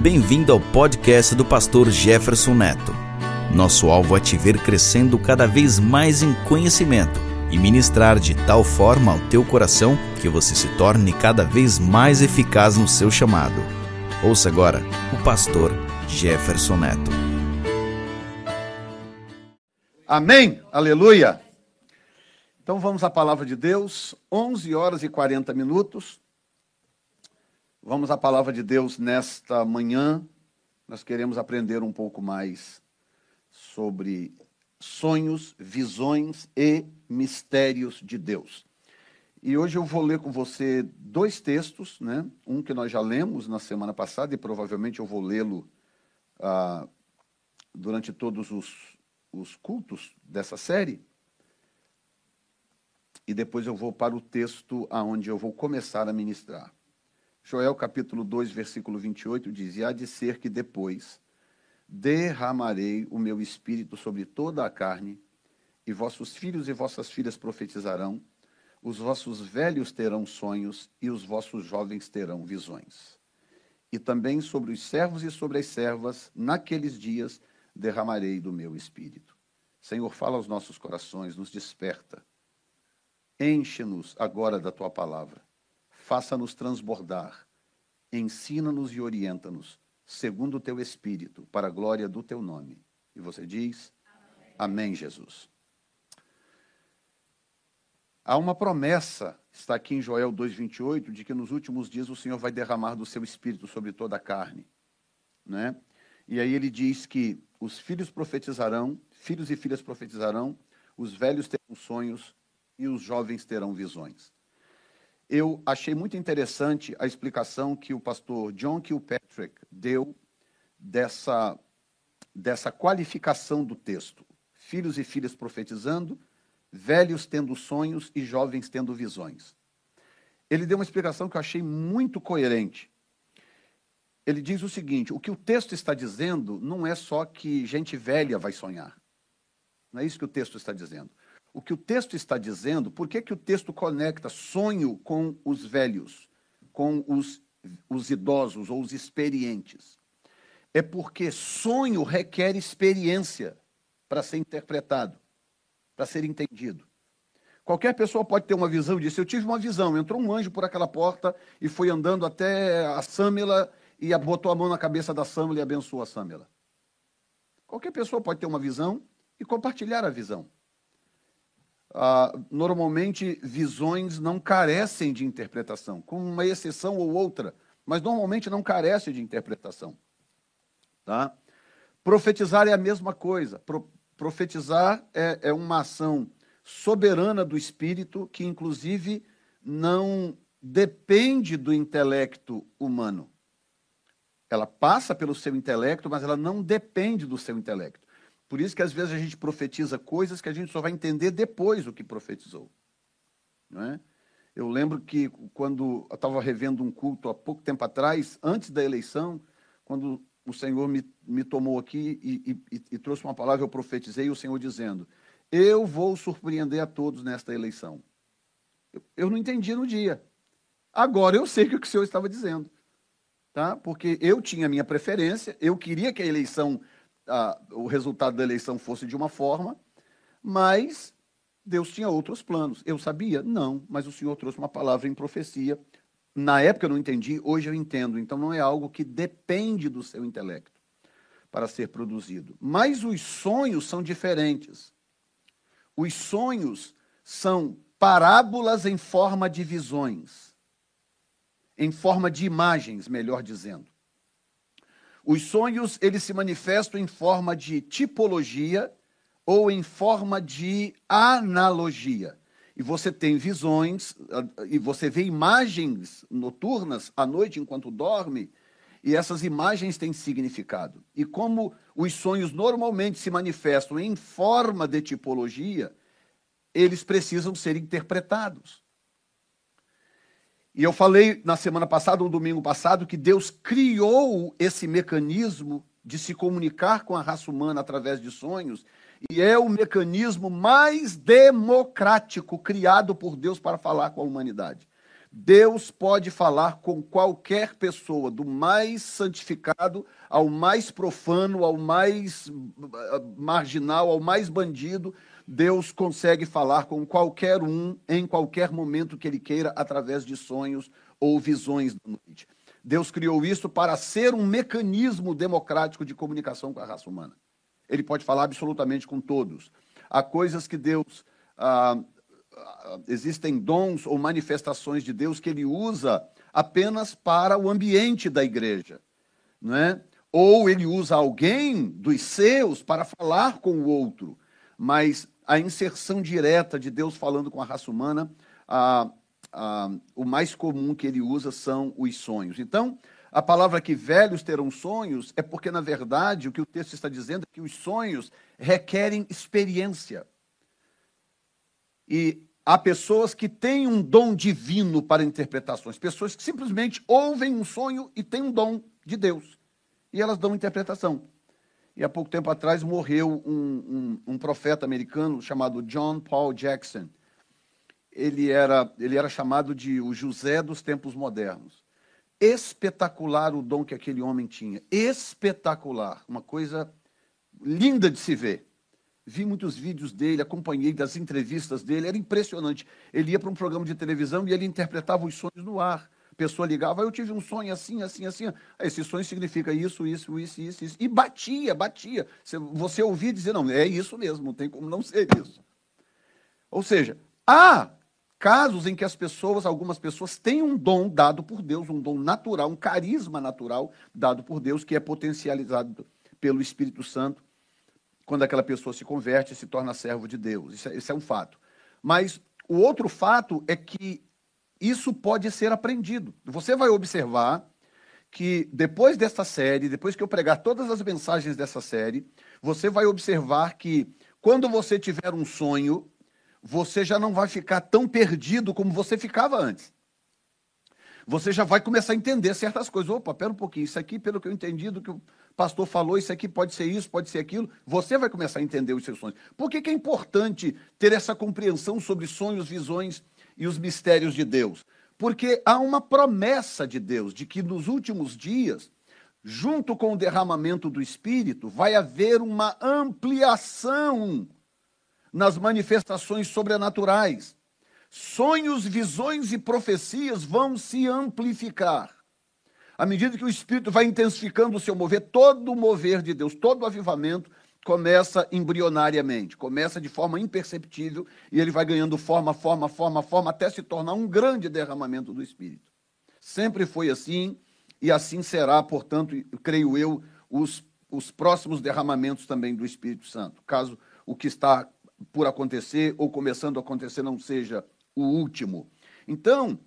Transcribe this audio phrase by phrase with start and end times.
[0.00, 2.92] Bem-vindo ao podcast do pastor Jefferson Neto.
[3.52, 7.18] Nosso alvo é te ver crescendo cada vez mais em conhecimento
[7.50, 12.22] e ministrar de tal forma ao teu coração que você se torne cada vez mais
[12.22, 13.60] eficaz no seu chamado.
[14.22, 15.72] Ouça agora o pastor
[16.06, 17.10] Jefferson Neto.
[20.06, 20.62] Amém.
[20.70, 21.40] Aleluia.
[22.62, 26.20] Então vamos à palavra de Deus, 11 horas e 40 minutos.
[27.88, 30.22] Vamos à palavra de Deus nesta manhã.
[30.86, 32.82] Nós queremos aprender um pouco mais
[33.50, 34.34] sobre
[34.78, 38.66] sonhos, visões e mistérios de Deus.
[39.42, 42.26] E hoje eu vou ler com você dois textos, né?
[42.46, 45.66] Um que nós já lemos na semana passada e provavelmente eu vou lê-lo
[46.40, 46.86] ah,
[47.74, 48.98] durante todos os,
[49.32, 51.00] os cultos dessa série.
[53.26, 56.70] E depois eu vou para o texto aonde eu vou começar a ministrar.
[57.50, 61.18] Joel capítulo 2, versículo 28 diz: E há de ser que depois
[61.88, 65.18] derramarei o meu espírito sobre toda a carne,
[65.86, 68.22] e vossos filhos e vossas filhas profetizarão,
[68.82, 73.18] os vossos velhos terão sonhos, e os vossos jovens terão visões.
[73.90, 77.40] E também sobre os servos e sobre as servas, naqueles dias,
[77.74, 79.34] derramarei do meu espírito.
[79.80, 82.22] Senhor, fala aos nossos corações, nos desperta.
[83.40, 85.47] Enche-nos agora da tua palavra
[86.08, 87.46] faça-nos transbordar,
[88.10, 92.82] ensina-nos e orienta-nos, segundo o teu Espírito, para a glória do teu nome.
[93.14, 95.50] E você diz: Amém, Amém Jesus.
[98.24, 102.38] Há uma promessa, está aqui em Joel 2,28, de que nos últimos dias o Senhor
[102.38, 104.66] vai derramar do seu Espírito sobre toda a carne.
[105.44, 105.76] Né?
[106.26, 110.58] E aí ele diz que os filhos profetizarão, filhos e filhas profetizarão,
[110.96, 112.34] os velhos terão sonhos
[112.78, 114.32] e os jovens terão visões
[115.28, 120.16] eu achei muito interessante a explicação que o pastor John Kilpatrick deu
[120.78, 121.58] dessa,
[122.34, 124.24] dessa qualificação do texto.
[124.54, 126.18] Filhos e filhas profetizando,
[126.72, 129.54] velhos tendo sonhos e jovens tendo visões.
[130.48, 132.90] Ele deu uma explicação que eu achei muito coerente.
[134.24, 137.98] Ele diz o seguinte: o que o texto está dizendo não é só que gente
[137.98, 138.98] velha vai sonhar.
[139.92, 141.10] Não é isso que o texto está dizendo
[141.52, 145.64] o que o texto está dizendo, por que, que o texto conecta sonho com os
[145.64, 146.28] velhos,
[146.72, 147.42] com os,
[147.88, 149.98] os idosos ou os experientes?
[150.72, 153.58] É porque sonho requer experiência
[154.08, 155.18] para ser interpretado,
[155.96, 156.86] para ser entendido.
[157.64, 160.64] Qualquer pessoa pode ter uma visão dizer: Eu tive uma visão, entrou um anjo por
[160.64, 165.24] aquela porta e foi andando até a Sâmela e botou a mão na cabeça da
[165.24, 166.48] Sâmela e abençoou a Sâmela.
[167.66, 169.02] Qualquer pessoa pode ter uma visão
[169.38, 170.48] e compartilhar a visão
[171.94, 177.54] ah, normalmente visões não carecem de interpretação, com uma exceção ou outra,
[177.84, 179.96] mas normalmente não carece de interpretação.
[181.04, 181.34] Tá?
[182.04, 183.58] Profetizar é a mesma coisa.
[183.58, 186.30] Pro, profetizar é, é uma ação
[186.62, 189.24] soberana do espírito que, inclusive,
[189.62, 193.30] não depende do intelecto humano.
[194.50, 198.06] Ela passa pelo seu intelecto, mas ela não depende do seu intelecto.
[198.48, 201.30] Por isso que às vezes a gente profetiza coisas que a gente só vai entender
[201.30, 202.70] depois o que profetizou.
[203.68, 204.00] Não é?
[204.56, 208.82] Eu lembro que quando eu estava revendo um culto há pouco tempo atrás, antes da
[208.82, 209.40] eleição,
[209.84, 214.30] quando o Senhor me, me tomou aqui e, e, e trouxe uma palavra, eu profetizei,
[214.30, 215.06] o Senhor dizendo:
[215.52, 218.02] Eu vou surpreender a todos nesta eleição.
[218.92, 220.22] Eu, eu não entendi no dia.
[220.92, 222.68] Agora eu sei o que o Senhor estava dizendo.
[223.52, 223.76] Tá?
[223.76, 226.80] Porque eu tinha a minha preferência, eu queria que a eleição
[227.28, 229.76] a, o resultado da eleição fosse de uma forma,
[230.42, 231.12] mas
[231.64, 232.82] Deus tinha outros planos.
[232.86, 233.42] Eu sabia?
[233.42, 235.78] Não, mas o Senhor trouxe uma palavra em profecia.
[236.34, 238.18] Na época eu não entendi, hoje eu entendo.
[238.18, 240.80] Então não é algo que depende do seu intelecto
[241.50, 242.56] para ser produzido.
[242.60, 244.92] Mas os sonhos são diferentes.
[245.96, 250.54] Os sonhos são parábolas em forma de visões,
[251.76, 253.86] em forma de imagens, melhor dizendo.
[255.30, 258.90] Os sonhos, eles se manifestam em forma de tipologia
[259.44, 262.38] ou em forma de analogia.
[262.74, 268.50] E você tem visões, ah, e você vê imagens noturnas à noite enquanto dorme,
[269.04, 271.04] e essas imagens têm significado.
[271.14, 275.94] E como os sonhos normalmente se manifestam em forma de tipologia,
[276.72, 278.82] eles precisam ser interpretados.
[280.78, 286.16] E eu falei na semana passada, no domingo passado, que Deus criou esse mecanismo de
[286.16, 288.86] se comunicar com a raça humana através de sonhos,
[289.28, 294.86] e é o mecanismo mais democrático criado por Deus para falar com a humanidade.
[295.32, 302.50] Deus pode falar com qualquer pessoa, do mais santificado ao mais profano, ao mais
[302.94, 305.12] ah, marginal, ao mais bandido.
[305.50, 310.90] Deus consegue falar com qualquer um, em qualquer momento que ele queira, através de sonhos
[311.18, 312.46] ou visões da noite.
[312.84, 317.34] Deus criou isso para ser um mecanismo democrático de comunicação com a raça humana.
[317.88, 319.72] Ele pode falar absolutamente com todos.
[320.10, 321.24] Há coisas que Deus.
[321.56, 321.98] Ah,
[322.54, 328.44] ah, existem dons ou manifestações de Deus que ele usa apenas para o ambiente da
[328.44, 329.00] igreja.
[329.58, 330.02] Não é?
[330.30, 334.38] Ou ele usa alguém dos seus para falar com o outro.
[334.76, 338.30] Mas a inserção direta de Deus falando com a raça humana,
[338.68, 339.10] ah,
[339.50, 342.58] ah, o mais comum que ele usa são os sonhos.
[342.58, 342.98] Então,
[343.32, 347.08] a palavra que velhos terão sonhos é porque, na verdade, o que o texto está
[347.08, 350.26] dizendo é que os sonhos requerem experiência.
[352.06, 357.64] E há pessoas que têm um dom divino para interpretações, pessoas que simplesmente ouvem um
[357.64, 359.58] sonho e têm um dom de Deus.
[360.12, 361.22] E elas dão interpretação.
[361.98, 367.10] E há pouco tempo atrás morreu um, um, um profeta americano chamado John Paul Jackson
[368.18, 371.84] ele era, ele era chamado de o José dos tempos modernos.
[372.40, 374.82] Espetacular o dom que aquele homem tinha.
[374.90, 376.24] Espetacular.
[376.28, 376.92] Uma coisa
[377.60, 378.66] linda de se ver.
[379.24, 382.84] Vi muitos vídeos dele, acompanhei das entrevistas dele, era impressionante.
[383.12, 386.10] Ele ia para um programa de televisão e ele interpretava os sonhos no ar.
[386.38, 388.44] Pessoa ligava, eu tive um sonho assim, assim, assim.
[388.78, 390.96] Esse sonho significa isso, isso, isso, isso, isso.
[391.00, 392.28] E batia, batia.
[392.44, 395.60] Você ouvia dizer, não, é isso mesmo, não tem como não ser isso.
[396.70, 397.90] Ou seja, há
[398.38, 402.16] casos em que as pessoas, algumas pessoas, têm um dom dado por Deus, um dom
[402.20, 406.06] natural, um carisma natural dado por Deus, que é potencializado
[406.40, 407.42] pelo Espírito Santo
[408.24, 410.74] quando aquela pessoa se converte e se torna servo de Deus.
[410.74, 411.58] Isso é, isso é um fato.
[412.00, 414.22] Mas o outro fato é que
[414.80, 416.34] isso pode ser aprendido.
[416.44, 417.68] Você vai observar
[418.30, 422.26] que depois desta série, depois que eu pregar todas as mensagens dessa série,
[422.60, 424.06] você vai observar que
[424.40, 426.10] quando você tiver um sonho,
[426.62, 429.92] você já não vai ficar tão perdido como você ficava antes.
[431.26, 433.10] Você já vai começar a entender certas coisas.
[433.10, 435.20] Opa, pera um pouquinho, isso aqui, pelo que eu entendi do que o
[435.54, 437.68] pastor falou, isso aqui pode ser isso, pode ser aquilo.
[437.86, 439.36] Você vai começar a entender os seus sonhos.
[439.56, 443.22] Por que, que é importante ter essa compreensão sobre sonhos, visões
[443.58, 444.86] e os mistérios de Deus?
[445.18, 448.90] Porque há uma promessa de Deus de que nos últimos dias,
[449.42, 454.48] junto com o derramamento do Espírito, vai haver uma ampliação
[455.32, 457.56] nas manifestações sobrenaturais.
[458.10, 462.16] Sonhos, visões e profecias vão se amplificar.
[462.96, 466.54] À medida que o Espírito vai intensificando o seu mover, todo o mover de Deus,
[466.54, 467.50] todo o avivamento
[467.88, 473.70] começa embrionariamente, começa de forma imperceptível e ele vai ganhando forma, forma, forma, forma, até
[473.70, 475.90] se tornar um grande derramamento do Espírito.
[476.38, 477.58] Sempre foi assim
[478.02, 483.62] e assim será, portanto, creio eu, os, os próximos derramamentos também do Espírito Santo.
[483.62, 484.86] Caso o que está
[485.32, 487.82] por acontecer ou começando a acontecer não seja
[488.14, 488.86] o último.
[489.26, 489.78] Então,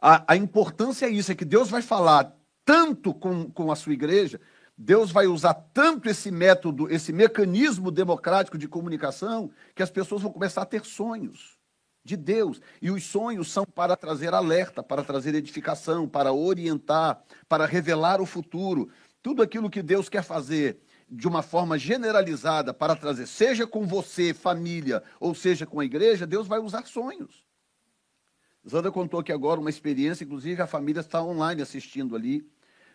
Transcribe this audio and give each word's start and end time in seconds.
a, 0.00 0.22
a 0.34 0.36
importância 0.36 1.06
é 1.06 1.10
isso, 1.10 1.32
é 1.32 1.34
que 1.34 1.44
Deus 1.44 1.68
vai 1.68 1.82
falar 1.82 2.32
tanto 2.64 3.12
com, 3.12 3.50
com 3.50 3.72
a 3.72 3.74
sua 3.74 3.92
igreja, 3.92 4.40
Deus 4.84 5.12
vai 5.12 5.28
usar 5.28 5.54
tanto 5.54 6.08
esse 6.08 6.28
método, 6.28 6.92
esse 6.92 7.12
mecanismo 7.12 7.88
democrático 7.88 8.58
de 8.58 8.66
comunicação, 8.66 9.48
que 9.76 9.82
as 9.82 9.92
pessoas 9.92 10.22
vão 10.22 10.32
começar 10.32 10.62
a 10.62 10.66
ter 10.66 10.84
sonhos 10.84 11.56
de 12.04 12.16
Deus. 12.16 12.60
E 12.80 12.90
os 12.90 13.04
sonhos 13.04 13.52
são 13.52 13.64
para 13.64 13.94
trazer 13.94 14.34
alerta, 14.34 14.82
para 14.82 15.04
trazer 15.04 15.36
edificação, 15.36 16.08
para 16.08 16.32
orientar, 16.32 17.22
para 17.48 17.64
revelar 17.64 18.20
o 18.20 18.26
futuro. 18.26 18.90
Tudo 19.22 19.40
aquilo 19.40 19.70
que 19.70 19.84
Deus 19.84 20.08
quer 20.08 20.24
fazer 20.24 20.80
de 21.08 21.28
uma 21.28 21.42
forma 21.42 21.78
generalizada 21.78 22.74
para 22.74 22.96
trazer, 22.96 23.28
seja 23.28 23.68
com 23.68 23.86
você, 23.86 24.34
família, 24.34 25.00
ou 25.20 25.32
seja 25.32 25.64
com 25.64 25.78
a 25.78 25.84
igreja, 25.84 26.26
Deus 26.26 26.48
vai 26.48 26.58
usar 26.58 26.86
sonhos. 26.86 27.46
Zanda 28.68 28.90
contou 28.90 29.20
aqui 29.20 29.30
agora 29.30 29.60
uma 29.60 29.70
experiência, 29.70 30.24
inclusive 30.24 30.60
a 30.60 30.66
família 30.66 31.00
está 31.00 31.22
online 31.22 31.62
assistindo 31.62 32.16
ali, 32.16 32.44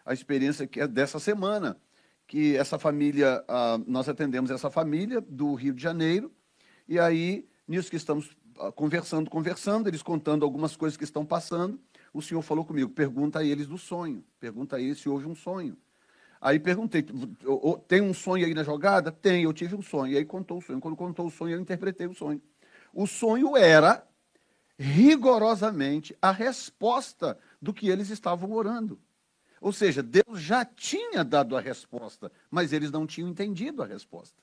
a 0.07 0.13
experiência 0.13 0.65
que 0.65 0.79
é 0.79 0.87
dessa 0.87 1.19
semana, 1.19 1.77
que 2.25 2.55
essa 2.55 2.79
família, 2.79 3.43
ah, 3.45 3.77
nós 3.85 4.07
atendemos 4.07 4.49
essa 4.49 4.71
família 4.71 5.19
do 5.19 5.53
Rio 5.53 5.73
de 5.73 5.83
Janeiro, 5.83 6.31
e 6.87 6.97
aí, 6.97 7.45
nisso 7.67 7.89
que 7.89 7.97
estamos 7.97 8.31
ah, 8.57 8.71
conversando, 8.71 9.29
conversando, 9.29 9.89
eles 9.89 10.01
contando 10.01 10.45
algumas 10.45 10.77
coisas 10.77 10.95
que 10.95 11.03
estão 11.03 11.25
passando, 11.25 11.77
o 12.13 12.21
senhor 12.21 12.41
falou 12.41 12.63
comigo, 12.63 12.89
pergunta 12.89 13.39
a 13.39 13.43
eles 13.43 13.67
do 13.67 13.77
sonho, 13.77 14.23
pergunta 14.39 14.77
a 14.77 14.81
eles 14.81 14.97
se 14.97 15.09
houve 15.09 15.27
um 15.27 15.35
sonho. 15.35 15.77
Aí 16.39 16.57
perguntei, 16.57 17.03
tem 17.87 18.01
um 18.01 18.13
sonho 18.13 18.45
aí 18.45 18.53
na 18.53 18.63
jogada? 18.63 19.11
Tem, 19.11 19.43
eu 19.43 19.51
tive 19.51 19.75
um 19.75 19.81
sonho. 19.81 20.13
E 20.13 20.17
aí 20.17 20.23
contou 20.23 20.59
o 20.59 20.61
sonho. 20.61 20.79
Quando 20.79 20.95
contou 20.95 21.25
o 21.25 21.31
sonho, 21.31 21.55
eu 21.55 21.59
interpretei 21.59 22.05
o 22.05 22.13
sonho. 22.13 22.39
O 22.93 23.07
sonho 23.07 23.57
era 23.57 24.07
rigorosamente 24.77 26.15
a 26.21 26.31
resposta 26.31 27.37
do 27.59 27.73
que 27.73 27.89
eles 27.89 28.11
estavam 28.11 28.51
orando. 28.51 28.99
Ou 29.59 29.71
seja, 29.71 30.03
Deus 30.03 30.39
já 30.39 30.63
tinha 30.63 31.23
dado 31.23 31.55
a 31.57 31.59
resposta, 31.59 32.31
mas 32.49 32.73
eles 32.73 32.91
não 32.91 33.07
tinham 33.07 33.29
entendido 33.29 33.81
a 33.81 33.85
resposta. 33.85 34.35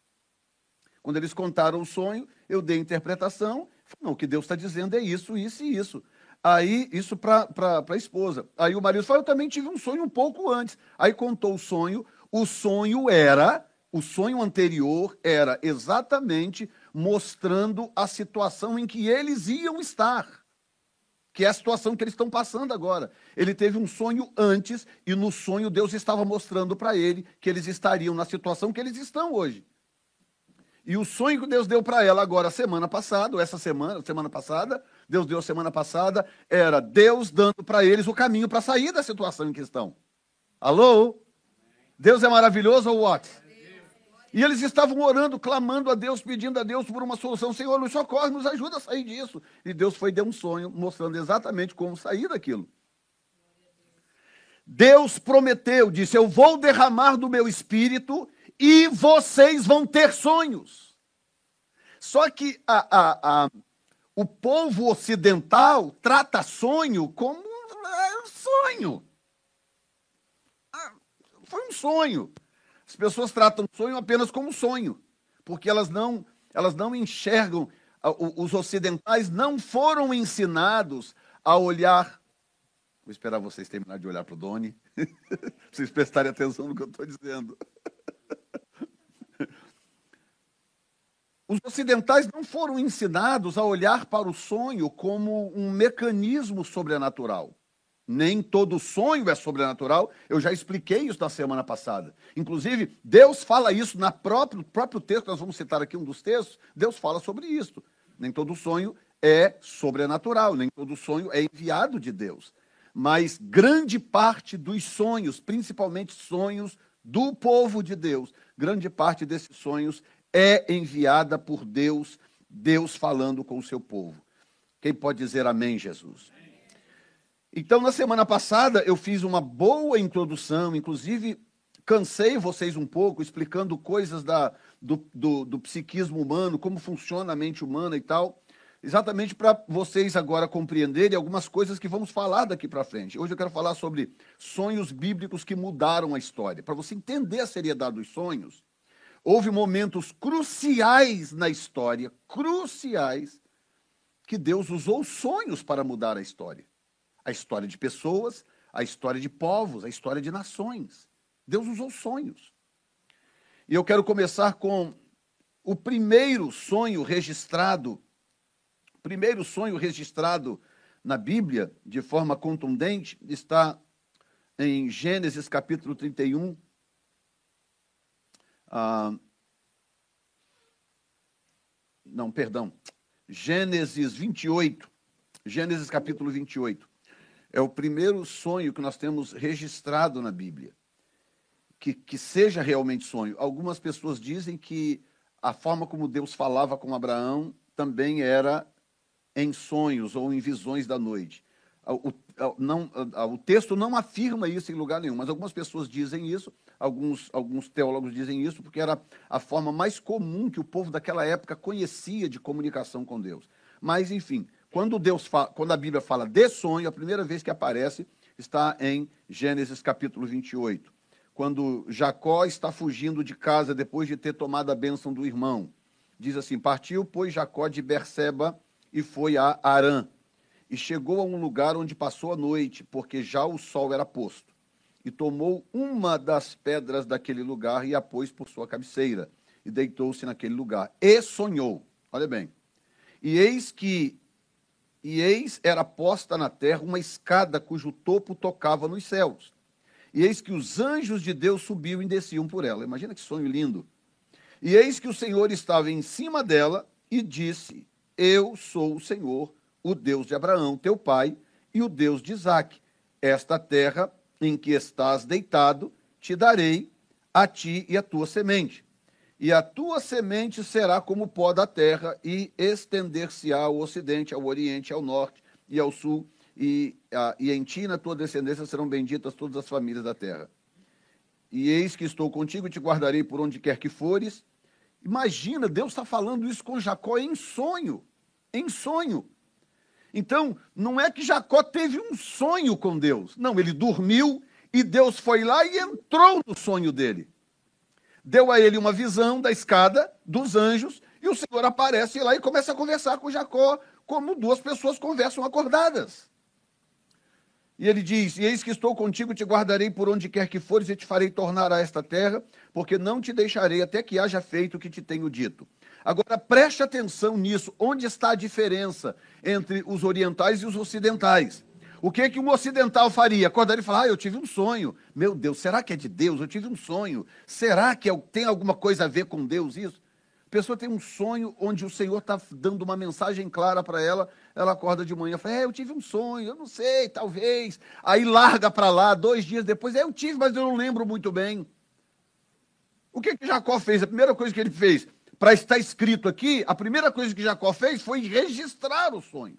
Quando 1.02 1.18
eles 1.18 1.34
contaram 1.34 1.80
o 1.80 1.86
sonho, 1.86 2.26
eu 2.48 2.62
dei 2.62 2.78
a 2.78 2.80
interpretação. 2.80 3.68
Não, 4.00 4.12
o 4.12 4.16
que 4.16 4.26
Deus 4.26 4.44
está 4.44 4.56
dizendo 4.56 4.96
é 4.96 5.00
isso, 5.00 5.36
isso 5.36 5.62
e 5.62 5.76
isso. 5.76 6.02
Aí, 6.42 6.88
isso 6.92 7.16
para 7.16 7.48
a 7.88 7.96
esposa. 7.96 8.48
Aí 8.56 8.74
o 8.74 8.80
marido 8.80 9.04
falou: 9.04 9.20
Eu 9.20 9.26
também 9.26 9.48
tive 9.48 9.68
um 9.68 9.78
sonho 9.78 10.02
um 10.02 10.08
pouco 10.08 10.50
antes. 10.50 10.76
Aí 10.98 11.12
contou 11.12 11.54
o 11.54 11.58
sonho. 11.58 12.04
O 12.30 12.44
sonho 12.44 13.08
era, 13.08 13.66
o 13.92 14.02
sonho 14.02 14.42
anterior 14.42 15.16
era 15.22 15.58
exatamente 15.62 16.68
mostrando 16.92 17.92
a 17.94 18.06
situação 18.06 18.78
em 18.78 18.86
que 18.86 19.08
eles 19.08 19.46
iam 19.48 19.80
estar. 19.80 20.43
Que 21.34 21.44
é 21.44 21.48
a 21.48 21.52
situação 21.52 21.94
que 21.94 22.04
eles 22.04 22.14
estão 22.14 22.30
passando 22.30 22.72
agora. 22.72 23.10
Ele 23.36 23.54
teve 23.54 23.76
um 23.76 23.86
sonho 23.86 24.32
antes, 24.36 24.86
e 25.04 25.14
no 25.14 25.30
sonho 25.30 25.68
Deus 25.68 25.92
estava 25.92 26.24
mostrando 26.24 26.74
para 26.74 26.96
ele 26.96 27.26
que 27.40 27.50
eles 27.50 27.66
estariam 27.66 28.14
na 28.14 28.24
situação 28.24 28.72
que 28.72 28.80
eles 28.80 28.96
estão 28.96 29.34
hoje. 29.34 29.66
E 30.86 30.96
o 30.96 31.04
sonho 31.04 31.40
que 31.40 31.46
Deus 31.48 31.66
deu 31.66 31.82
para 31.82 32.04
ela 32.04 32.22
agora, 32.22 32.50
semana 32.50 32.86
passada, 32.86 33.42
essa 33.42 33.58
semana, 33.58 34.00
semana 34.04 34.30
passada, 34.30 34.84
Deus 35.08 35.26
deu 35.26 35.42
semana 35.42 35.70
passada, 35.70 36.24
era 36.48 36.78
Deus 36.78 37.30
dando 37.30 37.64
para 37.64 37.84
eles 37.84 38.06
o 38.06 38.14
caminho 38.14 38.48
para 38.48 38.60
sair 38.60 38.92
da 38.92 39.02
situação 39.02 39.48
em 39.48 39.52
que 39.52 39.62
estão. 39.62 39.96
Alô? 40.60 41.18
Deus 41.98 42.22
é 42.22 42.28
maravilhoso 42.28 42.90
ou 42.90 43.00
what? 43.00 43.28
E 44.34 44.42
eles 44.42 44.62
estavam 44.62 45.00
orando, 45.00 45.38
clamando 45.38 45.88
a 45.88 45.94
Deus, 45.94 46.20
pedindo 46.20 46.58
a 46.58 46.64
Deus 46.64 46.84
por 46.86 47.04
uma 47.04 47.14
solução. 47.14 47.52
Senhor, 47.52 47.78
nos 47.78 47.92
socorre, 47.92 48.30
nos 48.30 48.44
ajuda 48.44 48.78
a 48.78 48.80
sair 48.80 49.04
disso. 49.04 49.40
E 49.64 49.72
Deus 49.72 49.94
foi 49.94 50.10
deu 50.10 50.24
um 50.24 50.32
sonho, 50.32 50.68
mostrando 50.68 51.16
exatamente 51.16 51.72
como 51.72 51.96
sair 51.96 52.26
daquilo. 52.26 52.68
Deus 54.66 55.20
prometeu, 55.20 55.88
disse: 55.88 56.18
Eu 56.18 56.26
vou 56.26 56.56
derramar 56.56 57.16
do 57.16 57.28
meu 57.28 57.46
espírito 57.46 58.28
e 58.58 58.88
vocês 58.88 59.64
vão 59.64 59.86
ter 59.86 60.12
sonhos. 60.12 60.96
Só 62.00 62.28
que 62.28 62.60
a, 62.66 62.88
a, 62.90 63.44
a, 63.44 63.50
o 64.16 64.26
povo 64.26 64.90
ocidental 64.90 65.92
trata 66.02 66.42
sonho 66.42 67.06
como 67.06 67.38
um 67.38 68.26
sonho. 68.26 69.06
Ah, 70.72 70.92
foi 71.44 71.68
um 71.68 71.72
sonho. 71.72 72.32
As 72.94 72.96
pessoas 72.96 73.32
tratam 73.32 73.66
sonho 73.72 73.96
apenas 73.96 74.30
como 74.30 74.52
sonho, 74.52 75.02
porque 75.44 75.68
elas 75.68 75.88
não, 75.88 76.24
elas 76.54 76.76
não 76.76 76.94
enxergam, 76.94 77.68
os 78.36 78.54
ocidentais 78.54 79.28
não 79.28 79.58
foram 79.58 80.14
ensinados 80.14 81.12
a 81.44 81.58
olhar. 81.58 82.22
Vou 83.04 83.10
esperar 83.10 83.40
vocês 83.40 83.68
terminar 83.68 83.98
de 83.98 84.06
olhar 84.06 84.22
para 84.22 84.34
o 84.34 84.36
Doni, 84.36 84.76
vocês 85.72 85.90
prestarem 85.90 86.30
atenção 86.30 86.68
no 86.68 86.74
que 86.76 86.84
eu 86.84 86.86
estou 86.86 87.04
dizendo. 87.04 87.58
Os 91.48 91.58
ocidentais 91.64 92.28
não 92.32 92.44
foram 92.44 92.78
ensinados 92.78 93.58
a 93.58 93.64
olhar 93.64 94.06
para 94.06 94.28
o 94.28 94.32
sonho 94.32 94.88
como 94.88 95.52
um 95.52 95.68
mecanismo 95.68 96.64
sobrenatural. 96.64 97.58
Nem 98.06 98.42
todo 98.42 98.78
sonho 98.78 99.28
é 99.30 99.34
sobrenatural. 99.34 100.10
Eu 100.28 100.38
já 100.38 100.52
expliquei 100.52 101.00
isso 101.00 101.18
na 101.20 101.28
semana 101.28 101.64
passada. 101.64 102.14
Inclusive, 102.36 102.98
Deus 103.02 103.42
fala 103.42 103.72
isso 103.72 103.98
na 103.98 104.12
próprio, 104.12 104.62
próprio 104.62 105.00
texto, 105.00 105.28
nós 105.28 105.40
vamos 105.40 105.56
citar 105.56 105.80
aqui 105.80 105.96
um 105.96 106.04
dos 106.04 106.20
textos. 106.20 106.58
Deus 106.76 106.98
fala 106.98 107.18
sobre 107.20 107.46
isso. 107.46 107.82
Nem 108.18 108.30
todo 108.30 108.54
sonho 108.54 108.94
é 109.22 109.56
sobrenatural, 109.60 110.54
nem 110.54 110.68
todo 110.68 110.94
sonho 110.96 111.30
é 111.32 111.42
enviado 111.42 111.98
de 111.98 112.12
Deus. 112.12 112.52
Mas 112.92 113.38
grande 113.40 113.98
parte 113.98 114.56
dos 114.56 114.84
sonhos, 114.84 115.40
principalmente 115.40 116.12
sonhos 116.12 116.76
do 117.02 117.34
povo 117.34 117.82
de 117.82 117.96
Deus, 117.96 118.32
grande 118.56 118.88
parte 118.90 119.24
desses 119.24 119.56
sonhos 119.56 120.02
é 120.32 120.72
enviada 120.72 121.38
por 121.38 121.64
Deus, 121.64 122.18
Deus 122.48 122.96
falando 122.96 123.42
com 123.42 123.58
o 123.58 123.62
seu 123.62 123.80
povo. 123.80 124.22
Quem 124.80 124.92
pode 124.92 125.18
dizer 125.18 125.46
amém, 125.46 125.78
Jesus? 125.78 126.30
Então, 127.56 127.80
na 127.80 127.92
semana 127.92 128.26
passada, 128.26 128.82
eu 128.84 128.96
fiz 128.96 129.22
uma 129.22 129.40
boa 129.40 129.98
introdução, 129.98 130.74
inclusive 130.74 131.38
cansei 131.86 132.36
vocês 132.36 132.76
um 132.76 132.84
pouco 132.84 133.22
explicando 133.22 133.78
coisas 133.78 134.24
da, 134.24 134.52
do, 134.82 135.06
do, 135.14 135.44
do 135.44 135.60
psiquismo 135.60 136.20
humano, 136.20 136.58
como 136.58 136.80
funciona 136.80 137.32
a 137.32 137.36
mente 137.36 137.62
humana 137.62 137.96
e 137.96 138.00
tal, 138.00 138.42
exatamente 138.82 139.36
para 139.36 139.62
vocês 139.68 140.16
agora 140.16 140.48
compreenderem 140.48 141.16
algumas 141.16 141.46
coisas 141.46 141.78
que 141.78 141.86
vamos 141.86 142.10
falar 142.10 142.46
daqui 142.46 142.66
para 142.66 142.82
frente. 142.82 143.18
Hoje 143.18 143.32
eu 143.32 143.36
quero 143.36 143.50
falar 143.50 143.76
sobre 143.76 144.12
sonhos 144.36 144.90
bíblicos 144.90 145.44
que 145.44 145.54
mudaram 145.54 146.12
a 146.12 146.18
história. 146.18 146.62
Para 146.62 146.74
você 146.74 146.94
entender 146.94 147.38
a 147.38 147.46
seriedade 147.46 147.96
dos 147.96 148.08
sonhos, 148.08 148.64
Houve 149.24 149.50
momentos 149.50 150.12
cruciais 150.12 151.32
na 151.32 151.48
história, 151.48 152.12
cruciais, 152.28 153.40
que 154.26 154.36
Deus 154.36 154.68
usou 154.68 155.02
sonhos 155.02 155.62
para 155.62 155.82
mudar 155.82 156.18
a 156.18 156.20
história. 156.20 156.66
A 157.24 157.30
história 157.30 157.66
de 157.66 157.78
pessoas, 157.78 158.44
a 158.72 158.82
história 158.82 159.20
de 159.20 159.28
povos, 159.28 159.84
a 159.84 159.88
história 159.88 160.20
de 160.20 160.30
nações. 160.30 161.08
Deus 161.46 161.66
usou 161.66 161.90
sonhos. 161.90 162.52
E 163.68 163.74
eu 163.74 163.84
quero 163.84 164.04
começar 164.04 164.54
com 164.54 164.94
o 165.62 165.74
primeiro 165.74 166.52
sonho 166.52 167.02
registrado, 167.02 168.02
primeiro 169.02 169.42
sonho 169.44 169.76
registrado 169.76 170.60
na 171.02 171.16
Bíblia 171.16 171.74
de 171.84 172.02
forma 172.02 172.36
contundente 172.36 173.18
está 173.26 173.78
em 174.58 174.88
Gênesis 174.90 175.48
capítulo 175.48 175.94
31, 175.94 176.56
ah, 178.76 179.16
não, 182.04 182.30
perdão. 182.30 182.72
Gênesis 183.28 184.14
28. 184.14 184.90
Gênesis 185.46 185.88
capítulo 185.88 186.30
28. 186.30 186.88
É 187.54 187.60
o 187.60 187.68
primeiro 187.68 188.24
sonho 188.24 188.72
que 188.72 188.80
nós 188.80 188.96
temos 188.96 189.32
registrado 189.32 190.20
na 190.20 190.32
Bíblia. 190.32 190.72
Que, 191.78 191.94
que 191.94 192.18
seja 192.18 192.60
realmente 192.60 193.04
sonho. 193.04 193.36
Algumas 193.38 193.78
pessoas 193.78 194.18
dizem 194.18 194.56
que 194.56 195.00
a 195.40 195.52
forma 195.52 195.86
como 195.86 196.08
Deus 196.08 196.34
falava 196.34 196.76
com 196.76 196.92
Abraão 196.92 197.54
também 197.76 198.22
era 198.22 198.66
em 199.36 199.52
sonhos 199.52 200.16
ou 200.16 200.34
em 200.34 200.40
visões 200.40 200.84
da 200.84 200.98
noite. 200.98 201.44
O, 201.86 202.12
não, 202.58 202.90
o 203.32 203.38
texto 203.38 203.76
não 203.76 203.94
afirma 203.94 204.48
isso 204.48 204.72
em 204.72 204.74
lugar 204.74 205.00
nenhum, 205.00 205.14
mas 205.14 205.28
algumas 205.28 205.52
pessoas 205.52 205.88
dizem 205.88 206.28
isso 206.28 206.52
alguns, 206.84 207.30
alguns 207.32 207.68
teólogos 207.68 208.12
dizem 208.12 208.42
isso, 208.42 208.62
porque 208.62 208.80
era 208.80 209.00
a 209.28 209.38
forma 209.38 209.72
mais 209.72 209.98
comum 209.98 210.50
que 210.50 210.60
o 210.60 210.64
povo 210.64 210.90
daquela 210.90 211.24
época 211.24 211.56
conhecia 211.56 212.28
de 212.28 212.40
comunicação 212.40 213.04
com 213.04 213.20
Deus. 213.20 213.48
Mas, 213.80 214.10
enfim, 214.10 214.46
quando, 214.74 214.98
Deus 214.98 215.24
fala, 215.24 215.46
quando 215.46 215.70
a 215.70 215.76
Bíblia 215.76 216.00
fala 216.00 216.26
de 216.26 216.48
sonho, 216.48 216.88
a 216.88 216.92
primeira 216.92 217.22
vez 217.22 217.44
que 217.44 217.50
aparece 217.50 218.04
está 218.36 218.76
em 218.80 219.08
Gênesis 219.28 219.80
capítulo 219.80 220.26
28. 220.26 220.92
Quando 221.32 221.86
Jacó 221.88 222.44
está 222.44 222.72
fugindo 222.72 223.22
de 223.22 223.36
casa 223.36 223.72
depois 223.72 224.08
de 224.08 224.16
ter 224.16 224.32
tomado 224.32 224.72
a 224.72 224.74
bênção 224.74 225.12
do 225.12 225.24
irmão. 225.24 225.72
Diz 226.18 226.36
assim: 226.36 226.58
Partiu, 226.58 227.04
pois, 227.04 227.32
Jacó 227.32 227.68
de 227.68 227.80
Berseba 227.80 228.58
e 228.92 229.00
foi 229.00 229.36
a 229.36 229.60
Arã. 229.62 230.08
E 230.68 230.76
chegou 230.76 231.20
a 231.20 231.24
um 231.24 231.40
lugar 231.40 231.76
onde 231.76 231.94
passou 231.94 232.32
a 232.32 232.36
noite, 232.36 232.82
porque 232.82 233.22
já 233.22 233.44
o 233.44 233.56
sol 233.56 233.94
era 233.94 234.04
posto 234.04 234.52
e 235.04 235.10
tomou 235.12 235.64
uma 235.72 236.18
das 236.18 236.56
pedras 236.56 237.06
daquele 237.06 237.44
lugar 237.44 237.86
e 237.86 237.94
a 237.94 238.00
pôs 238.00 238.32
por 238.32 238.48
sua 238.48 238.66
cabeceira, 238.66 239.30
e 239.64 239.70
deitou-se 239.70 240.26
naquele 240.26 240.54
lugar. 240.54 240.90
E 241.00 241.22
sonhou. 241.22 241.86
Olha 242.10 242.26
bem. 242.26 242.50
E 243.22 243.38
eis 243.38 243.70
que 243.70 244.18
e 245.04 245.20
eis 245.20 245.60
era 245.62 245.84
posta 245.84 246.38
na 246.38 246.48
terra 246.48 246.80
uma 246.80 246.98
escada 246.98 247.60
cujo 247.60 247.92
topo 247.92 248.34
tocava 248.34 248.88
nos 248.88 249.04
céus. 249.04 249.52
E 250.14 250.24
eis 250.24 250.40
que 250.40 250.50
os 250.50 250.80
anjos 250.80 251.20
de 251.20 251.34
Deus 251.34 251.60
subiam 251.60 252.02
e 252.02 252.06
desciam 252.06 252.48
por 252.48 252.64
ela. 252.64 252.84
Imagina 252.84 253.14
que 253.14 253.20
sonho 253.20 253.46
lindo. 253.46 253.86
E 254.62 254.74
eis 254.74 254.98
que 254.98 255.08
o 255.08 255.12
Senhor 255.12 255.52
estava 255.52 255.90
em 255.90 256.00
cima 256.00 256.42
dela 256.42 256.88
e 257.10 257.20
disse: 257.20 257.86
Eu 258.16 258.56
sou 258.56 258.96
o 258.96 259.00
Senhor, 259.00 259.52
o 259.82 259.94
Deus 259.94 260.24
de 260.24 260.34
Abraão, 260.34 260.78
teu 260.78 260.96
pai, 260.96 261.36
e 261.74 261.82
o 261.82 261.88
Deus 261.88 262.22
de 262.22 262.32
Isaque. 262.32 262.80
Esta 263.20 263.58
terra 263.58 264.10
em 264.40 264.56
que 264.56 264.70
estás 264.70 265.24
deitado, 265.24 265.92
te 266.20 266.34
darei 266.34 266.90
a 267.32 267.46
ti 267.46 267.84
e 267.88 267.96
a 267.96 268.02
tua 268.02 268.26
semente. 268.26 268.83
E 269.44 269.52
a 269.52 269.60
tua 269.60 270.00
semente 270.00 270.64
será 270.64 271.02
como 271.02 271.28
pó 271.28 271.52
da 271.52 271.66
terra, 271.66 272.18
e 272.24 272.50
estender-se-á 272.56 273.58
ao 273.58 273.76
ocidente, 273.76 274.32
ao 274.32 274.42
oriente, 274.42 274.90
ao 274.90 275.02
norte 275.02 275.44
e 275.68 275.78
ao 275.78 275.92
sul, 275.92 276.26
e, 276.56 276.96
a, 277.12 277.36
e 277.38 277.52
em 277.52 277.62
ti 277.62 277.86
na 277.86 277.98
tua 277.98 278.16
descendência 278.16 278.64
serão 278.64 278.88
benditas 278.88 279.34
todas 279.34 279.58
as 279.58 279.68
famílias 279.68 280.02
da 280.02 280.14
terra. 280.14 280.48
E 281.52 281.68
eis 281.68 281.94
que 281.94 282.04
estou 282.04 282.30
contigo 282.30 282.68
e 282.68 282.70
te 282.70 282.80
guardarei 282.80 283.22
por 283.22 283.38
onde 283.38 283.60
quer 283.60 283.76
que 283.76 283.90
fores. 283.90 284.42
Imagina, 285.04 285.68
Deus 285.68 285.88
está 285.92 286.06
falando 286.06 286.48
isso 286.48 286.64
com 286.64 286.80
Jacó 286.80 287.18
em 287.18 287.34
sonho. 287.34 288.02
Em 288.50 288.66
sonho. 288.70 289.28
Então, 290.14 290.56
não 290.74 290.98
é 290.98 291.10
que 291.10 291.20
Jacó 291.20 291.62
teve 291.62 292.00
um 292.00 292.16
sonho 292.16 292.78
com 292.78 292.98
Deus. 292.98 293.36
Não, 293.36 293.60
ele 293.60 293.74
dormiu 293.74 294.42
e 294.72 294.82
Deus 294.82 295.18
foi 295.18 295.44
lá 295.44 295.66
e 295.66 295.76
entrou 295.80 296.40
no 296.46 296.56
sonho 296.56 296.90
dele. 296.90 297.28
Deu 298.24 298.50
a 298.50 298.58
ele 298.58 298.78
uma 298.78 298.92
visão 298.92 299.40
da 299.40 299.50
escada 299.50 300.10
dos 300.24 300.56
anjos 300.56 301.02
e 301.22 301.28
o 301.28 301.34
Senhor 301.34 301.64
aparece 301.64 302.20
lá 302.20 302.34
e 302.34 302.40
começa 302.40 302.72
a 302.72 302.74
conversar 302.74 303.18
com 303.18 303.30
Jacó, 303.30 303.78
como 304.06 304.34
duas 304.34 304.60
pessoas 304.60 304.98
conversam 304.98 305.44
acordadas. 305.44 306.30
E 307.78 307.88
ele 307.88 308.02
diz: 308.02 308.38
eis 308.38 308.62
que 308.62 308.70
estou 308.70 308.94
contigo, 308.94 309.34
te 309.34 309.44
guardarei 309.44 309.90
por 309.90 310.08
onde 310.08 310.28
quer 310.28 310.48
que 310.48 310.60
fores 310.60 310.88
e 310.88 310.96
te 310.96 311.04
farei 311.04 311.30
tornar 311.30 311.72
a 311.72 311.80
esta 311.80 312.02
terra, 312.02 312.42
porque 312.72 312.98
não 312.98 313.20
te 313.20 313.32
deixarei 313.32 313.82
até 313.82 314.02
que 314.02 314.18
haja 314.18 314.40
feito 314.40 314.76
o 314.76 314.80
que 314.80 314.88
te 314.88 315.02
tenho 315.02 315.28
dito. 315.28 315.66
Agora 316.04 316.38
preste 316.38 316.82
atenção 316.82 317.36
nisso. 317.36 317.74
Onde 317.78 318.06
está 318.06 318.30
a 318.30 318.34
diferença 318.34 319.16
entre 319.42 319.82
os 319.86 320.04
orientais 320.04 320.62
e 320.62 320.66
os 320.66 320.76
ocidentais? 320.76 321.63
O 322.04 322.12
que 322.12 322.28
que 322.28 322.38
um 322.38 322.50
ocidental 322.50 323.08
faria? 323.08 323.46
Acordaria 323.46 323.80
e 323.80 323.82
falar: 323.82 324.02
ah, 324.02 324.08
eu 324.08 324.16
tive 324.18 324.36
um 324.36 324.44
sonho. 324.44 324.94
Meu 325.14 325.34
Deus, 325.34 325.58
será 325.58 325.82
que 325.82 325.94
é 325.94 325.96
de 325.96 326.06
Deus? 326.06 326.38
Eu 326.38 326.46
tive 326.46 326.66
um 326.66 326.76
sonho. 326.76 327.24
Será 327.46 327.96
que 327.96 328.10
é 328.10 328.16
tem 328.30 328.44
alguma 328.44 328.74
coisa 328.74 329.06
a 329.06 329.08
ver 329.08 329.24
com 329.24 329.46
Deus 329.46 329.78
isso? 329.78 330.02
pessoa 330.50 330.76
tem 330.76 330.86
um 330.86 331.00
sonho 331.00 331.56
onde 331.58 331.82
o 331.82 331.88
Senhor 331.88 332.18
está 332.18 332.38
dando 332.50 332.82
uma 332.82 332.94
mensagem 332.94 333.48
clara 333.48 333.82
para 333.82 334.02
ela, 334.02 334.28
ela 334.54 334.72
acorda 334.72 335.02
de 335.02 335.14
manhã 335.14 335.36
e 335.36 335.38
fala: 335.38 335.54
É, 335.54 335.64
eu 335.64 335.72
tive 335.72 335.94
um 335.94 336.00
sonho, 336.02 336.46
eu 336.46 336.54
não 336.54 336.66
sei, 336.66 337.08
talvez. 337.08 337.80
Aí 338.02 338.22
larga 338.22 338.70
para 338.70 338.90
lá, 338.90 339.14
dois 339.14 339.42
dias 339.42 339.64
depois, 339.64 339.94
é, 339.94 340.02
eu 340.02 340.12
tive, 340.12 340.36
mas 340.36 340.54
eu 340.54 340.60
não 340.60 340.76
lembro 340.76 341.06
muito 341.06 341.32
bem. 341.32 341.66
O 343.14 343.22
que, 343.22 343.34
que 343.34 343.46
Jacó 343.46 343.80
fez? 343.80 344.02
A 344.02 344.06
primeira 344.06 344.34
coisa 344.34 344.52
que 344.52 344.60
ele 344.60 344.68
fez, 344.68 345.08
para 345.38 345.54
estar 345.54 345.78
escrito 345.78 346.28
aqui, 346.28 346.64
a 346.66 346.74
primeira 346.74 347.10
coisa 347.10 347.34
que 347.34 347.42
Jacó 347.42 347.72
fez 347.72 348.02
foi 348.02 348.20
registrar 348.20 349.14
o 349.14 349.22
sonho. 349.22 349.56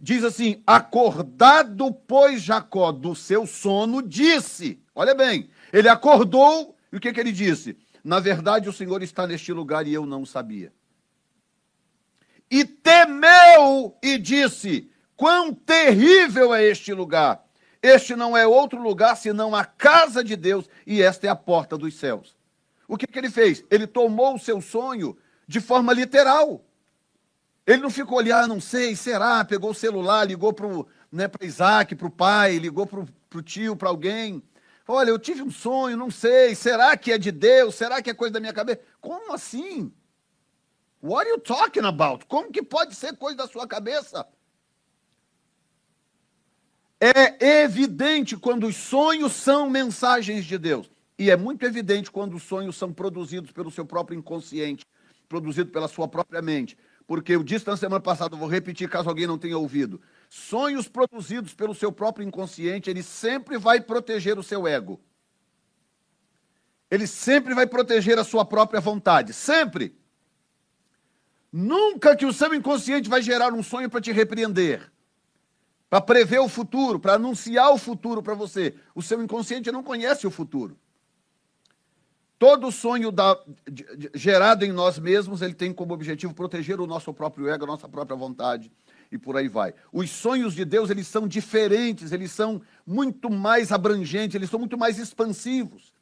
Diz 0.00 0.22
assim: 0.22 0.62
Acordado, 0.66 1.92
pois, 1.92 2.42
Jacó 2.42 2.92
do 2.92 3.14
seu 3.14 3.46
sono, 3.46 4.00
disse: 4.00 4.80
Olha 4.94 5.14
bem, 5.14 5.50
ele 5.72 5.88
acordou, 5.88 6.76
e 6.92 6.96
o 6.96 7.00
que, 7.00 7.12
que 7.12 7.20
ele 7.20 7.32
disse? 7.32 7.76
Na 8.04 8.20
verdade, 8.20 8.68
o 8.68 8.72
Senhor 8.72 9.02
está 9.02 9.26
neste 9.26 9.52
lugar 9.52 9.86
e 9.86 9.92
eu 9.92 10.06
não 10.06 10.24
sabia. 10.24 10.72
E 12.50 12.64
temeu 12.64 13.96
e 14.02 14.18
disse: 14.18 14.90
Quão 15.16 15.52
terrível 15.52 16.54
é 16.54 16.64
este 16.64 16.94
lugar! 16.94 17.44
Este 17.82 18.16
não 18.16 18.36
é 18.36 18.46
outro 18.46 18.80
lugar 18.80 19.16
senão 19.16 19.54
a 19.54 19.64
casa 19.64 20.22
de 20.22 20.34
Deus, 20.36 20.68
e 20.86 21.02
esta 21.02 21.26
é 21.26 21.30
a 21.30 21.36
porta 21.36 21.76
dos 21.76 21.94
céus. 21.94 22.36
O 22.88 22.96
que, 22.96 23.06
que 23.06 23.18
ele 23.18 23.30
fez? 23.30 23.64
Ele 23.70 23.86
tomou 23.86 24.34
o 24.34 24.38
seu 24.38 24.60
sonho 24.60 25.16
de 25.46 25.60
forma 25.60 25.92
literal. 25.92 26.64
Ele 27.68 27.82
não 27.82 27.90
ficou 27.90 28.16
olhando, 28.16 28.44
ah, 28.44 28.48
não 28.48 28.62
sei, 28.62 28.96
será? 28.96 29.44
Pegou 29.44 29.72
o 29.72 29.74
celular, 29.74 30.24
ligou 30.24 30.54
para 30.54 30.66
né, 31.12 31.30
Isaac, 31.42 31.94
para 31.94 32.06
o 32.06 32.10
pai, 32.10 32.56
ligou 32.56 32.86
para 32.86 33.00
o 33.34 33.42
tio, 33.42 33.76
para 33.76 33.90
alguém. 33.90 34.42
Olha, 34.86 35.10
eu 35.10 35.18
tive 35.18 35.42
um 35.42 35.50
sonho, 35.50 35.94
não 35.94 36.10
sei, 36.10 36.54
será 36.54 36.96
que 36.96 37.12
é 37.12 37.18
de 37.18 37.30
Deus? 37.30 37.74
Será 37.74 38.00
que 38.00 38.08
é 38.08 38.14
coisa 38.14 38.32
da 38.32 38.40
minha 38.40 38.54
cabeça? 38.54 38.80
Como 39.02 39.34
assim? 39.34 39.92
What 41.02 41.26
are 41.26 41.36
you 41.36 41.38
talking 41.38 41.84
about? 41.84 42.24
Como 42.24 42.50
que 42.50 42.62
pode 42.62 42.94
ser 42.94 43.14
coisa 43.18 43.36
da 43.36 43.46
sua 43.46 43.68
cabeça? 43.68 44.26
É 46.98 47.64
evidente 47.64 48.34
quando 48.34 48.66
os 48.66 48.76
sonhos 48.76 49.34
são 49.34 49.68
mensagens 49.68 50.46
de 50.46 50.56
Deus. 50.56 50.90
E 51.18 51.30
é 51.30 51.36
muito 51.36 51.66
evidente 51.66 52.10
quando 52.10 52.34
os 52.34 52.44
sonhos 52.44 52.76
são 52.76 52.94
produzidos 52.94 53.52
pelo 53.52 53.70
seu 53.70 53.84
próprio 53.84 54.18
inconsciente, 54.18 54.86
produzido 55.28 55.70
pela 55.70 55.86
sua 55.86 56.08
própria 56.08 56.40
mente. 56.40 56.78
Porque 57.08 57.32
eu 57.32 57.42
disse 57.42 57.66
na 57.66 57.76
semana 57.76 58.00
passada, 58.00 58.36
vou 58.36 58.46
repetir 58.46 58.88
caso 58.88 59.08
alguém 59.08 59.26
não 59.26 59.38
tenha 59.38 59.58
ouvido. 59.58 60.00
Sonhos 60.28 60.86
produzidos 60.86 61.54
pelo 61.54 61.74
seu 61.74 61.90
próprio 61.90 62.24
inconsciente, 62.24 62.88
ele 62.88 63.02
sempre 63.02 63.58
vai 63.58 63.80
proteger 63.80 64.38
o 64.38 64.42
seu 64.42 64.68
ego. 64.68 65.00
Ele 66.88 67.06
sempre 67.06 67.54
vai 67.54 67.66
proteger 67.66 68.18
a 68.18 68.24
sua 68.24 68.44
própria 68.44 68.80
vontade. 68.80 69.32
Sempre. 69.32 69.98
Nunca 71.50 72.14
que 72.14 72.26
o 72.26 72.32
seu 72.32 72.54
inconsciente 72.54 73.08
vai 73.08 73.22
gerar 73.22 73.52
um 73.52 73.62
sonho 73.62 73.90
para 73.90 74.00
te 74.00 74.12
repreender 74.12 74.88
para 75.88 76.00
prever 76.00 76.38
o 76.38 76.48
futuro, 76.48 77.00
para 77.00 77.14
anunciar 77.14 77.72
o 77.72 77.78
futuro 77.78 78.22
para 78.22 78.34
você. 78.34 78.74
O 78.94 79.02
seu 79.02 79.22
inconsciente 79.22 79.72
não 79.72 79.82
conhece 79.82 80.26
o 80.26 80.30
futuro. 80.30 80.78
Todo 82.38 82.70
sonho 82.70 83.10
da, 83.10 83.36
de, 83.68 83.84
de, 83.96 84.10
gerado 84.14 84.64
em 84.64 84.70
nós 84.70 84.98
mesmos, 84.98 85.42
ele 85.42 85.54
tem 85.54 85.72
como 85.72 85.92
objetivo 85.92 86.32
proteger 86.32 86.80
o 86.80 86.86
nosso 86.86 87.12
próprio 87.12 87.48
ego, 87.48 87.64
a 87.64 87.66
nossa 87.66 87.88
própria 87.88 88.16
vontade, 88.16 88.70
e 89.10 89.18
por 89.18 89.36
aí 89.36 89.48
vai. 89.48 89.74
Os 89.92 90.10
sonhos 90.10 90.54
de 90.54 90.64
Deus, 90.64 90.88
eles 90.88 91.08
são 91.08 91.26
diferentes, 91.26 92.12
eles 92.12 92.30
são 92.30 92.62
muito 92.86 93.28
mais 93.28 93.72
abrangentes, 93.72 94.36
eles 94.36 94.48
são 94.48 94.60
muito 94.60 94.78
mais 94.78 94.98
expansivos. 94.98 95.92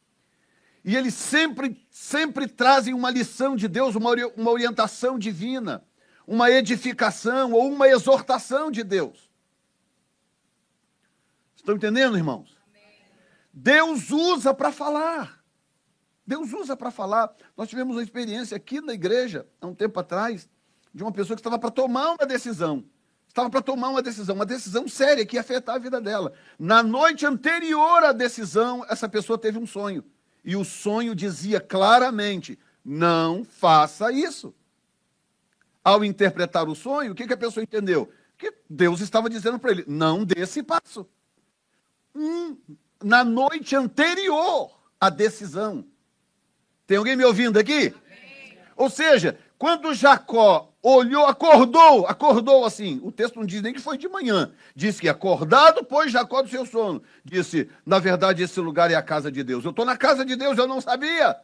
E 0.84 0.94
eles 0.94 1.14
sempre, 1.14 1.82
sempre 1.90 2.46
trazem 2.46 2.92
uma 2.92 3.10
lição 3.10 3.56
de 3.56 3.66
Deus, 3.66 3.94
uma, 3.94 4.10
uma 4.36 4.50
orientação 4.50 5.18
divina, 5.18 5.82
uma 6.26 6.50
edificação 6.50 7.52
ou 7.52 7.72
uma 7.72 7.88
exortação 7.88 8.70
de 8.70 8.84
Deus. 8.84 9.30
Estão 11.56 11.74
entendendo, 11.74 12.16
irmãos? 12.16 12.54
Deus 13.52 14.10
usa 14.10 14.52
para 14.52 14.70
falar. 14.70 15.35
Deus 16.26 16.52
usa 16.52 16.76
para 16.76 16.90
falar. 16.90 17.32
Nós 17.56 17.68
tivemos 17.68 17.96
uma 17.96 18.02
experiência 18.02 18.56
aqui 18.56 18.80
na 18.80 18.92
igreja, 18.92 19.46
há 19.60 19.66
um 19.66 19.74
tempo 19.74 19.98
atrás, 20.00 20.48
de 20.92 21.02
uma 21.02 21.12
pessoa 21.12 21.36
que 21.36 21.40
estava 21.40 21.58
para 21.58 21.70
tomar 21.70 22.12
uma 22.12 22.26
decisão. 22.26 22.84
Estava 23.28 23.50
para 23.50 23.60
tomar 23.60 23.90
uma 23.90 24.02
decisão, 24.02 24.34
uma 24.34 24.46
decisão 24.46 24.88
séria 24.88 25.26
que 25.26 25.36
ia 25.36 25.40
afetar 25.40 25.76
a 25.76 25.78
vida 25.78 26.00
dela. 26.00 26.32
Na 26.58 26.82
noite 26.82 27.26
anterior 27.26 28.02
à 28.02 28.12
decisão, 28.12 28.84
essa 28.88 29.08
pessoa 29.08 29.38
teve 29.38 29.58
um 29.58 29.66
sonho. 29.66 30.02
E 30.42 30.56
o 30.56 30.64
sonho 30.64 31.14
dizia 31.14 31.60
claramente: 31.60 32.58
não 32.84 33.44
faça 33.44 34.10
isso. 34.10 34.54
Ao 35.84 36.04
interpretar 36.04 36.68
o 36.68 36.74
sonho, 36.74 37.12
o 37.12 37.14
que, 37.14 37.26
que 37.26 37.34
a 37.34 37.36
pessoa 37.36 37.62
entendeu? 37.62 38.10
Que 38.38 38.52
Deus 38.68 39.00
estava 39.00 39.28
dizendo 39.28 39.58
para 39.58 39.70
ele: 39.70 39.84
não 39.86 40.24
dê 40.24 40.40
esse 40.40 40.62
passo 40.62 41.06
um, 42.16 42.56
na 43.02 43.22
noite 43.22 43.76
anterior 43.76 44.80
à 44.98 45.10
decisão. 45.10 45.84
Tem 46.86 46.96
alguém 46.96 47.16
me 47.16 47.24
ouvindo 47.24 47.58
aqui? 47.58 47.94
Amém. 48.06 48.58
Ou 48.76 48.88
seja, 48.88 49.38
quando 49.58 49.94
Jacó 49.94 50.72
olhou, 50.82 51.26
acordou, 51.26 52.06
acordou 52.06 52.64
assim. 52.64 53.00
O 53.02 53.10
texto 53.10 53.36
não 53.36 53.46
diz 53.46 53.60
nem 53.60 53.72
que 53.72 53.80
foi 53.80 53.98
de 53.98 54.08
manhã. 54.08 54.52
Diz 54.74 55.00
que 55.00 55.08
acordado, 55.08 55.84
pois 55.84 56.12
Jacó 56.12 56.42
do 56.42 56.48
seu 56.48 56.64
sono. 56.64 57.02
Disse: 57.24 57.68
na 57.84 57.98
verdade, 57.98 58.42
esse 58.42 58.60
lugar 58.60 58.90
é 58.90 58.94
a 58.94 59.02
casa 59.02 59.32
de 59.32 59.42
Deus. 59.42 59.64
Eu 59.64 59.70
estou 59.70 59.84
na 59.84 59.96
casa 59.96 60.24
de 60.24 60.36
Deus, 60.36 60.56
eu 60.58 60.68
não 60.68 60.80
sabia. 60.80 61.36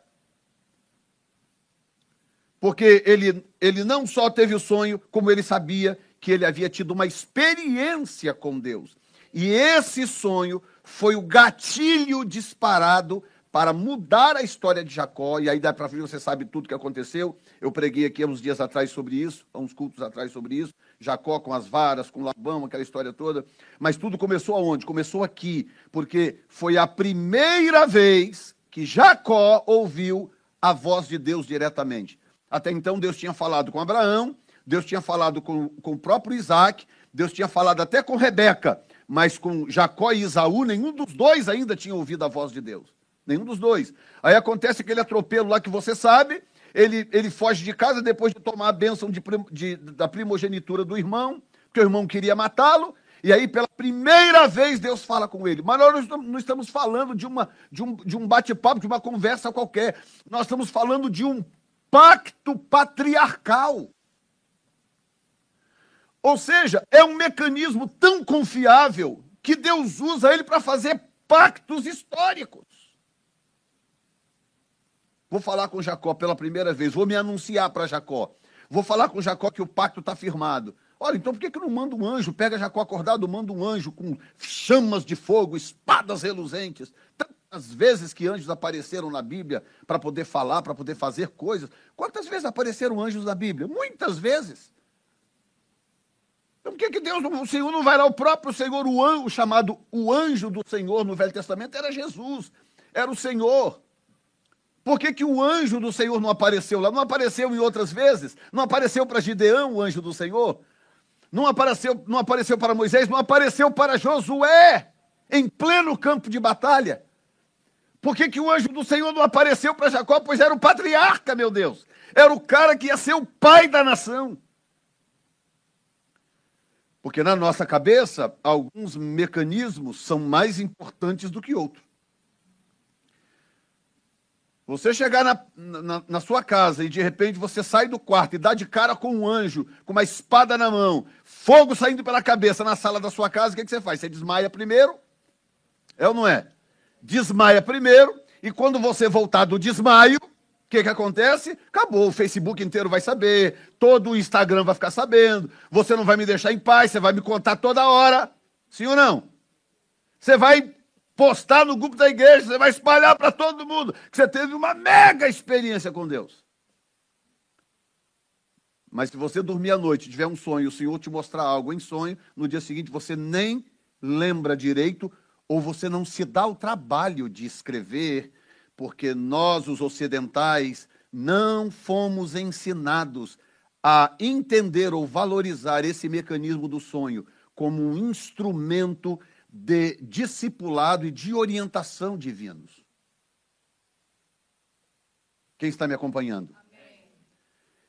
Porque 2.61 3.03
ele, 3.05 3.45
ele 3.61 3.83
não 3.83 4.07
só 4.07 4.31
teve 4.31 4.55
o 4.55 4.61
sonho, 4.61 5.01
como 5.11 5.31
ele 5.31 5.43
sabia 5.43 5.99
que 6.21 6.31
ele 6.31 6.47
havia 6.47 6.71
tido 6.71 6.93
uma 6.93 7.05
experiência 7.05 8.33
com 8.33 8.61
Deus. 8.61 8.97
E 9.35 9.51
esse 9.51 10.07
sonho 10.07 10.63
foi 10.85 11.17
o 11.17 11.23
gatilho 11.23 12.25
disparado 12.25 13.25
para 13.53 13.75
mudar 13.75 14.35
a 14.35 14.43
história 14.43 14.83
de 14.83 14.95
Jacó, 14.95 15.39
e 15.39 15.51
aí 15.51 15.61
dá 15.61 15.75
para 15.75 15.87
ver, 15.87 16.01
você 16.01 16.19
sabe 16.19 16.47
tudo 16.47 16.67
que 16.67 16.75
aconteceu. 16.75 17.37
Eu 17.61 17.71
preguei 17.71 18.07
aqui 18.07 18.23
há 18.23 18.27
uns 18.27 18.41
dias 18.41 18.63
atrás 18.63 18.91
sobre 18.91 19.17
isso, 19.17 19.45
há 19.53 19.59
uns 19.59 19.75
cultos 19.75 20.03
atrás 20.03 20.33
sobre 20.33 20.55
isso. 20.55 20.73
Jacó 20.99 21.39
com 21.39 21.53
as 21.53 21.67
varas, 21.67 22.11
com 22.11 22.23
Labão, 22.23 22.65
aquela 22.65 22.83
história 22.83 23.13
toda. 23.13 23.45
Mas 23.79 23.99
tudo 23.99 24.17
começou 24.17 24.57
aonde? 24.57 24.87
Começou 24.87 25.23
aqui, 25.23 25.69
porque 25.91 26.39
foi 26.49 26.79
a 26.79 26.87
primeira 26.87 27.87
vez 27.87 28.55
que 28.71 28.87
Jacó 28.87 29.63
ouviu 29.67 30.33
a 30.61 30.73
voz 30.73 31.07
de 31.07 31.19
Deus 31.19 31.47
diretamente. 31.47 32.19
Até 32.51 32.71
então, 32.71 32.99
Deus 32.99 33.19
tinha 33.19 33.35
falado 33.35 33.71
com 33.71 33.79
Abraão, 33.79 34.35
Deus 34.67 34.87
tinha 34.87 35.03
falado 35.03 35.43
com, 35.43 35.69
com 35.69 35.93
o 35.93 35.99
próprio 35.99 36.35
Isaac, 36.35 36.87
Deus 37.13 37.31
tinha 37.35 37.49
falado 37.49 37.83
até 37.83 38.03
com 38.03 38.17
Rebeca, 38.17 38.81
mas 39.07 39.37
com 39.37 39.69
Jacó 39.69 40.11
e 40.11 40.23
Isaú, 40.23 40.65
nenhum 40.65 40.91
dos 40.91 41.13
dois 41.13 41.51
ainda 41.51 41.77
tinha 41.77 41.95
ouvido 41.95 42.25
a 42.25 42.29
voz 42.29 42.51
de 42.51 42.63
Deus. 42.63 43.02
Nenhum 43.27 43.45
dos 43.45 43.59
dois. 43.59 43.93
Aí 44.23 44.35
acontece 44.35 44.83
aquele 44.83 45.01
atropelo 45.01 45.49
lá 45.49 45.61
que 45.61 45.71
você 45.71 45.95
sabe, 45.95 46.43
ele, 46.75 47.09
ele 47.13 47.31
foge 47.31 47.65
de 47.65 47.73
casa 47.73 48.03
depois 48.03 48.33
de 48.33 48.41
tomar 48.41 48.69
a 48.69 48.73
bênção 48.73 49.11
de, 49.11 49.23
de, 49.51 49.77
da 49.77 50.09
primogenitura 50.09 50.85
do 50.85 50.97
irmão, 50.97 51.43
porque 51.67 51.81
o 51.81 51.85
irmão 51.85 52.07
queria 52.07 52.35
matá-lo, 52.35 52.95
e 53.23 53.33
aí, 53.33 53.47
pela 53.47 53.69
primeira 53.69 54.49
vez, 54.49 54.81
Deus 54.81 55.05
fala 55.05 55.29
com 55.29 55.47
ele. 55.47 55.63
Mas 55.63 55.79
nós 55.79 56.09
não 56.09 56.39
estamos 56.39 56.69
falando 56.69 57.15
de, 57.15 57.25
uma, 57.25 57.49
de 57.71 57.83
um, 57.83 57.95
de 57.95 58.17
um 58.17 58.27
bate-papo, 58.27 58.81
de 58.81 58.87
uma 58.87 59.01
conversa 59.01 59.53
qualquer. 59.53 59.97
Nós 60.29 60.43
estamos 60.43 60.71
falando 60.71 61.09
de 61.09 61.25
um 61.25 61.45
pacto 61.89 62.59
patriarcal. 62.59 63.91
Ou 66.21 66.37
seja, 66.37 66.85
é 66.91 67.05
um 67.05 67.15
mecanismo 67.15 67.89
tão 67.89 68.25
confiável 68.25 69.25
que 69.41 69.55
Deus 69.55 70.01
usa 70.01 70.33
ele 70.33 70.43
para 70.43 70.61
fazer 70.61 71.01
pactos 71.29 71.87
históricos. 71.87 72.65
Vou 75.33 75.41
falar 75.41 75.67
com 75.69 75.81
Jacó 75.81 76.13
pela 76.13 76.37
primeira 76.37 76.75
vez, 76.75 76.93
vou 76.93 77.07
me 77.07 77.17
anunciar 77.17 77.71
para 77.71 77.87
Jacó. 77.87 78.31
Vou 78.69 78.83
falar 78.83 79.09
com 79.09 79.19
Jacó 79.23 79.51
que 79.51 79.63
o 79.63 79.67
pacto 79.67 80.01
está 80.01 80.15
firmado. 80.15 80.75
Olha, 81.01 81.17
então 81.17 81.33
por 81.33 81.41
que, 81.41 81.51
que 81.51 81.59
não 81.59 81.71
manda 81.71 81.97
um 81.97 82.07
anjo? 82.07 82.35
Pega 82.35 82.59
Jacó 82.59 82.83
acordado, 82.83 83.27
manda 83.27 83.51
um 83.51 83.65
anjo 83.65 83.91
com 83.91 84.15
chamas 84.37 85.07
de 85.07 85.17
fogo, 85.17 85.57
espadas 85.57 86.21
reluzentes. 86.21 86.93
Tantas 87.17 87.73
vezes 87.73 88.13
que 88.13 88.27
anjos 88.27 88.51
apareceram 88.51 89.11
na 89.11 89.23
Bíblia 89.23 89.65
para 89.87 89.99
poder 89.99 90.27
falar, 90.27 90.61
para 90.61 90.75
poder 90.75 90.97
fazer 90.97 91.29
coisas. 91.29 91.71
Quantas 91.97 92.29
vezes 92.29 92.45
apareceram 92.45 93.01
anjos 93.01 93.25
na 93.25 93.35
Bíblia? 93.35 93.67
Muitas 93.67 94.19
vezes. 94.19 94.71
Então 96.61 96.75
por 96.75 96.79
que, 96.79 96.91
que 96.91 97.01
Deus, 97.01 97.25
o 97.25 97.47
Senhor 97.47 97.73
não 97.73 97.83
vai 97.83 97.97
lá, 97.97 98.05
o 98.05 98.13
próprio 98.13 98.53
Senhor, 98.53 98.87
o 98.87 99.03
anjo, 99.03 99.31
chamado 99.31 99.79
o 99.91 100.13
anjo 100.13 100.51
do 100.51 100.61
Senhor 100.69 101.07
no 101.07 101.17
Velho 101.17 101.33
Testamento, 101.33 101.75
era 101.75 101.91
Jesus, 101.91 102.53
era 102.93 103.11
o 103.11 103.17
Senhor. 103.17 103.81
Por 104.85 104.99
que, 104.99 105.13
que 105.13 105.25
o 105.25 105.41
anjo 105.41 105.79
do 105.79 105.93
Senhor 105.93 106.21
não 106.21 106.31
apareceu 106.31 106.81
lá? 106.81 106.91
Não 106.91 107.01
apareceu 107.01 107.55
em 107.55 107.59
outras 107.59 107.93
vezes? 107.93 108.37
Não 108.53 108.65
apareceu 108.65 109.07
para 109.07 109.21
Gideão, 109.21 109.75
o 109.75 109.83
anjo 109.83 110.03
do 110.03 110.13
Senhor? 110.13 110.61
Não 111.31 111.47
apareceu, 111.47 112.03
não 112.07 112.19
apareceu 112.19 112.59
para 112.59 112.75
Moisés, 112.75 113.09
não 113.09 113.17
apareceu 113.17 113.71
para 113.71 113.97
Josué, 113.97 114.91
em 115.31 115.49
pleno 115.49 115.97
campo 115.97 116.29
de 116.29 116.39
batalha. 116.39 117.05
Por 118.01 118.17
que, 118.17 118.29
que 118.29 118.41
o 118.41 118.51
anjo 118.51 118.69
do 118.69 118.85
Senhor 118.85 119.13
não 119.13 119.23
apareceu 119.23 119.75
para 119.75 119.89
Jacó? 119.89 120.19
Pois 120.19 120.41
era 120.41 120.53
o 120.53 120.59
patriarca, 120.59 121.37
meu 121.37 121.51
Deus. 121.51 121.87
Era 122.15 122.33
o 122.35 122.41
cara 122.41 122.77
que 122.77 122.89
ia 122.89 122.97
ser 122.97 123.15
o 123.15 123.25
pai 123.25 123.69
da 123.69 123.85
nação. 123.85 124.37
Porque 127.01 127.23
na 127.23 127.37
nossa 127.37 127.65
cabeça, 127.65 128.35
alguns 128.43 128.97
mecanismos 128.97 130.05
são 130.05 130.19
mais 130.19 130.59
importantes 130.59 131.31
do 131.31 131.41
que 131.41 131.55
outros. 131.55 131.92
Você 134.67 134.95
chegar 134.95 135.25
na, 135.25 135.45
na, 135.57 136.03
na, 136.07 136.21
sua 136.21 136.43
casa 136.43 136.85
e 136.85 136.89
de 136.89 137.03
repente 137.03 137.39
você 137.39 137.65
sai 137.65 137.89
do 137.89 137.99
quarto 137.99 138.35
e 138.35 138.39
dá 138.39 138.55
de 138.55 138.65
cara 138.65 138.95
com 138.95 139.13
um 139.15 139.29
anjo, 139.29 139.67
com 139.85 139.93
uma 139.93 140.05
espada 140.05 140.57
na 140.57 140.71
mão, 140.71 141.05
fogo 141.25 141.75
saindo 141.75 142.05
pela 142.05 142.23
cabeça 142.23 142.63
na 142.63 142.77
sala 142.77 143.01
da 143.01 143.11
sua 143.11 143.29
casa, 143.29 143.55
o 143.55 143.57
que, 143.57 143.65
que 143.65 143.71
você 143.71 143.81
faz? 143.81 143.99
Você 143.99 144.09
desmaia 144.09 144.49
primeiro? 144.49 144.95
É 145.99 146.07
ou 146.07 146.15
não 146.15 146.29
é? 146.29 146.47
Desmaia 147.03 147.61
primeiro, 147.61 148.15
e 148.41 148.53
quando 148.53 148.79
você 148.79 149.09
voltar 149.09 149.47
do 149.47 149.59
desmaio, 149.59 150.17
o 150.17 150.69
que, 150.71 150.83
que 150.85 150.89
acontece? 150.89 151.59
Acabou, 151.67 152.09
o 152.09 152.13
Facebook 152.13 152.63
inteiro 152.63 152.89
vai 152.89 153.01
saber, 153.01 153.75
todo 153.81 154.11
o 154.11 154.17
Instagram 154.17 154.63
vai 154.63 154.75
ficar 154.75 154.93
sabendo, 154.93 155.51
você 155.73 155.97
não 155.97 156.05
vai 156.05 156.17
me 156.17 156.25
deixar 156.25 156.53
em 156.53 156.59
paz, 156.59 156.93
você 156.93 157.01
vai 157.01 157.13
me 157.13 157.21
contar 157.21 157.57
toda 157.57 157.89
hora. 157.89 158.31
Sim 158.71 158.87
ou 158.87 158.97
não? 158.97 159.25
Você 160.21 160.37
vai 160.37 160.73
postar 161.17 161.65
no 161.65 161.77
grupo 161.77 161.97
da 161.97 162.09
igreja, 162.09 162.47
você 162.47 162.59
vai 162.59 162.71
espalhar 162.71 163.17
para 163.17 163.31
todo 163.31 163.67
mundo 163.67 163.93
que 164.11 164.17
você 164.17 164.27
teve 164.27 164.55
uma 164.55 164.75
mega 164.75 165.29
experiência 165.29 165.93
com 165.93 166.07
Deus. 166.07 166.45
Mas 168.91 169.11
se 169.11 169.17
você 169.17 169.43
dormir 169.43 169.71
à 169.71 169.79
noite, 169.79 170.11
tiver 170.11 170.27
um 170.27 170.37
sonho, 170.37 170.69
o 170.69 170.73
Senhor 170.73 170.99
te 170.99 171.09
mostrar 171.09 171.45
algo 171.45 171.73
em 171.73 171.79
sonho, 171.79 172.17
no 172.37 172.47
dia 172.47 172.61
seguinte 172.61 172.91
você 172.91 173.17
nem 173.17 173.65
lembra 174.01 174.57
direito 174.57 175.11
ou 175.49 175.61
você 175.61 175.89
não 175.89 176.05
se 176.05 176.25
dá 176.25 176.47
o 176.47 176.55
trabalho 176.55 177.29
de 177.29 177.47
escrever, 177.47 178.33
porque 178.77 179.15
nós, 179.15 179.69
os 179.69 179.81
ocidentais, 179.81 180.89
não 181.13 181.71
fomos 181.71 182.35
ensinados 182.35 183.39
a 183.83 184.15
entender 184.19 184.95
ou 184.95 185.07
valorizar 185.07 185.85
esse 185.85 186.09
mecanismo 186.09 186.69
do 186.69 186.81
sonho 186.81 187.27
como 187.55 187.83
um 187.83 187.97
instrumento 188.11 189.19
de 189.53 189.97
discipulado 189.97 191.07
e 191.07 191.11
de 191.11 191.35
orientação 191.35 192.17
divinos. 192.17 192.83
Quem 195.59 195.69
está 195.69 195.87
me 195.87 195.93
acompanhando? 195.93 196.57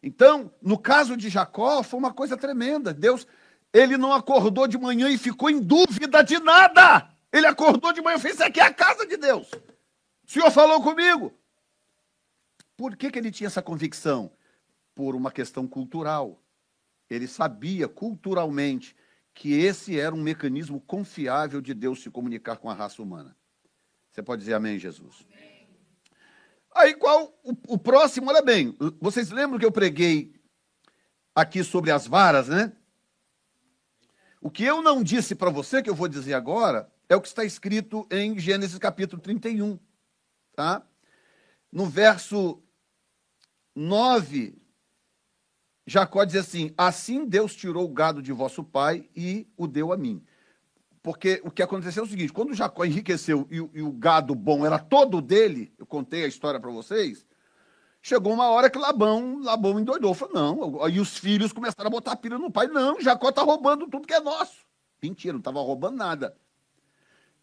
Então, 0.02 0.54
no 0.62 0.78
caso 0.78 1.16
de 1.16 1.30
Jacó, 1.30 1.82
foi 1.82 1.98
uma 1.98 2.14
coisa 2.14 2.36
tremenda. 2.36 2.94
Deus, 2.94 3.26
ele 3.72 3.98
não 3.98 4.12
acordou 4.12 4.68
de 4.68 4.78
manhã 4.78 5.10
e 5.10 5.18
ficou 5.18 5.50
em 5.50 5.62
dúvida 5.62 6.22
de 6.22 6.38
nada. 6.40 7.10
Ele 7.32 7.48
acordou 7.48 7.94
de 7.94 8.02
manhã 8.02 8.18
e 8.18 8.20
fez: 8.20 8.36
Isso 8.36 8.44
aqui 8.44 8.60
é 8.60 8.64
a 8.64 8.74
casa 8.74 9.08
de 9.08 9.16
Deus. 9.16 9.50
O 10.28 10.32
Senhor 10.32 10.52
falou 10.52 10.84
comigo. 10.84 11.34
Por 12.76 12.98
que, 12.98 13.10
que 13.10 13.18
ele 13.18 13.32
tinha 13.32 13.48
essa 13.48 13.62
convicção? 13.62 14.32
Por 14.94 15.16
uma 15.16 15.32
questão 15.32 15.66
cultural. 15.66 16.44
Ele 17.10 17.28
sabia 17.28 17.88
culturalmente 17.88 18.96
que 19.34 19.54
esse 19.54 20.00
era 20.00 20.14
um 20.14 20.22
mecanismo 20.22 20.80
confiável 20.80 21.62
de 21.62 21.74
Deus 21.74 22.02
se 22.02 22.10
comunicar 22.10 22.58
com 22.58 22.70
a 22.70 22.74
raça 22.74 23.02
humana. 23.02 23.36
Você 24.12 24.22
pode 24.22 24.42
dizer 24.42 24.54
amém, 24.54 24.78
Jesus? 24.78 25.26
Aí 26.76 26.94
qual 26.94 27.34
o, 27.44 27.56
o, 27.74 27.78
próximo, 27.78 28.30
olha 28.30 28.42
bem, 28.42 28.76
vocês 29.00 29.32
lembram 29.32 29.60
que 29.60 29.66
eu 29.66 29.72
preguei 29.72 30.34
aqui 31.36 31.64
sobre 31.64 31.92
as 31.92 32.08
varas, 32.08 32.48
né? 32.48 32.72
O 34.42 34.50
que 34.50 34.64
eu 34.64 34.82
não 34.82 35.04
disse 35.04 35.36
para 35.36 35.50
você, 35.50 35.82
que 35.82 35.90
eu 35.90 35.96
vou 35.96 36.08
dizer 36.08 36.34
agora, 36.34 36.92
é 37.08 37.16
o 37.16 37.22
que 37.22 37.28
está 37.28 37.44
escrito 37.44 38.08
em 38.12 38.38
Gênesis 38.38 38.78
capítulo 38.78 39.22
31, 39.22 39.80
tá? 40.56 40.86
No 41.72 41.86
verso 41.86 42.62
9 43.76 44.63
Jacó 45.86 46.24
diz 46.24 46.36
assim: 46.36 46.74
Assim 46.78 47.26
Deus 47.26 47.56
tirou 47.56 47.86
o 47.86 47.94
gado 47.94 48.22
de 48.22 48.32
vosso 48.32 48.64
pai 48.64 49.10
e 49.16 49.48
o 49.58 49.68
deu 49.68 49.92
a 49.92 49.98
mim. 49.98 50.24
Porque 51.02 51.42
o 51.44 51.52
que 51.52 51.62
aconteceu 51.62 52.04
é 52.04 52.06
o 52.06 52.10
seguinte: 52.10 52.32
quando 52.32 52.54
Jacó 52.54 52.86
enriqueceu 52.86 53.48
e, 53.52 53.58
e 53.58 53.82
o 53.82 53.92
gado 53.92 54.34
bom 54.34 54.66
era 54.66 54.80
todo 54.80 55.22
dele, 55.22 55.74
eu 55.78 55.86
contei 55.86 56.24
a 56.24 56.28
história 56.28 56.60
para 56.60 56.72
vocês. 56.72 57.26
Chegou 58.02 58.34
uma 58.34 58.50
hora 58.50 58.70
que 58.70 58.78
Labão, 58.78 59.40
Labão 59.42 59.80
endoidou, 59.80 60.14
falou: 60.14 60.34
não. 60.34 60.84
Aí 60.84 61.00
os 61.00 61.18
filhos 61.18 61.52
começaram 61.52 61.88
a 61.88 61.92
botar 61.92 62.16
pilha 62.16 62.38
no 62.38 62.52
pai: 62.52 62.68
não, 62.68 63.02
Jacó 63.02 63.30
está 63.30 63.44
roubando 63.44 63.88
tudo 63.88 64.08
que 64.08 64.14
é 64.14 64.20
nosso. 64.22 64.64
Mentira, 65.02 65.34
não 65.34 65.40
estava 65.40 65.60
roubando 65.60 65.98
nada. 65.98 66.36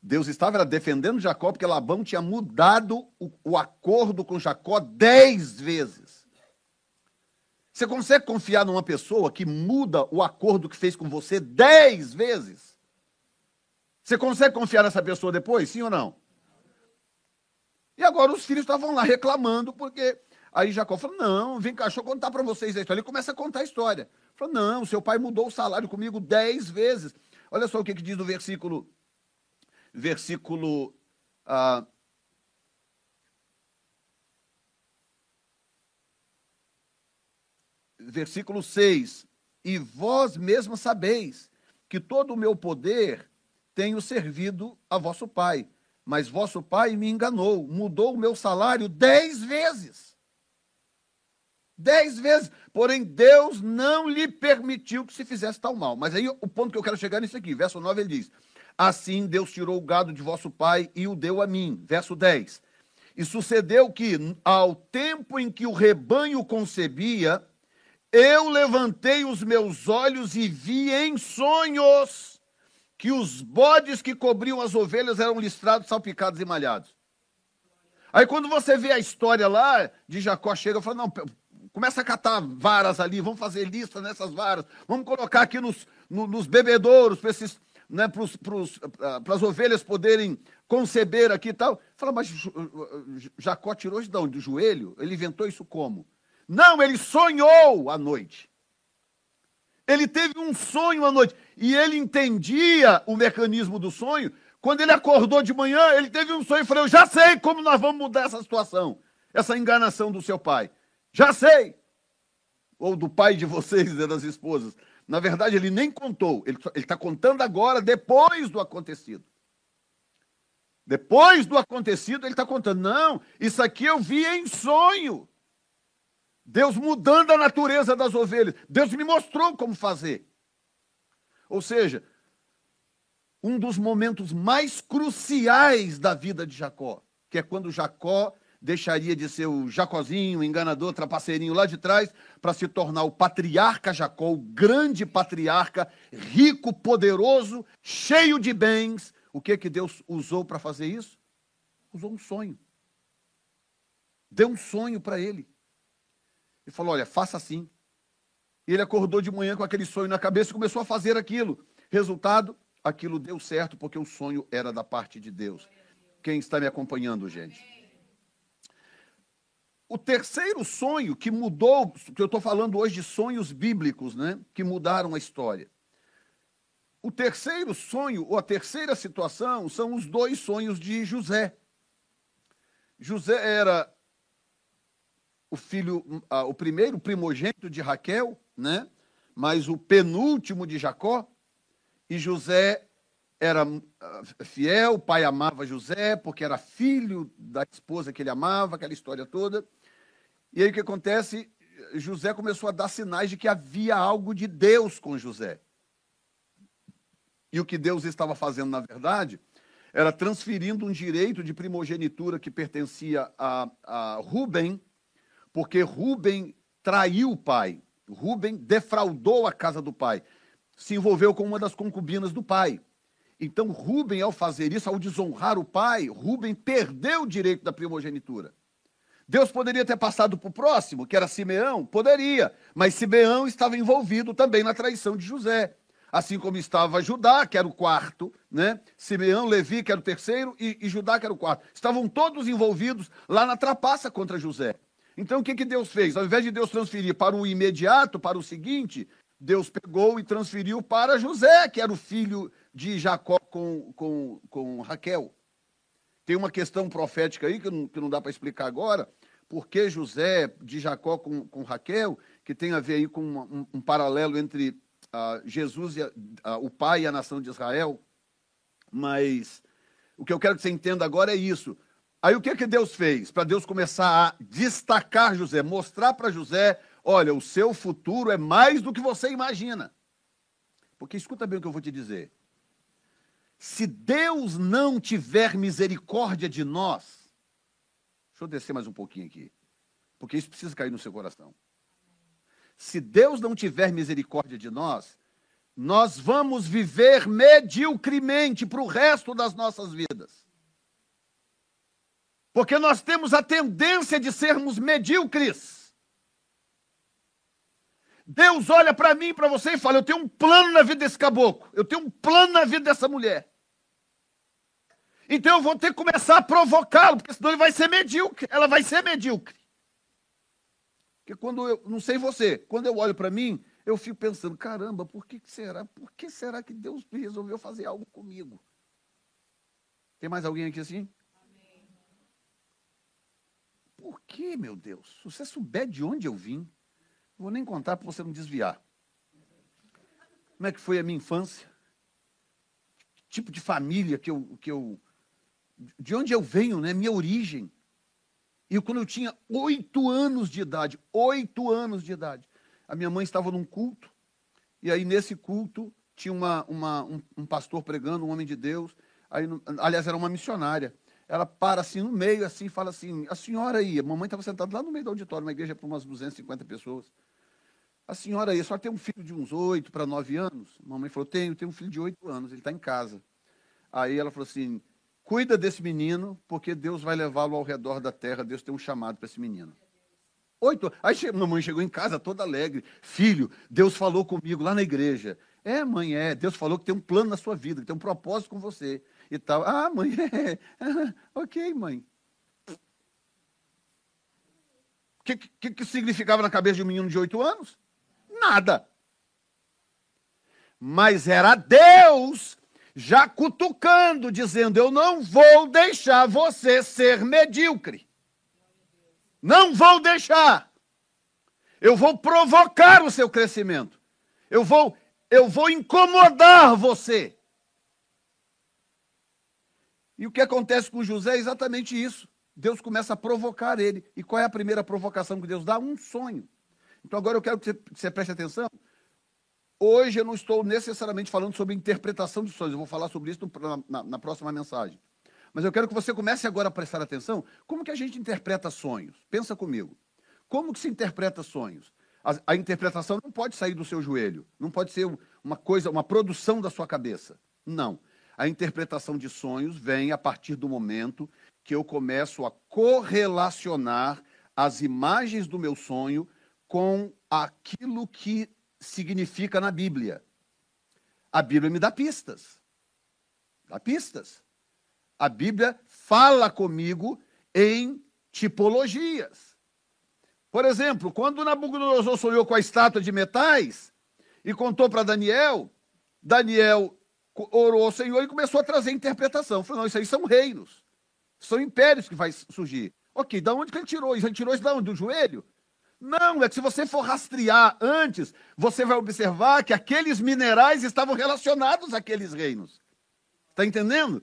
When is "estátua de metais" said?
472.59-473.93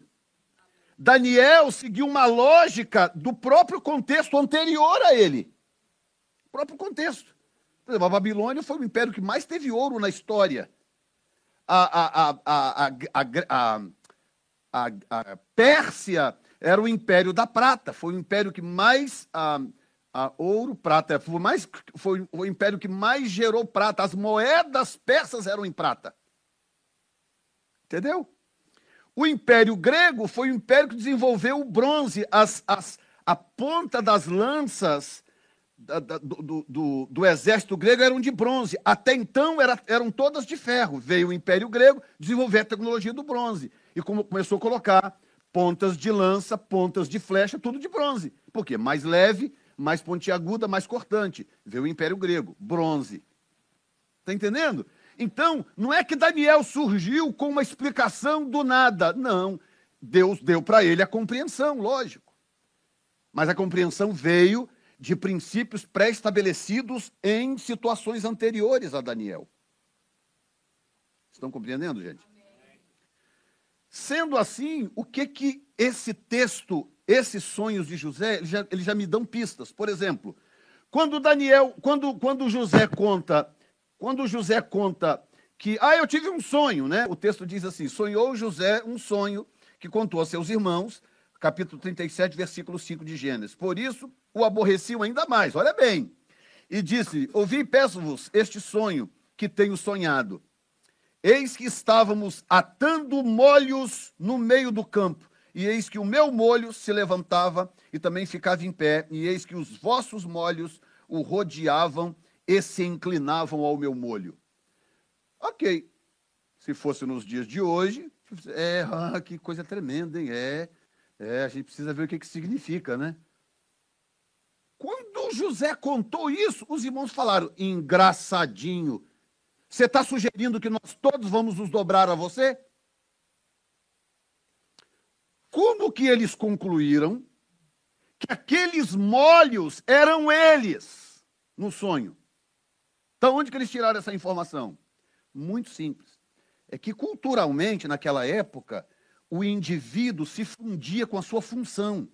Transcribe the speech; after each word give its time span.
Daniel 0.98 1.72
seguiu 1.72 2.08
uma 2.08 2.26
lógica 2.26 3.12
do 3.14 3.32
próprio 3.32 3.80
contexto 3.80 4.36
anterior 4.38 5.00
a 5.04 5.14
ele. 5.14 5.54
O 6.48 6.50
próprio 6.50 6.78
contexto. 6.78 7.36
Por 7.86 7.92
exemplo, 7.92 8.08
a 8.08 8.10
Babilônia 8.10 8.64
foi 8.64 8.80
o 8.80 8.84
império 8.84 9.14
que 9.14 9.22
mais 9.22 9.46
teve 9.46 9.72
ouro 9.72 10.00
na 10.00 10.10
história. 10.10 10.70
A, 11.68 12.30
a, 12.30 12.40
a, 12.46 12.92
a, 14.72 14.88
a 15.10 15.38
Pérsia 15.56 16.38
era 16.60 16.82
o 16.82 16.88
império 16.88 17.34
da 17.34 17.46
prata, 17.46 17.92
foi 17.92 18.14
o 18.14 18.20
império 18.20 18.52
que 18.52 18.62
mais 18.62 19.28
a 20.18 20.32
ouro, 20.36 20.74
prata. 20.74 21.20
Foi, 21.20 21.40
mais, 21.40 21.70
foi 21.96 22.28
o 22.32 22.44
império 22.44 22.80
que 22.80 22.88
mais 22.88 23.30
gerou 23.30 23.64
prata. 23.64 24.02
As 24.02 24.16
moedas 24.16 24.96
persas 24.96 25.46
eram 25.46 25.64
em 25.64 25.72
prata. 25.72 26.16
Entendeu? 27.86 28.28
O 29.16 29.28
império 29.28 29.76
grego 29.76 30.28
foi 30.28 30.50
o 30.52 30.56
império 30.56 30.90
que 30.90 30.96
desenvolveu 30.96 31.60
o 31.60 31.66
bronze. 31.66 32.28
As, 32.32 32.64
as, 32.68 32.98
a 33.26 33.36
ponta 33.36 34.02
das 34.02 34.26
lanças 34.26 35.24
da, 35.78 36.00
da, 36.00 36.18
do, 36.18 36.66
do, 36.68 37.08
do, 37.10 37.26
exército 37.26 37.78
grego 37.78 38.02
eram 38.02 38.20
de 38.20 38.32
bronze. 38.32 38.78
Até 38.84 39.14
então 39.14 39.62
era, 39.62 39.80
eram 39.88 40.10
todas 40.10 40.46
de 40.46 40.58
ferro. 40.58 41.00
Veio 41.00 41.30
o 41.30 41.34
império 41.34 41.70
grego 41.70 42.02
desenvolver 42.20 42.60
a 42.60 42.66
tecnologia 42.66 43.14
do 43.14 43.24
bronze. 43.24 43.72
E 43.96 44.02
como 44.02 44.24
começou 44.24 44.58
a 44.58 44.62
colocar 44.62 45.20
pontas 45.54 45.98
de 45.98 46.12
lança, 46.12 46.58
pontas 46.58 47.08
de 47.08 47.20
flecha, 47.20 47.60
tudo 47.60 47.80
de 47.80 47.88
bronze. 47.88 48.34
Por 48.52 48.66
quê? 48.66 48.78
Mais 48.78 49.04
leve 49.04 49.54
mais 49.78 50.02
pontiaguda, 50.02 50.68
mais 50.68 50.88
cortante. 50.88 51.48
Veio 51.64 51.84
o 51.84 51.88
Império 51.88 52.18
Grego, 52.18 52.56
bronze. 52.60 53.24
Está 54.20 54.34
entendendo? 54.34 54.86
Então, 55.20 55.64
não 55.78 55.94
é 55.94 56.04
que 56.04 56.16
Daniel 56.16 56.64
surgiu 56.64 57.32
com 57.32 57.50
uma 57.50 57.62
explicação 57.62 58.50
do 58.50 58.64
nada. 58.64 59.14
Não. 59.14 59.60
Deus 60.02 60.42
deu 60.42 60.62
para 60.62 60.84
ele 60.84 61.02
a 61.02 61.08
compreensão, 61.08 61.80
lógico. 61.80 62.34
Mas 63.32 63.48
a 63.48 63.56
compreensão 63.56 64.12
veio 64.12 64.68
de 65.00 65.16
princípios 65.16 65.86
pré-estabelecidos 65.86 67.12
em 67.24 67.58
situações 67.58 68.26
anteriores 68.26 68.94
a 68.94 69.02
Daniel. 69.02 69.48
Estão 71.32 71.52
compreendendo, 71.52 72.02
gente? 72.02 72.26
Sendo 73.90 74.38
assim, 74.38 74.92
o 74.96 75.06
que 75.06 75.28
que 75.28 75.68
esse 75.78 76.14
texto 76.14 76.92
esses 77.08 77.44
sonhos 77.44 77.88
de 77.88 77.96
José, 77.96 78.36
eles 78.36 78.50
já, 78.50 78.68
eles 78.70 78.86
já 78.86 78.94
me 78.94 79.08
dão 79.08 79.26
pistas. 79.26 79.72
Por 79.72 79.88
exemplo, 79.88 80.36
quando 80.92 81.20
Daniel, 81.20 81.74
quando, 81.82 82.14
quando 82.16 82.50
José 82.50 82.86
conta, 82.86 83.50
quando 83.98 84.28
José 84.28 84.62
conta 84.62 85.24
que, 85.58 85.78
ah, 85.82 85.96
eu 85.96 86.06
tive 86.06 86.30
um 86.30 86.42
sonho, 86.42 86.88
né? 86.88 87.08
O 87.10 87.16
texto 87.16 87.46
diz 87.46 87.64
assim: 87.64 87.88
sonhou 87.88 88.36
José 88.36 88.84
um 88.86 88.98
sonho 88.98 89.48
que 89.80 89.88
contou 89.88 90.20
a 90.20 90.26
seus 90.26 90.50
irmãos, 90.50 91.02
capítulo 91.40 91.82
37, 91.82 92.36
versículo 92.36 92.78
5 92.78 93.06
de 93.06 93.16
Gênesis. 93.16 93.56
Por 93.56 93.78
isso 93.80 94.12
o 94.34 94.44
aborreciam 94.44 95.02
ainda 95.02 95.26
mais. 95.26 95.56
Olha 95.56 95.74
bem. 95.74 96.12
E 96.70 96.82
disse: 96.82 97.30
Ouvi 97.34 97.64
peço-vos 97.64 98.30
este 98.34 98.60
sonho 98.60 99.10
que 99.36 99.48
tenho 99.48 99.78
sonhado. 99.78 100.42
Eis 101.24 101.58
que 101.58 101.66
estávamos 101.66 102.44
atando 102.50 103.24
molhos 103.24 104.14
no 104.20 104.38
meio 104.38 104.72
do 104.72 104.86
campo 104.86 105.30
e 105.58 105.66
eis 105.66 105.90
que 105.90 105.98
o 105.98 106.06
meu 106.06 106.32
molho 106.32 106.72
se 106.72 106.94
levantava 106.94 107.74
e 107.92 107.98
também 107.98 108.28
ficava 108.28 108.64
em 108.64 108.72
pé, 108.72 109.08
e 109.10 109.26
eis 109.26 109.44
que 109.44 109.56
os 109.56 109.76
vossos 109.76 110.24
molhos 110.24 110.80
o 111.08 111.22
rodeavam 111.22 112.16
e 112.48 112.62
se 112.62 112.84
inclinavam 112.84 113.62
ao 113.62 113.76
meu 113.76 113.96
molho. 113.96 114.38
Ok. 115.40 115.90
Se 116.60 116.76
fosse 116.76 117.08
nos 117.08 117.26
dias 117.26 117.48
de 117.48 117.60
hoje, 117.60 118.12
é, 118.50 118.86
ah, 118.88 119.20
que 119.26 119.40
coisa 119.40 119.64
tremenda, 119.64 120.22
hein? 120.22 120.30
É, 120.30 120.70
é, 121.20 121.44
a 121.44 121.48
gente 121.48 121.66
precisa 121.66 121.94
ver 121.94 122.04
o 122.04 122.08
que, 122.08 122.20
que 122.20 122.28
significa, 122.28 122.98
né? 122.98 123.16
Quando 124.78 125.34
José 125.34 125.76
contou 125.76 126.30
isso, 126.30 126.66
os 126.70 126.84
irmãos 126.86 127.12
falaram, 127.12 127.52
engraçadinho. 127.58 129.06
Você 129.70 129.86
está 129.86 130.04
sugerindo 130.04 130.60
que 130.60 130.70
nós 130.70 130.96
todos 131.02 131.30
vamos 131.30 131.58
nos 131.58 131.70
dobrar 131.70 132.10
a 132.10 132.16
você? 132.16 132.58
Como 135.50 135.92
que 135.92 136.08
eles 136.08 136.36
concluíram 136.36 137.26
que 138.20 138.28
aqueles 138.32 138.96
molhos 138.96 139.82
eram 139.88 140.32
eles 140.32 141.26
no 141.56 141.72
sonho? 141.72 142.16
Então, 143.18 143.36
onde 143.36 143.50
que 143.50 143.58
eles 143.58 143.72
tiraram 143.72 144.00
essa 144.00 144.14
informação? 144.14 144.78
Muito 145.34 145.72
simples. 145.72 146.20
É 146.70 146.78
que 146.78 146.94
culturalmente, 146.94 147.88
naquela 147.88 148.26
época, 148.26 148.88
o 149.30 149.44
indivíduo 149.44 150.26
se 150.26 150.46
fundia 150.46 151.06
com 151.06 151.18
a 151.18 151.22
sua 151.22 151.42
função. 151.42 152.08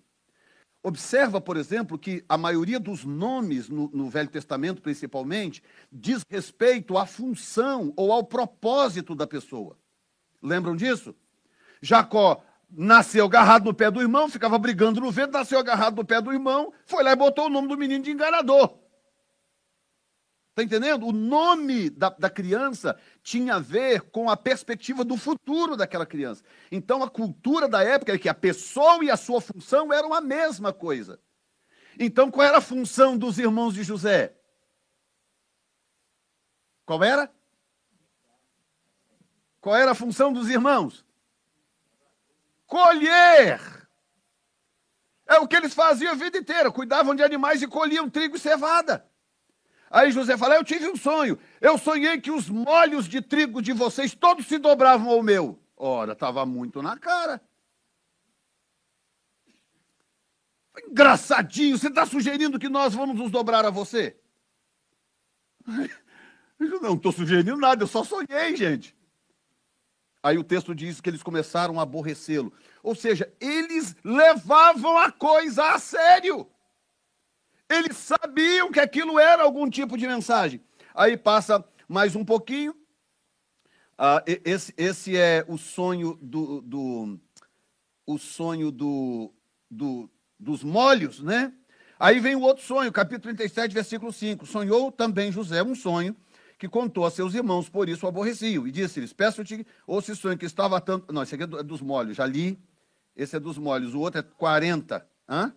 Observa, 0.82 1.40
por 1.40 1.56
exemplo, 1.56 1.98
que 1.98 2.22
a 2.28 2.36
maioria 2.36 2.78
dos 2.78 3.04
nomes 3.04 3.70
no, 3.70 3.88
no, 3.88 4.10
Velho 4.10 4.28
Testamento, 4.28 4.82
principalmente, 4.82 5.62
diz 5.90 6.22
respeito 6.28 6.98
à 6.98 7.06
função 7.06 7.92
ou 7.96 8.12
ao 8.12 8.22
propósito 8.22 9.14
da 9.14 9.26
pessoa. 9.26 9.78
Lembram 10.42 10.76
disso? 10.76 11.14
Jacó 11.80 12.44
nasceu 12.70 13.24
agarrado 13.24 13.64
no 13.64 13.72
pé 13.72 13.90
do 13.90 14.00
irmão, 14.00 14.28
ficava 14.28 14.58
brigando 14.58 15.00
no 15.00 15.10
vento, 15.10 15.32
nasceu 15.32 15.58
agarrado 15.58 15.96
no 15.96 16.04
pé 16.04 16.20
do 16.20 16.32
irmão, 16.32 16.70
foi 16.84 17.02
lá 17.02 17.12
e 17.12 17.16
botou 17.16 17.46
o 17.46 17.50
nome 17.50 17.68
do 17.68 17.78
menino 17.78 18.04
de 18.04 18.10
enganador. 18.10 18.83
Está 20.54 20.62
entendendo? 20.62 21.06
O 21.06 21.12
nome 21.12 21.90
da, 21.90 22.10
da, 22.10 22.30
criança 22.30 22.96
tinha 23.24 23.56
a 23.56 23.58
ver 23.58 24.02
com 24.02 24.30
a 24.30 24.36
perspectiva 24.36 25.04
do 25.04 25.16
futuro 25.16 25.76
daquela 25.76 26.06
criança. 26.06 26.44
Então, 26.70 27.02
a 27.02 27.10
cultura 27.10 27.68
da 27.68 27.82
época 27.82 28.12
era 28.12 28.18
que 28.20 28.28
a 28.28 28.34
pessoa 28.34 29.04
e 29.04 29.10
a 29.10 29.16
sua 29.16 29.40
função 29.40 29.92
eram 29.92 30.14
a 30.14 30.20
mesma 30.20 30.72
coisa. 30.72 31.18
Então, 31.98 32.30
qual 32.30 32.46
era 32.46 32.58
a 32.58 32.60
função 32.60 33.18
dos 33.18 33.36
irmãos 33.36 33.74
de 33.74 33.82
José? 33.82 34.36
Qual 36.86 37.02
era? 37.02 37.28
Qual 39.60 39.74
era 39.74 39.90
a 39.90 39.94
função 39.94 40.32
dos 40.32 40.48
irmãos? 40.48 41.04
colher. 42.74 43.60
É 45.26 45.38
o 45.38 45.46
que 45.46 45.56
eles 45.56 45.72
faziam 45.72 46.12
a 46.12 46.16
vida 46.16 46.36
inteira, 46.36 46.72
cuidavam 46.72 47.14
de 47.14 47.22
animais 47.22 47.62
e 47.62 47.68
colhiam 47.68 48.10
trigo 48.10 48.36
e 48.36 48.40
cevada. 48.40 49.08
Aí 49.90 50.10
José 50.10 50.36
fala: 50.36 50.56
Eu 50.56 50.64
tive 50.64 50.88
um 50.88 50.96
sonho. 50.96 51.38
Eu 51.60 51.78
sonhei 51.78 52.20
que 52.20 52.30
os 52.30 52.48
molhos 52.48 53.08
de 53.08 53.20
trigo 53.20 53.62
de 53.62 53.72
vocês 53.72 54.14
todos 54.14 54.46
se 54.46 54.58
dobravam 54.58 55.10
ao 55.10 55.22
meu. 55.22 55.58
Ora, 55.76 56.12
estava 56.12 56.44
muito 56.44 56.82
na 56.82 56.98
cara. 56.98 57.40
Engraçadinho, 60.88 61.78
você 61.78 61.88
está 61.88 62.04
sugerindo 62.04 62.58
que 62.58 62.68
nós 62.68 62.94
vamos 62.94 63.16
nos 63.16 63.30
dobrar 63.30 63.64
a 63.64 63.70
você? 63.70 64.16
Eu 66.58 66.80
não 66.80 66.94
estou 66.94 67.12
sugerindo 67.12 67.56
nada, 67.56 67.82
eu 67.82 67.86
só 67.86 68.04
sonhei, 68.04 68.56
gente. 68.56 68.96
Aí 70.22 70.38
o 70.38 70.44
texto 70.44 70.74
diz 70.74 71.00
que 71.00 71.10
eles 71.10 71.22
começaram 71.22 71.78
a 71.78 71.82
aborrecê-lo. 71.82 72.52
Ou 72.82 72.94
seja, 72.94 73.30
eles 73.38 73.94
levavam 74.02 74.96
a 74.96 75.12
coisa 75.12 75.74
a 75.74 75.78
sério. 75.78 76.48
Eles 77.74 77.96
sabiam 77.96 78.70
que 78.70 78.78
aquilo 78.78 79.18
era 79.18 79.42
algum 79.42 79.68
tipo 79.68 79.98
de 79.98 80.06
mensagem. 80.06 80.60
Aí 80.94 81.16
passa 81.16 81.64
mais 81.88 82.14
um 82.14 82.24
pouquinho. 82.24 82.74
Ah, 83.98 84.22
esse, 84.26 84.72
esse 84.76 85.16
é 85.16 85.44
o 85.48 85.58
sonho 85.58 86.18
do, 86.22 86.60
do 86.62 87.20
o 88.06 88.18
sonho 88.18 88.70
do, 88.70 89.32
do, 89.70 90.10
dos 90.38 90.62
molhos, 90.62 91.20
né? 91.20 91.52
Aí 91.98 92.20
vem 92.20 92.36
o 92.36 92.40
outro 92.40 92.64
sonho, 92.64 92.92
capítulo 92.92 93.34
37, 93.34 93.72
versículo 93.72 94.12
5. 94.12 94.46
Sonhou 94.46 94.92
também 94.92 95.32
José 95.32 95.62
um 95.62 95.74
sonho 95.74 96.14
que 96.58 96.68
contou 96.68 97.04
a 97.04 97.10
seus 97.10 97.34
irmãos, 97.34 97.68
por 97.68 97.88
isso 97.88 98.06
o 98.06 98.08
aborreciam. 98.08 98.66
E 98.66 98.70
disse-lhes: 98.70 99.12
Peço-te, 99.12 99.66
ou 99.86 100.00
se 100.00 100.14
sonho 100.14 100.38
que 100.38 100.46
estava 100.46 100.80
tanto. 100.80 101.12
Não, 101.12 101.22
esse 101.22 101.34
aqui 101.34 101.44
é, 101.44 101.60
é 101.60 101.62
dos 101.62 101.80
molhos, 101.80 102.16
já 102.16 102.26
li. 102.26 102.58
Esse 103.16 103.36
é 103.36 103.40
dos 103.40 103.58
molhos, 103.58 103.94
o 103.94 104.00
outro 104.00 104.20
é 104.20 104.22
40. 104.22 105.06
Hã? 105.28 105.54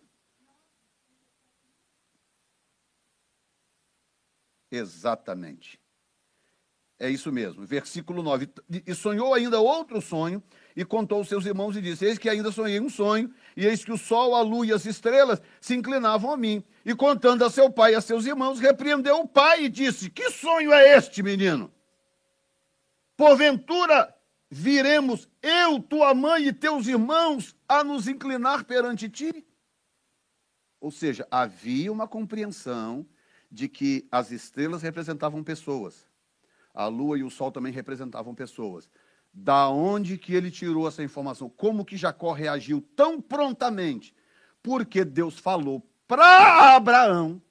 Exatamente. 4.71 5.79
É 6.99 7.09
isso 7.09 7.31
mesmo. 7.31 7.65
Versículo 7.65 8.23
9. 8.23 8.49
E 8.85 8.93
sonhou 8.95 9.33
ainda 9.33 9.59
outro 9.59 10.01
sonho, 10.01 10.41
e 10.75 10.83
contou 10.83 11.19
aos 11.19 11.29
seus 11.29 11.45
irmãos 11.45 11.75
e 11.75 11.81
disse: 11.81 12.05
Eis 12.05 12.17
que 12.17 12.27
ainda 12.27 12.51
sonhei 12.51 12.79
um 12.79 12.89
sonho, 12.89 13.33
e 13.55 13.65
eis 13.65 13.85
que 13.85 13.91
o 13.91 13.97
sol, 13.97 14.35
a 14.35 14.41
lua 14.41 14.65
e 14.65 14.73
as 14.73 14.85
estrelas 14.85 15.41
se 15.61 15.75
inclinavam 15.75 16.31
a 16.31 16.37
mim. 16.37 16.63
E 16.83 16.95
contando 16.95 17.45
a 17.45 17.49
seu 17.49 17.71
pai 17.71 17.93
e 17.93 17.95
a 17.95 18.01
seus 18.01 18.25
irmãos, 18.25 18.59
repreendeu 18.59 19.19
o 19.19 19.27
pai 19.27 19.65
e 19.65 19.69
disse: 19.69 20.09
Que 20.09 20.31
sonho 20.31 20.73
é 20.73 20.97
este, 20.97 21.21
menino? 21.21 21.71
Porventura 23.15 24.13
viremos 24.49 25.29
eu, 25.41 25.79
tua 25.79 26.15
mãe 26.15 26.47
e 26.47 26.53
teus 26.53 26.87
irmãos 26.87 27.55
a 27.67 27.83
nos 27.83 28.07
inclinar 28.07 28.63
perante 28.63 29.07
ti? 29.07 29.45
Ou 30.79 30.89
seja, 30.89 31.27
havia 31.29 31.91
uma 31.91 32.07
compreensão 32.07 33.05
de 33.49 33.67
que 33.67 34.07
as 34.11 34.31
estrelas 34.31 34.81
representavam 34.81 35.43
pessoas 35.43 36.07
a 36.77 36.85
lua 36.85 37.17
e 37.17 37.23
o 37.23 37.31
sol 37.31 37.51
também 37.51 37.73
representavam 37.73 38.35
pessoas. 38.35 38.87
Da 39.33 39.67
onde 39.67 40.15
que 40.15 40.35
ele 40.35 40.51
tirou 40.51 40.87
essa 40.87 41.03
informação? 41.03 41.49
Como 41.49 41.83
que 41.83 41.97
Jacó 41.97 42.31
reagiu 42.33 42.81
tão 42.95 43.19
prontamente? 43.19 44.15
Porque 44.61 45.03
Deus 45.03 45.39
falou 45.39 45.83
para 46.07 46.75
Abraão, 46.75 47.41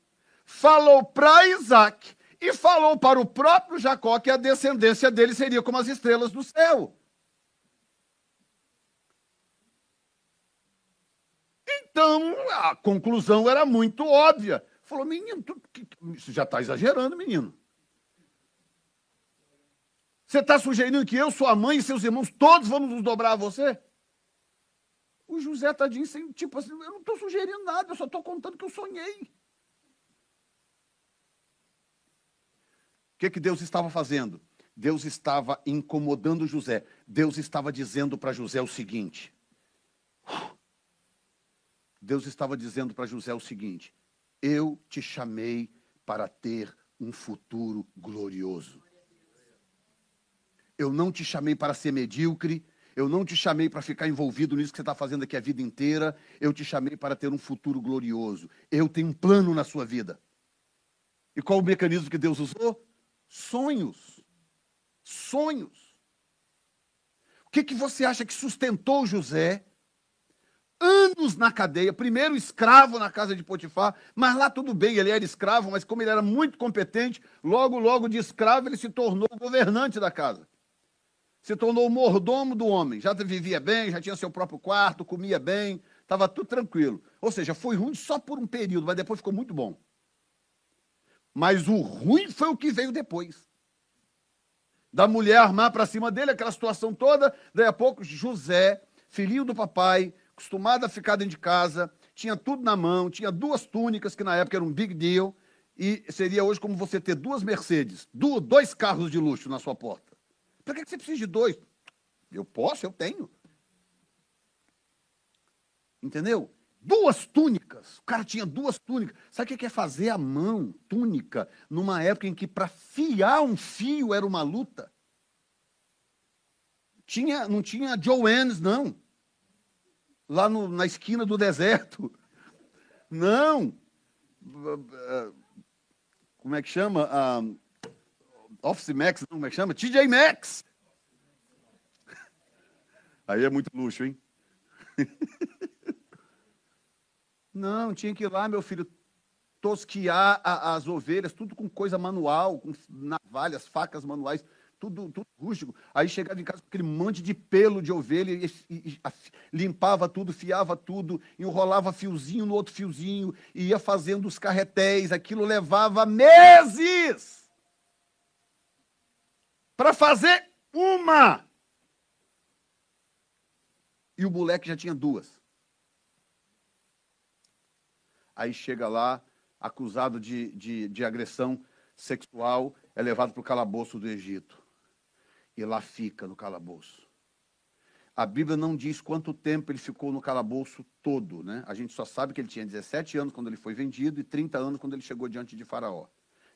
falou 0.45 1.05
para 1.05 1.49
Isaac 1.49 2.17
e 2.41 2.53
falou 2.53 2.97
para 2.97 3.19
o 3.19 3.27
próprio 3.27 3.81
Jacó 3.81 4.19
que 4.21 4.31
a 4.31 4.37
descendência 4.37 5.11
dele 5.11 5.35
seria 5.35 5.61
como 5.61 5.79
as 5.79 5.89
estrelas 5.89 6.31
do 6.31 6.45
céu. 6.45 6.97
Então, 11.69 12.37
a 12.63 12.77
conclusão 12.77 13.51
era 13.51 13.67
muito 13.67 14.07
óbvia. 14.07 14.65
Falou, 14.87 15.05
menino, 15.05 15.43
tu, 15.43 15.61
já 16.15 16.45
está 16.45 16.61
exagerando, 16.61 17.17
menino. 17.17 17.53
Você 20.25 20.39
está 20.39 20.61
sugerindo 20.61 21.05
que 21.05 21.17
eu, 21.17 21.29
sua 21.33 21.57
mãe 21.57 21.79
e 21.79 21.83
seus 21.83 22.05
irmãos 22.05 22.31
todos 22.31 22.69
vamos 22.69 22.89
nos 22.89 23.03
dobrar 23.03 23.33
a 23.33 23.37
você? 23.37 23.77
O 25.27 25.41
José 25.41 25.75
tadinho, 25.75 26.05
assim, 26.05 26.31
tipo 26.31 26.57
assim, 26.57 26.71
eu 26.71 26.79
não 26.79 27.01
estou 27.01 27.19
sugerindo 27.19 27.65
nada, 27.65 27.91
eu 27.91 27.97
só 27.97 28.05
estou 28.05 28.23
contando 28.23 28.57
que 28.57 28.65
eu 28.65 28.71
sonhei. 28.71 29.23
O 33.15 33.19
que, 33.19 33.29
que 33.29 33.41
Deus 33.41 33.61
estava 33.61 33.91
fazendo? 33.91 34.41
Deus 34.77 35.05
estava 35.05 35.61
incomodando 35.67 36.47
José. 36.47 36.87
Deus 37.09 37.39
estava 37.39 37.73
dizendo 37.73 38.17
para 38.17 38.33
José 38.33 38.63
o 38.63 38.69
seguinte. 38.69 39.35
Deus 42.01 42.25
estava 42.25 42.57
dizendo 42.57 42.95
para 42.95 43.07
José 43.07 43.35
o 43.35 43.41
seguinte: 43.41 43.93
Eu 44.41 44.81
te 44.89 45.01
chamei 45.03 45.71
para 46.05 46.29
ter 46.29 46.75
um 47.01 47.13
futuro 47.13 47.87
glorioso. 47.97 48.83
Eu 50.79 50.93
não 50.93 51.11
te 51.11 51.25
chamei 51.25 51.55
para 51.55 51.75
ser 51.75 51.93
medíocre. 51.93 52.65
Eu 52.95 53.11
não 53.11 53.25
te 53.25 53.37
chamei 53.37 53.69
para 53.69 53.83
ficar 53.83 54.09
envolvido 54.09 54.57
nisso 54.57 54.73
que 54.73 54.77
você 54.77 54.83
está 54.83 54.95
fazendo 54.95 55.25
aqui 55.25 55.37
a 55.37 55.41
vida 55.41 55.61
inteira. 55.61 56.17
Eu 56.41 56.53
te 56.53 56.65
chamei 56.65 56.97
para 56.97 57.15
ter 57.15 57.29
um 57.29 57.37
futuro 57.37 57.81
glorioso. 57.81 58.49
Eu 58.71 58.89
tenho 58.89 59.09
um 59.09 59.13
plano 59.13 59.53
na 59.53 59.65
sua 59.65 59.85
vida. 59.85 60.19
E 61.35 61.43
qual 61.43 61.59
o 61.59 61.63
mecanismo 61.63 62.09
que 62.09 62.17
Deus 62.17 62.39
usou? 62.39 62.83
Sonhos. 63.29 64.25
Sonhos. 65.05 65.95
O 67.47 67.51
que, 67.51 67.63
que 67.63 67.75
você 67.75 68.05
acha 68.05 68.25
que 68.25 68.33
sustentou 68.33 69.07
José? 69.07 69.66
Anos 70.81 71.37
na 71.37 71.51
cadeia, 71.51 71.93
primeiro 71.93 72.37
escravo 72.37 72.99
na 72.99 73.11
casa 73.11 73.35
de 73.35 73.43
Potifar, 73.43 73.95
mas 74.15 74.37
lá 74.37 74.51
tudo 74.51 74.75
bem, 74.75 74.97
ele 74.97 75.11
era 75.11 75.25
escravo, 75.25 75.71
mas 75.71 75.85
como 75.85 76.03
ele 76.03 76.11
era 76.11 76.21
muito 76.21 76.59
competente, 76.59 77.23
logo, 77.43 77.79
logo 77.79 78.09
de 78.09 78.19
escravo 78.19 78.69
ele 78.69 78.77
se 78.77 78.91
tornou 78.91 79.29
governante 79.39 79.99
da 79.99 80.11
casa 80.11 80.47
se 81.47 81.55
tornou 81.55 81.87
o 81.87 81.91
mordomo 81.91 82.57
do 82.57 82.67
homem. 82.67 83.01
Já 83.01 83.13
vivia 83.13 83.61
bem, 83.61 83.93
já 83.93 84.01
tinha 84.01 84.17
seu 84.17 84.29
próprio 84.29 84.59
quarto, 84.59 85.05
comia 85.05 85.39
bem, 85.39 85.81
estava 86.03 86.27
tudo 86.29 86.49
tranquilo. 86.49 87.01
Ou 87.21 87.31
seja, 87.31 87.55
foi 87.55 87.77
ruim 87.77 87.95
só 87.95 88.19
por 88.19 88.37
um 88.37 88.49
período, 88.49 88.85
mas 88.85 88.97
depois 88.97 89.21
ficou 89.21 89.33
muito 89.33 89.55
bom. 89.55 89.81
Mas 91.33 91.69
o 91.69 91.77
ruim 91.77 92.29
foi 92.33 92.49
o 92.49 92.57
que 92.57 92.73
veio 92.73 92.91
depois. 92.91 93.49
Da 94.93 95.07
mulher 95.07 95.37
armar 95.37 95.71
para 95.71 95.87
cima 95.87 96.11
dele, 96.11 96.33
aquela 96.33 96.51
situação 96.51 96.93
toda. 96.93 97.33
Daí 97.55 97.67
a 97.67 97.73
pouco, 97.73 98.03
José, 98.03 98.83
filhinho 99.09 99.45
do 99.45 99.55
papai, 99.55 100.13
acostumado 100.37 100.85
a 100.85 100.89
ficar 100.89 101.17
dentro 101.17 101.31
de 101.31 101.39
casa, 101.39 101.91
tinha 102.15 102.37
tudo 102.37 102.63
na 102.63 102.77
mão, 102.77 103.09
tinha 103.09 103.33
duas 103.33 103.67
túnicas, 103.67 104.15
que 104.15 104.23
na 104.23 104.37
época 104.37 104.59
era 104.59 104.65
um 104.65 104.73
big 104.73 104.93
deal, 104.93 105.35
e 105.75 106.05
seria 106.11 106.45
hoje 106.45 106.61
como 106.61 106.77
você 106.77 107.01
ter 107.01 107.15
duas 107.15 107.43
Mercedes, 107.43 108.07
dois 108.13 108.75
carros 108.75 109.11
de 109.11 109.19
luxo 109.19 109.49
na 109.49 109.59
sua 109.59 109.75
porta. 109.75 110.15
Para 110.63 110.75
que 110.75 110.89
você 110.89 110.99
precisa 110.99 111.19
de 111.19 111.27
dois? 111.27 111.59
Eu 112.31 112.45
posso, 112.45 112.85
eu 112.85 112.93
tenho. 112.93 113.31
Entendeu? 116.03 116.53
Duas 116.81 117.27
túnicas. 117.27 117.99
O 117.99 118.03
cara 118.03 118.23
tinha 118.23 118.45
duas 118.45 118.79
túnicas. 118.79 119.17
Sabe 119.31 119.55
o 119.55 119.59
que 119.59 119.67
é 119.67 119.71
fazer 119.71 120.11
a 120.11 120.19
mão, 120.19 120.73
túnica, 120.87 121.49
numa 121.69 122.03
época 122.03 122.27
em 122.27 122.35
que 122.35 122.47
para 122.47 122.69
fiar 122.69 123.43
um 123.43 123.57
fio 123.57 124.13
era 124.13 124.27
uma 124.27 124.43
luta? 124.43 124.93
Tinha, 127.07 127.49
não 127.49 127.63
tinha 127.63 127.99
Joannes, 128.01 128.61
não. 128.61 128.95
Lá 130.29 130.49
no, 130.49 130.69
na 130.69 130.87
esquina 130.87 131.25
do 131.25 131.39
deserto. 131.39 132.13
Não. 133.11 133.73
Como 136.39 136.55
é 136.55 136.63
que 136.63 136.69
chama? 136.69 137.09
Ah, 137.11 137.43
Office 138.63 138.95
Max, 138.95 139.21
não, 139.23 139.37
como 139.37 139.47
é 139.47 139.51
que 139.51 139.57
chama? 139.57 139.75
TJ 139.75 140.09
Max. 140.09 140.65
Aí 143.27 143.45
é 143.45 143.51
muito 143.51 143.71
luxo, 143.75 144.05
hein? 144.05 144.17
Não, 147.53 147.95
tinha 147.95 148.15
que 148.15 148.23
ir 148.23 148.31
lá, 148.31 148.47
meu 148.49 148.61
filho, 148.61 148.87
tosquiar 149.63 150.43
as 150.45 150.87
ovelhas, 150.87 151.33
tudo 151.33 151.57
com 151.57 151.69
coisa 151.71 151.97
manual, 151.97 152.61
com 152.61 152.73
navalhas, 152.89 153.67
facas 153.67 154.05
manuais, 154.05 154.45
tudo, 154.79 155.11
tudo 155.11 155.27
rústico. 155.39 155.75
Aí 155.95 156.09
chegava 156.09 156.41
em 156.41 156.45
casa 156.45 156.61
com 156.61 156.69
aquele 156.69 156.83
monte 156.83 157.23
de 157.23 157.35
pelo 157.35 157.83
de 157.83 157.93
ovelha, 157.93 158.31
e, 158.31 158.51
e, 158.71 159.01
limpava 159.53 160.09
tudo, 160.09 160.33
fiava 160.33 160.77
tudo, 160.77 161.21
enrolava 161.39 161.93
fiozinho 161.93 162.47
no 162.47 162.55
outro 162.55 162.75
fiozinho, 162.75 163.35
e 163.55 163.69
ia 163.69 163.79
fazendo 163.79 164.27
os 164.27 164.39
carretéis. 164.39 165.13
Aquilo 165.13 165.45
levava 165.45 166.07
meses 166.07 167.49
para 169.77 169.93
fazer 169.93 170.51
uma. 170.73 171.45
E 174.19 174.25
o 174.25 174.31
moleque 174.31 174.69
já 174.69 174.77
tinha 174.77 174.95
duas. 174.95 175.41
Aí 178.35 178.53
chega 178.53 178.89
lá, 178.89 179.23
acusado 179.59 180.21
de, 180.21 180.53
de, 180.53 180.89
de 180.89 181.05
agressão 181.05 181.63
sexual, 181.95 182.75
é 182.95 183.03
levado 183.03 183.33
para 183.33 183.41
o 183.41 183.45
calabouço 183.45 183.99
do 183.99 184.07
Egito. 184.07 184.66
E 185.57 185.65
lá 185.65 185.81
fica 185.81 186.27
no 186.27 186.37
calabouço. 186.37 187.07
A 188.15 188.25
Bíblia 188.25 188.57
não 188.57 188.75
diz 188.75 189.01
quanto 189.01 189.35
tempo 189.35 189.71
ele 189.71 189.79
ficou 189.79 190.11
no 190.11 190.21
calabouço 190.21 190.85
todo, 191.03 191.43
né? 191.43 191.63
A 191.67 191.75
gente 191.75 191.93
só 191.93 192.05
sabe 192.05 192.33
que 192.33 192.41
ele 192.41 192.49
tinha 192.49 192.65
17 192.65 193.19
anos 193.19 193.33
quando 193.33 193.49
ele 193.49 193.57
foi 193.57 193.75
vendido 193.75 194.21
e 194.21 194.25
30 194.25 194.59
anos 194.59 194.81
quando 194.81 194.95
ele 194.95 195.03
chegou 195.03 195.29
diante 195.29 195.55
de 195.55 195.65
Faraó. 195.65 196.07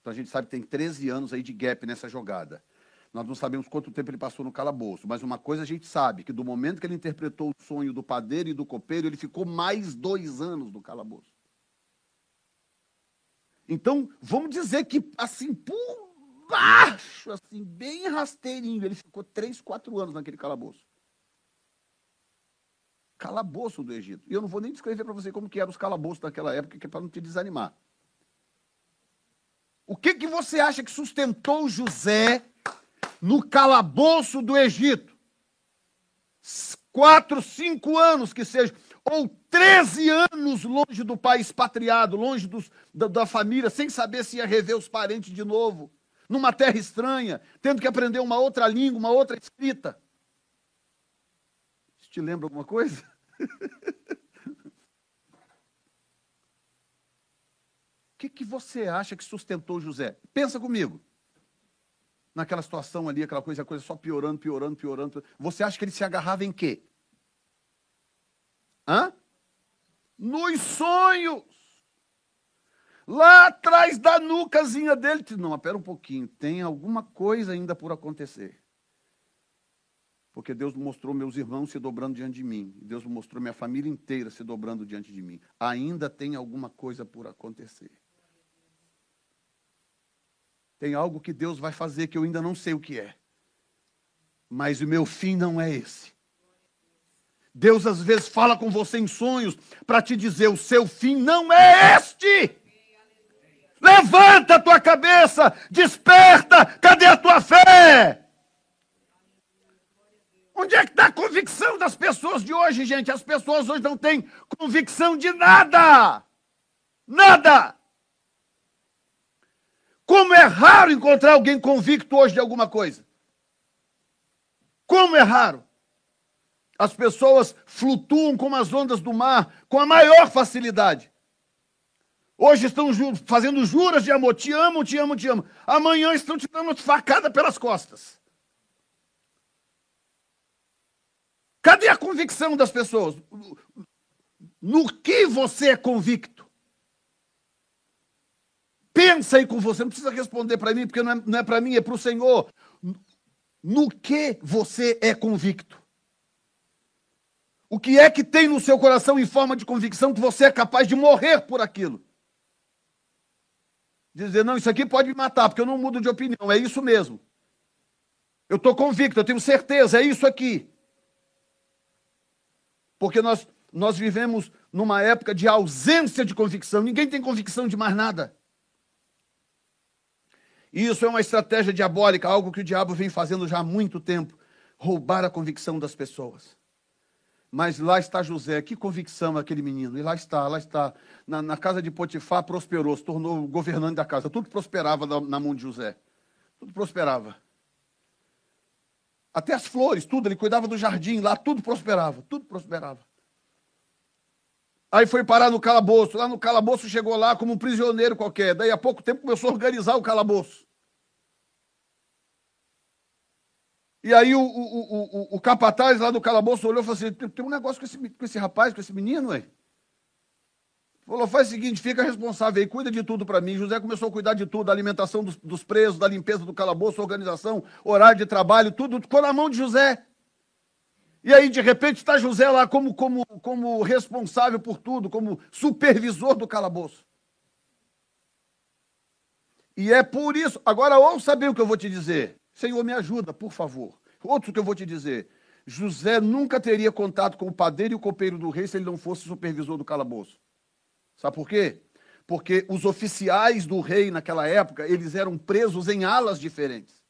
Então 0.01 0.11
a 0.11 0.17
gente 0.17 0.31
sabe 0.31 0.47
que 0.47 0.53
tem 0.53 0.63
13 0.63 1.11
anos 1.11 1.33
aí 1.33 1.43
de 1.43 1.53
gap 1.53 1.87
nessa 1.87 2.09
jogada. 2.09 2.65
Nós 3.13 3.27
não 3.27 3.35
sabemos 3.35 3.69
quanto 3.69 3.91
tempo 3.91 4.11
ele 4.11 4.17
passou 4.17 4.45
no 4.45 4.53
calabouço, 4.53 5.07
mas 5.07 5.23
uma 5.23 5.37
coisa 5.37 5.63
a 5.63 5.67
gente 5.67 5.87
sabe, 5.87 6.25
que 6.25 6.33
do 6.33 6.45
momento 6.45 6.81
que 6.81 6.87
ele 6.87 6.95
interpretou 6.95 7.51
o 7.51 7.63
sonho 7.63 7.93
do 7.93 8.03
padeiro 8.03 8.49
e 8.49 8.55
do 8.55 8.65
copeiro, 8.65 9.07
ele 9.07 9.17
ficou 9.17 9.45
mais 9.45 9.95
dois 9.95 10.41
anos 10.41 10.73
no 10.73 10.81
calabouço. 10.81 11.35
Então, 13.69 14.09
vamos 14.21 14.51
dizer 14.51 14.85
que, 14.85 15.05
assim, 15.17 15.53
por 15.55 16.10
baixo, 16.51 17.31
assim, 17.31 17.65
bem 17.65 18.09
rasteirinho, 18.09 18.85
ele 18.85 18.95
ficou 18.95 19.25
três, 19.25 19.61
quatro 19.61 19.99
anos 19.99 20.15
naquele 20.15 20.37
calabouço. 20.37 20.85
Calabouço 23.17 23.83
do 23.83 23.93
Egito. 23.93 24.25
E 24.29 24.35
eu 24.35 24.43
não 24.43 24.49
vou 24.49 24.61
nem 24.61 24.73
descrever 24.73 25.05
para 25.05 25.13
você 25.13 25.31
como 25.31 25.49
que 25.49 25.61
eram 25.61 25.71
os 25.71 25.77
calabouços 25.77 26.21
daquela 26.21 26.55
época, 26.55 26.79
que 26.79 26.87
é 26.87 26.91
para 26.91 27.01
não 27.01 27.09
te 27.09 27.21
desanimar. 27.21 27.75
O 29.87 29.97
que, 29.97 30.15
que 30.15 30.27
você 30.27 30.61
acha 30.61 30.83
que 30.83 30.91
sustentou 30.91 31.69
José 31.69 32.45
no 33.21 33.43
calabouço 33.43 34.41
do 34.41 34.57
Egito. 34.57 35.15
Quatro, 36.93 37.43
cinco 37.43 37.99
anos 37.99 38.33
que 38.33 38.45
seja, 38.45 38.75
ou 39.05 39.29
treze 39.49 40.09
anos 40.09 40.65
longe 40.65 41.05
do 41.05 41.17
pai 41.17 41.41
expatriado, 41.41 42.17
longe 42.17 42.49
dos, 42.49 42.71
da, 42.93 43.07
da 43.07 43.27
família, 43.27 43.71
sem 43.71 43.89
saber 43.89 44.25
se 44.25 44.39
ia 44.39 44.47
rever 44.47 44.77
os 44.77 44.89
parentes 44.89 45.33
de 45.33 45.45
novo. 45.45 45.91
Numa 46.31 46.53
terra 46.53 46.79
estranha, 46.79 47.41
tendo 47.61 47.81
que 47.83 47.89
aprender 47.89 48.21
uma 48.21 48.39
outra 48.39 48.69
língua, 48.69 49.01
uma 49.01 49.11
outra 49.11 49.37
escrita. 49.37 50.01
Isso 52.01 52.09
te 52.09 52.21
lembra 52.21 52.47
alguma 52.47 52.65
coisa? 52.65 53.05
O 58.13 58.21
que, 58.21 58.29
que 58.29 58.45
você 58.45 58.87
acha 58.87 59.17
que 59.17 59.25
sustentou 59.25 59.81
José? 59.81 60.15
Pensa 60.35 60.61
comigo. 60.61 61.01
Naquela 62.35 62.61
situação 62.61 63.09
ali, 63.09 63.23
aquela 63.23 63.41
coisa, 63.41 63.63
a 63.63 63.65
coisa 63.65 63.83
só 63.83 63.97
piorando, 63.97 64.39
piorando, 64.39 64.77
piorando. 64.77 65.25
Você 65.39 65.63
acha 65.63 65.79
que 65.79 65.87
ele 65.87 65.91
se 65.91 66.05
agarrava 66.05 66.45
em 66.45 66.53
quê? 66.53 66.85
Hã? 68.87 69.11
Nos 70.19 70.61
sonhos. 70.61 71.45
Lá 73.11 73.49
atrás 73.49 73.99
da 73.99 74.21
nucazinha 74.21 74.95
dele. 74.95 75.25
Não, 75.37 75.53
espera 75.53 75.77
um 75.77 75.83
pouquinho. 75.83 76.29
Tem 76.29 76.63
alguma 76.63 77.03
coisa 77.03 77.51
ainda 77.51 77.75
por 77.75 77.91
acontecer. 77.91 78.63
Porque 80.33 80.55
Deus 80.55 80.75
mostrou 80.75 81.13
meus 81.13 81.37
irmãos 81.37 81.73
se 81.73 81.81
dobrando 81.81 82.15
diante 82.15 82.37
de 82.37 82.45
mim. 82.45 82.73
Deus 82.81 83.05
mostrou 83.05 83.43
minha 83.43 83.53
família 83.53 83.91
inteira 83.91 84.31
se 84.31 84.45
dobrando 84.45 84.87
diante 84.87 85.13
de 85.13 85.21
mim. 85.21 85.41
Ainda 85.59 86.09
tem 86.09 86.37
alguma 86.37 86.71
coisa 86.71 87.05
por 87.05 87.27
acontecer. 87.27 87.91
Tem 90.79 90.95
algo 90.95 91.21
que 91.21 91.33
Deus 91.33 91.59
vai 91.59 91.73
fazer 91.73 92.07
que 92.07 92.17
eu 92.17 92.23
ainda 92.23 92.41
não 92.41 92.55
sei 92.55 92.75
o 92.75 92.81
que 92.81 93.01
é. 93.01 93.17
Mas 94.49 94.81
o 94.81 94.87
meu 94.87 95.05
fim 95.05 95.35
não 95.35 95.61
é 95.61 95.69
esse. 95.69 96.13
Deus 97.53 97.89
às 97.89 98.01
vezes 98.01 98.29
fala 98.29 98.57
com 98.57 98.71
você 98.71 98.99
em 98.99 99.09
sonhos 99.09 99.57
para 99.85 100.01
te 100.01 100.17
dizer: 100.17 100.47
o 100.47 100.57
seu 100.57 100.87
fim 100.87 101.17
não 101.17 101.53
é 101.53 101.97
este. 101.97 102.60
Levanta 103.81 104.57
a 104.57 104.61
tua 104.61 104.79
cabeça, 104.79 105.55
desperta, 105.71 106.67
cadê 106.67 107.07
a 107.07 107.17
tua 107.17 107.41
fé? 107.41 108.27
Onde 110.55 110.75
é 110.75 110.85
que 110.85 110.91
está 110.91 111.07
a 111.07 111.13
convicção 111.13 111.79
das 111.79 111.97
pessoas 111.97 112.45
de 112.45 112.53
hoje, 112.53 112.85
gente? 112.85 113.11
As 113.11 113.23
pessoas 113.23 113.69
hoje 113.71 113.83
não 113.83 113.97
têm 113.97 114.29
convicção 114.59 115.17
de 115.17 115.33
nada. 115.33 116.23
Nada. 117.07 117.75
Como 120.05 120.35
é 120.35 120.45
raro 120.45 120.91
encontrar 120.91 121.33
alguém 121.33 121.59
convicto 121.59 122.15
hoje 122.17 122.35
de 122.35 122.41
alguma 122.41 122.69
coisa. 122.69 123.07
Como 124.87 125.17
é 125.17 125.23
raro. 125.23 125.65
As 126.79 126.93
pessoas 126.93 127.55
flutuam 127.65 128.37
como 128.37 128.57
as 128.57 128.73
ondas 128.73 129.01
do 129.01 129.13
mar 129.13 129.55
com 129.69 129.79
a 129.79 129.87
maior 129.87 130.31
facilidade. 130.31 131.11
Hoje 132.43 132.69
estão 132.69 132.91
ju 132.91 133.15
fazendo 133.27 133.67
juras 133.67 134.03
de 134.03 134.11
amor, 134.11 134.35
te 134.35 134.51
amo, 134.51 134.83
te 134.83 134.97
amo, 134.97 135.15
te 135.15 135.29
amo. 135.29 135.45
Amanhã 135.67 136.15
estão 136.15 136.39
te 136.39 136.49
dando 136.49 136.75
facada 136.75 137.31
pelas 137.31 137.59
costas. 137.59 138.19
Cadê 141.61 141.89
a 141.89 141.99
convicção 141.99 142.57
das 142.57 142.71
pessoas? 142.71 143.15
No 144.59 144.91
que 144.91 145.27
você 145.27 145.73
é 145.73 145.77
convicto? 145.77 146.51
Pensa 148.95 149.37
aí 149.37 149.47
com 149.47 149.61
você, 149.61 149.83
não 149.83 149.91
precisa 149.91 150.11
responder 150.11 150.57
para 150.57 150.73
mim, 150.73 150.87
porque 150.87 151.03
não 151.03 151.13
é, 151.13 151.23
não 151.27 151.39
é 151.41 151.43
para 151.43 151.61
mim, 151.61 151.75
é 151.75 151.83
para 151.83 151.95
o 151.95 151.99
Senhor. 151.99 152.51
No 153.63 153.91
que 153.91 154.39
você 154.41 154.99
é 155.03 155.15
convicto? 155.15 155.79
O 157.69 157.79
que 157.79 157.99
é 157.99 158.11
que 158.11 158.25
tem 158.25 158.49
no 158.49 158.59
seu 158.59 158.79
coração 158.79 159.19
em 159.19 159.27
forma 159.27 159.55
de 159.55 159.67
convicção 159.67 160.15
que 160.15 160.21
você 160.23 160.47
é 160.47 160.51
capaz 160.51 160.89
de 160.89 160.97
morrer 160.97 161.43
por 161.43 161.61
aquilo? 161.61 162.03
Dizer, 164.27 164.45
não, 164.45 164.57
isso 164.57 164.69
aqui 164.69 164.85
pode 164.85 165.09
me 165.09 165.15
matar, 165.15 165.49
porque 165.49 165.63
eu 165.63 165.67
não 165.67 165.79
mudo 165.79 166.01
de 166.01 166.09
opinião, 166.09 166.53
é 166.53 166.57
isso 166.59 166.83
mesmo. 166.83 167.19
Eu 168.49 168.57
estou 168.57 168.75
convicto, 168.75 169.19
eu 169.19 169.25
tenho 169.25 169.41
certeza, 169.41 169.99
é 169.99 170.03
isso 170.03 170.27
aqui. 170.27 170.69
Porque 172.99 173.23
nós, 173.23 173.49
nós 173.73 173.97
vivemos 173.97 174.53
numa 174.71 175.01
época 175.01 175.35
de 175.35 175.49
ausência 175.49 176.25
de 176.25 176.35
convicção, 176.35 176.83
ninguém 176.83 177.09
tem 177.09 177.23
convicção 177.23 177.67
de 177.67 177.77
mais 177.77 177.97
nada. 177.97 178.37
E 180.71 180.87
isso 180.87 181.05
é 181.05 181.09
uma 181.09 181.21
estratégia 181.21 181.73
diabólica, 181.73 182.29
algo 182.29 182.53
que 182.53 182.61
o 182.61 182.65
diabo 182.65 182.95
vem 182.95 183.09
fazendo 183.09 183.49
já 183.49 183.61
há 183.61 183.65
muito 183.65 183.99
tempo 183.99 184.39
roubar 184.77 185.25
a 185.25 185.31
convicção 185.31 185.79
das 185.79 185.95
pessoas. 185.95 186.57
Mas 187.51 187.81
lá 187.81 187.99
está 187.99 188.23
José, 188.23 188.63
que 188.63 188.77
convicção 188.77 189.37
aquele 189.37 189.61
menino. 189.61 189.99
E 189.99 190.03
lá 190.03 190.15
está, 190.15 190.47
lá 190.47 190.59
está. 190.59 190.95
Na, 191.27 191.43
na 191.43 191.57
casa 191.57 191.83
de 191.83 191.91
Potifar 191.91 192.45
prosperou, 192.45 192.97
se 192.97 193.03
tornou 193.03 193.47
governante 193.49 193.97
da 193.97 194.05
casa. 194.05 194.31
Tudo 194.31 194.49
prosperava 194.49 195.05
na, 195.05 195.21
na 195.21 195.41
mão 195.41 195.55
de 195.55 195.63
José. 195.63 195.97
Tudo 196.61 196.73
prosperava. 196.73 197.37
Até 199.35 199.53
as 199.53 199.67
flores, 199.67 200.05
tudo. 200.05 200.29
Ele 200.29 200.37
cuidava 200.37 200.69
do 200.69 200.79
jardim 200.79 201.21
lá, 201.21 201.37
tudo 201.37 201.61
prosperava. 201.61 202.23
Tudo 202.29 202.45
prosperava. 202.45 203.01
Aí 204.93 205.07
foi 205.07 205.25
parar 205.25 205.51
no 205.51 205.61
calabouço. 205.61 206.17
Lá 206.17 206.29
no 206.29 206.39
calabouço 206.39 206.89
chegou 206.89 207.17
lá 207.17 207.35
como 207.35 207.55
um 207.55 207.59
prisioneiro 207.59 208.15
qualquer. 208.15 208.55
Daí 208.55 208.71
a 208.71 208.79
pouco 208.79 209.03
tempo 209.03 209.23
começou 209.23 209.51
a 209.51 209.53
organizar 209.53 209.97
o 209.97 210.03
calabouço. 210.03 210.70
E 214.03 214.15
aí 214.15 214.35
o, 214.35 214.41
o, 214.41 215.03
o, 215.35 215.37
o 215.37 215.41
capataz 215.41 216.01
lá 216.01 216.11
do 216.11 216.21
calabouço 216.21 216.67
olhou 216.67 216.83
e 216.83 216.85
falou 216.85 216.97
assim: 216.97 217.13
tem 217.13 217.45
um 217.45 217.51
negócio 217.51 217.79
com 217.79 217.87
esse, 217.87 217.99
com 217.99 218.25
esse 218.25 218.39
rapaz, 218.39 218.73
com 218.73 218.81
esse 218.81 218.93
menino, 218.93 219.31
aí. 219.31 219.45
Falou, 221.07 221.27
faz 221.27 221.49
o 221.49 221.51
seguinte, 221.51 221.83
fica 221.83 222.05
responsável 222.05 222.63
aí, 222.63 222.69
cuida 222.69 222.89
de 222.89 223.03
tudo 223.03 223.27
para 223.27 223.41
mim. 223.41 223.57
José 223.57 223.81
começou 223.81 224.09
a 224.09 224.13
cuidar 224.13 224.35
de 224.35 224.47
tudo, 224.47 224.67
da 224.67 224.73
alimentação 224.73 225.25
dos, 225.25 225.37
dos, 225.37 225.65
presos, 225.65 225.99
da 225.99 226.07
limpeza 226.07 226.47
do 226.47 226.55
calabouço, 226.55 227.03
organização, 227.03 227.65
horário 227.83 228.19
de 228.19 228.27
trabalho, 228.27 228.71
tudo 228.71 229.01
ficou 229.01 229.21
na 229.21 229.33
mão 229.33 229.51
de 229.51 229.57
José. 229.57 230.07
E 231.23 231.35
aí, 231.35 231.49
de 231.49 231.61
repente, 231.61 231.97
está 231.97 232.17
José 232.17 232.49
lá 232.49 232.67
como, 232.67 232.95
como, 232.95 233.27
como 233.43 233.83
responsável 233.83 234.61
por 234.61 234.79
tudo, 234.79 235.11
como 235.11 235.41
supervisor 235.51 236.35
do 236.35 236.47
calabouço. 236.47 237.05
E 239.77 239.93
é 239.93 240.03
por 240.03 240.37
isso. 240.37 240.61
Agora, 240.65 240.99
ouça 240.99 241.35
bem 241.35 241.49
o 241.49 241.55
que 241.55 241.61
eu 241.61 241.67
vou 241.67 241.77
te 241.77 241.91
dizer. 241.91 242.40
Senhor, 242.61 242.85
me 242.85 242.93
ajuda, 242.93 243.33
por 243.33 243.53
favor. 243.53 243.99
Outro 244.23 244.53
que 244.53 244.59
eu 244.59 244.63
vou 244.63 244.75
te 244.75 244.85
dizer. 244.85 245.29
José 245.65 246.21
nunca 246.21 246.61
teria 246.61 246.93
contato 246.93 247.39
com 247.39 247.47
o 247.47 247.53
padeiro 247.53 247.95
e 247.95 247.97
o 247.97 247.99
copeiro 247.99 248.37
do 248.37 248.51
rei 248.51 248.67
se 248.67 248.77
ele 248.77 248.85
não 248.85 248.99
fosse 248.99 249.23
supervisor 249.23 249.79
do 249.79 249.85
calabouço. 249.85 250.39
Sabe 251.17 251.35
por 251.37 251.49
quê? 251.49 251.81
Porque 252.27 252.67
os 252.69 252.85
oficiais 252.85 253.65
do 253.65 253.81
rei 253.81 254.11
naquela 254.11 254.47
época, 254.47 254.87
eles 254.87 255.15
eram 255.15 255.39
presos 255.39 255.89
em 255.89 256.05
alas 256.05 256.39
diferentes. 256.39 257.03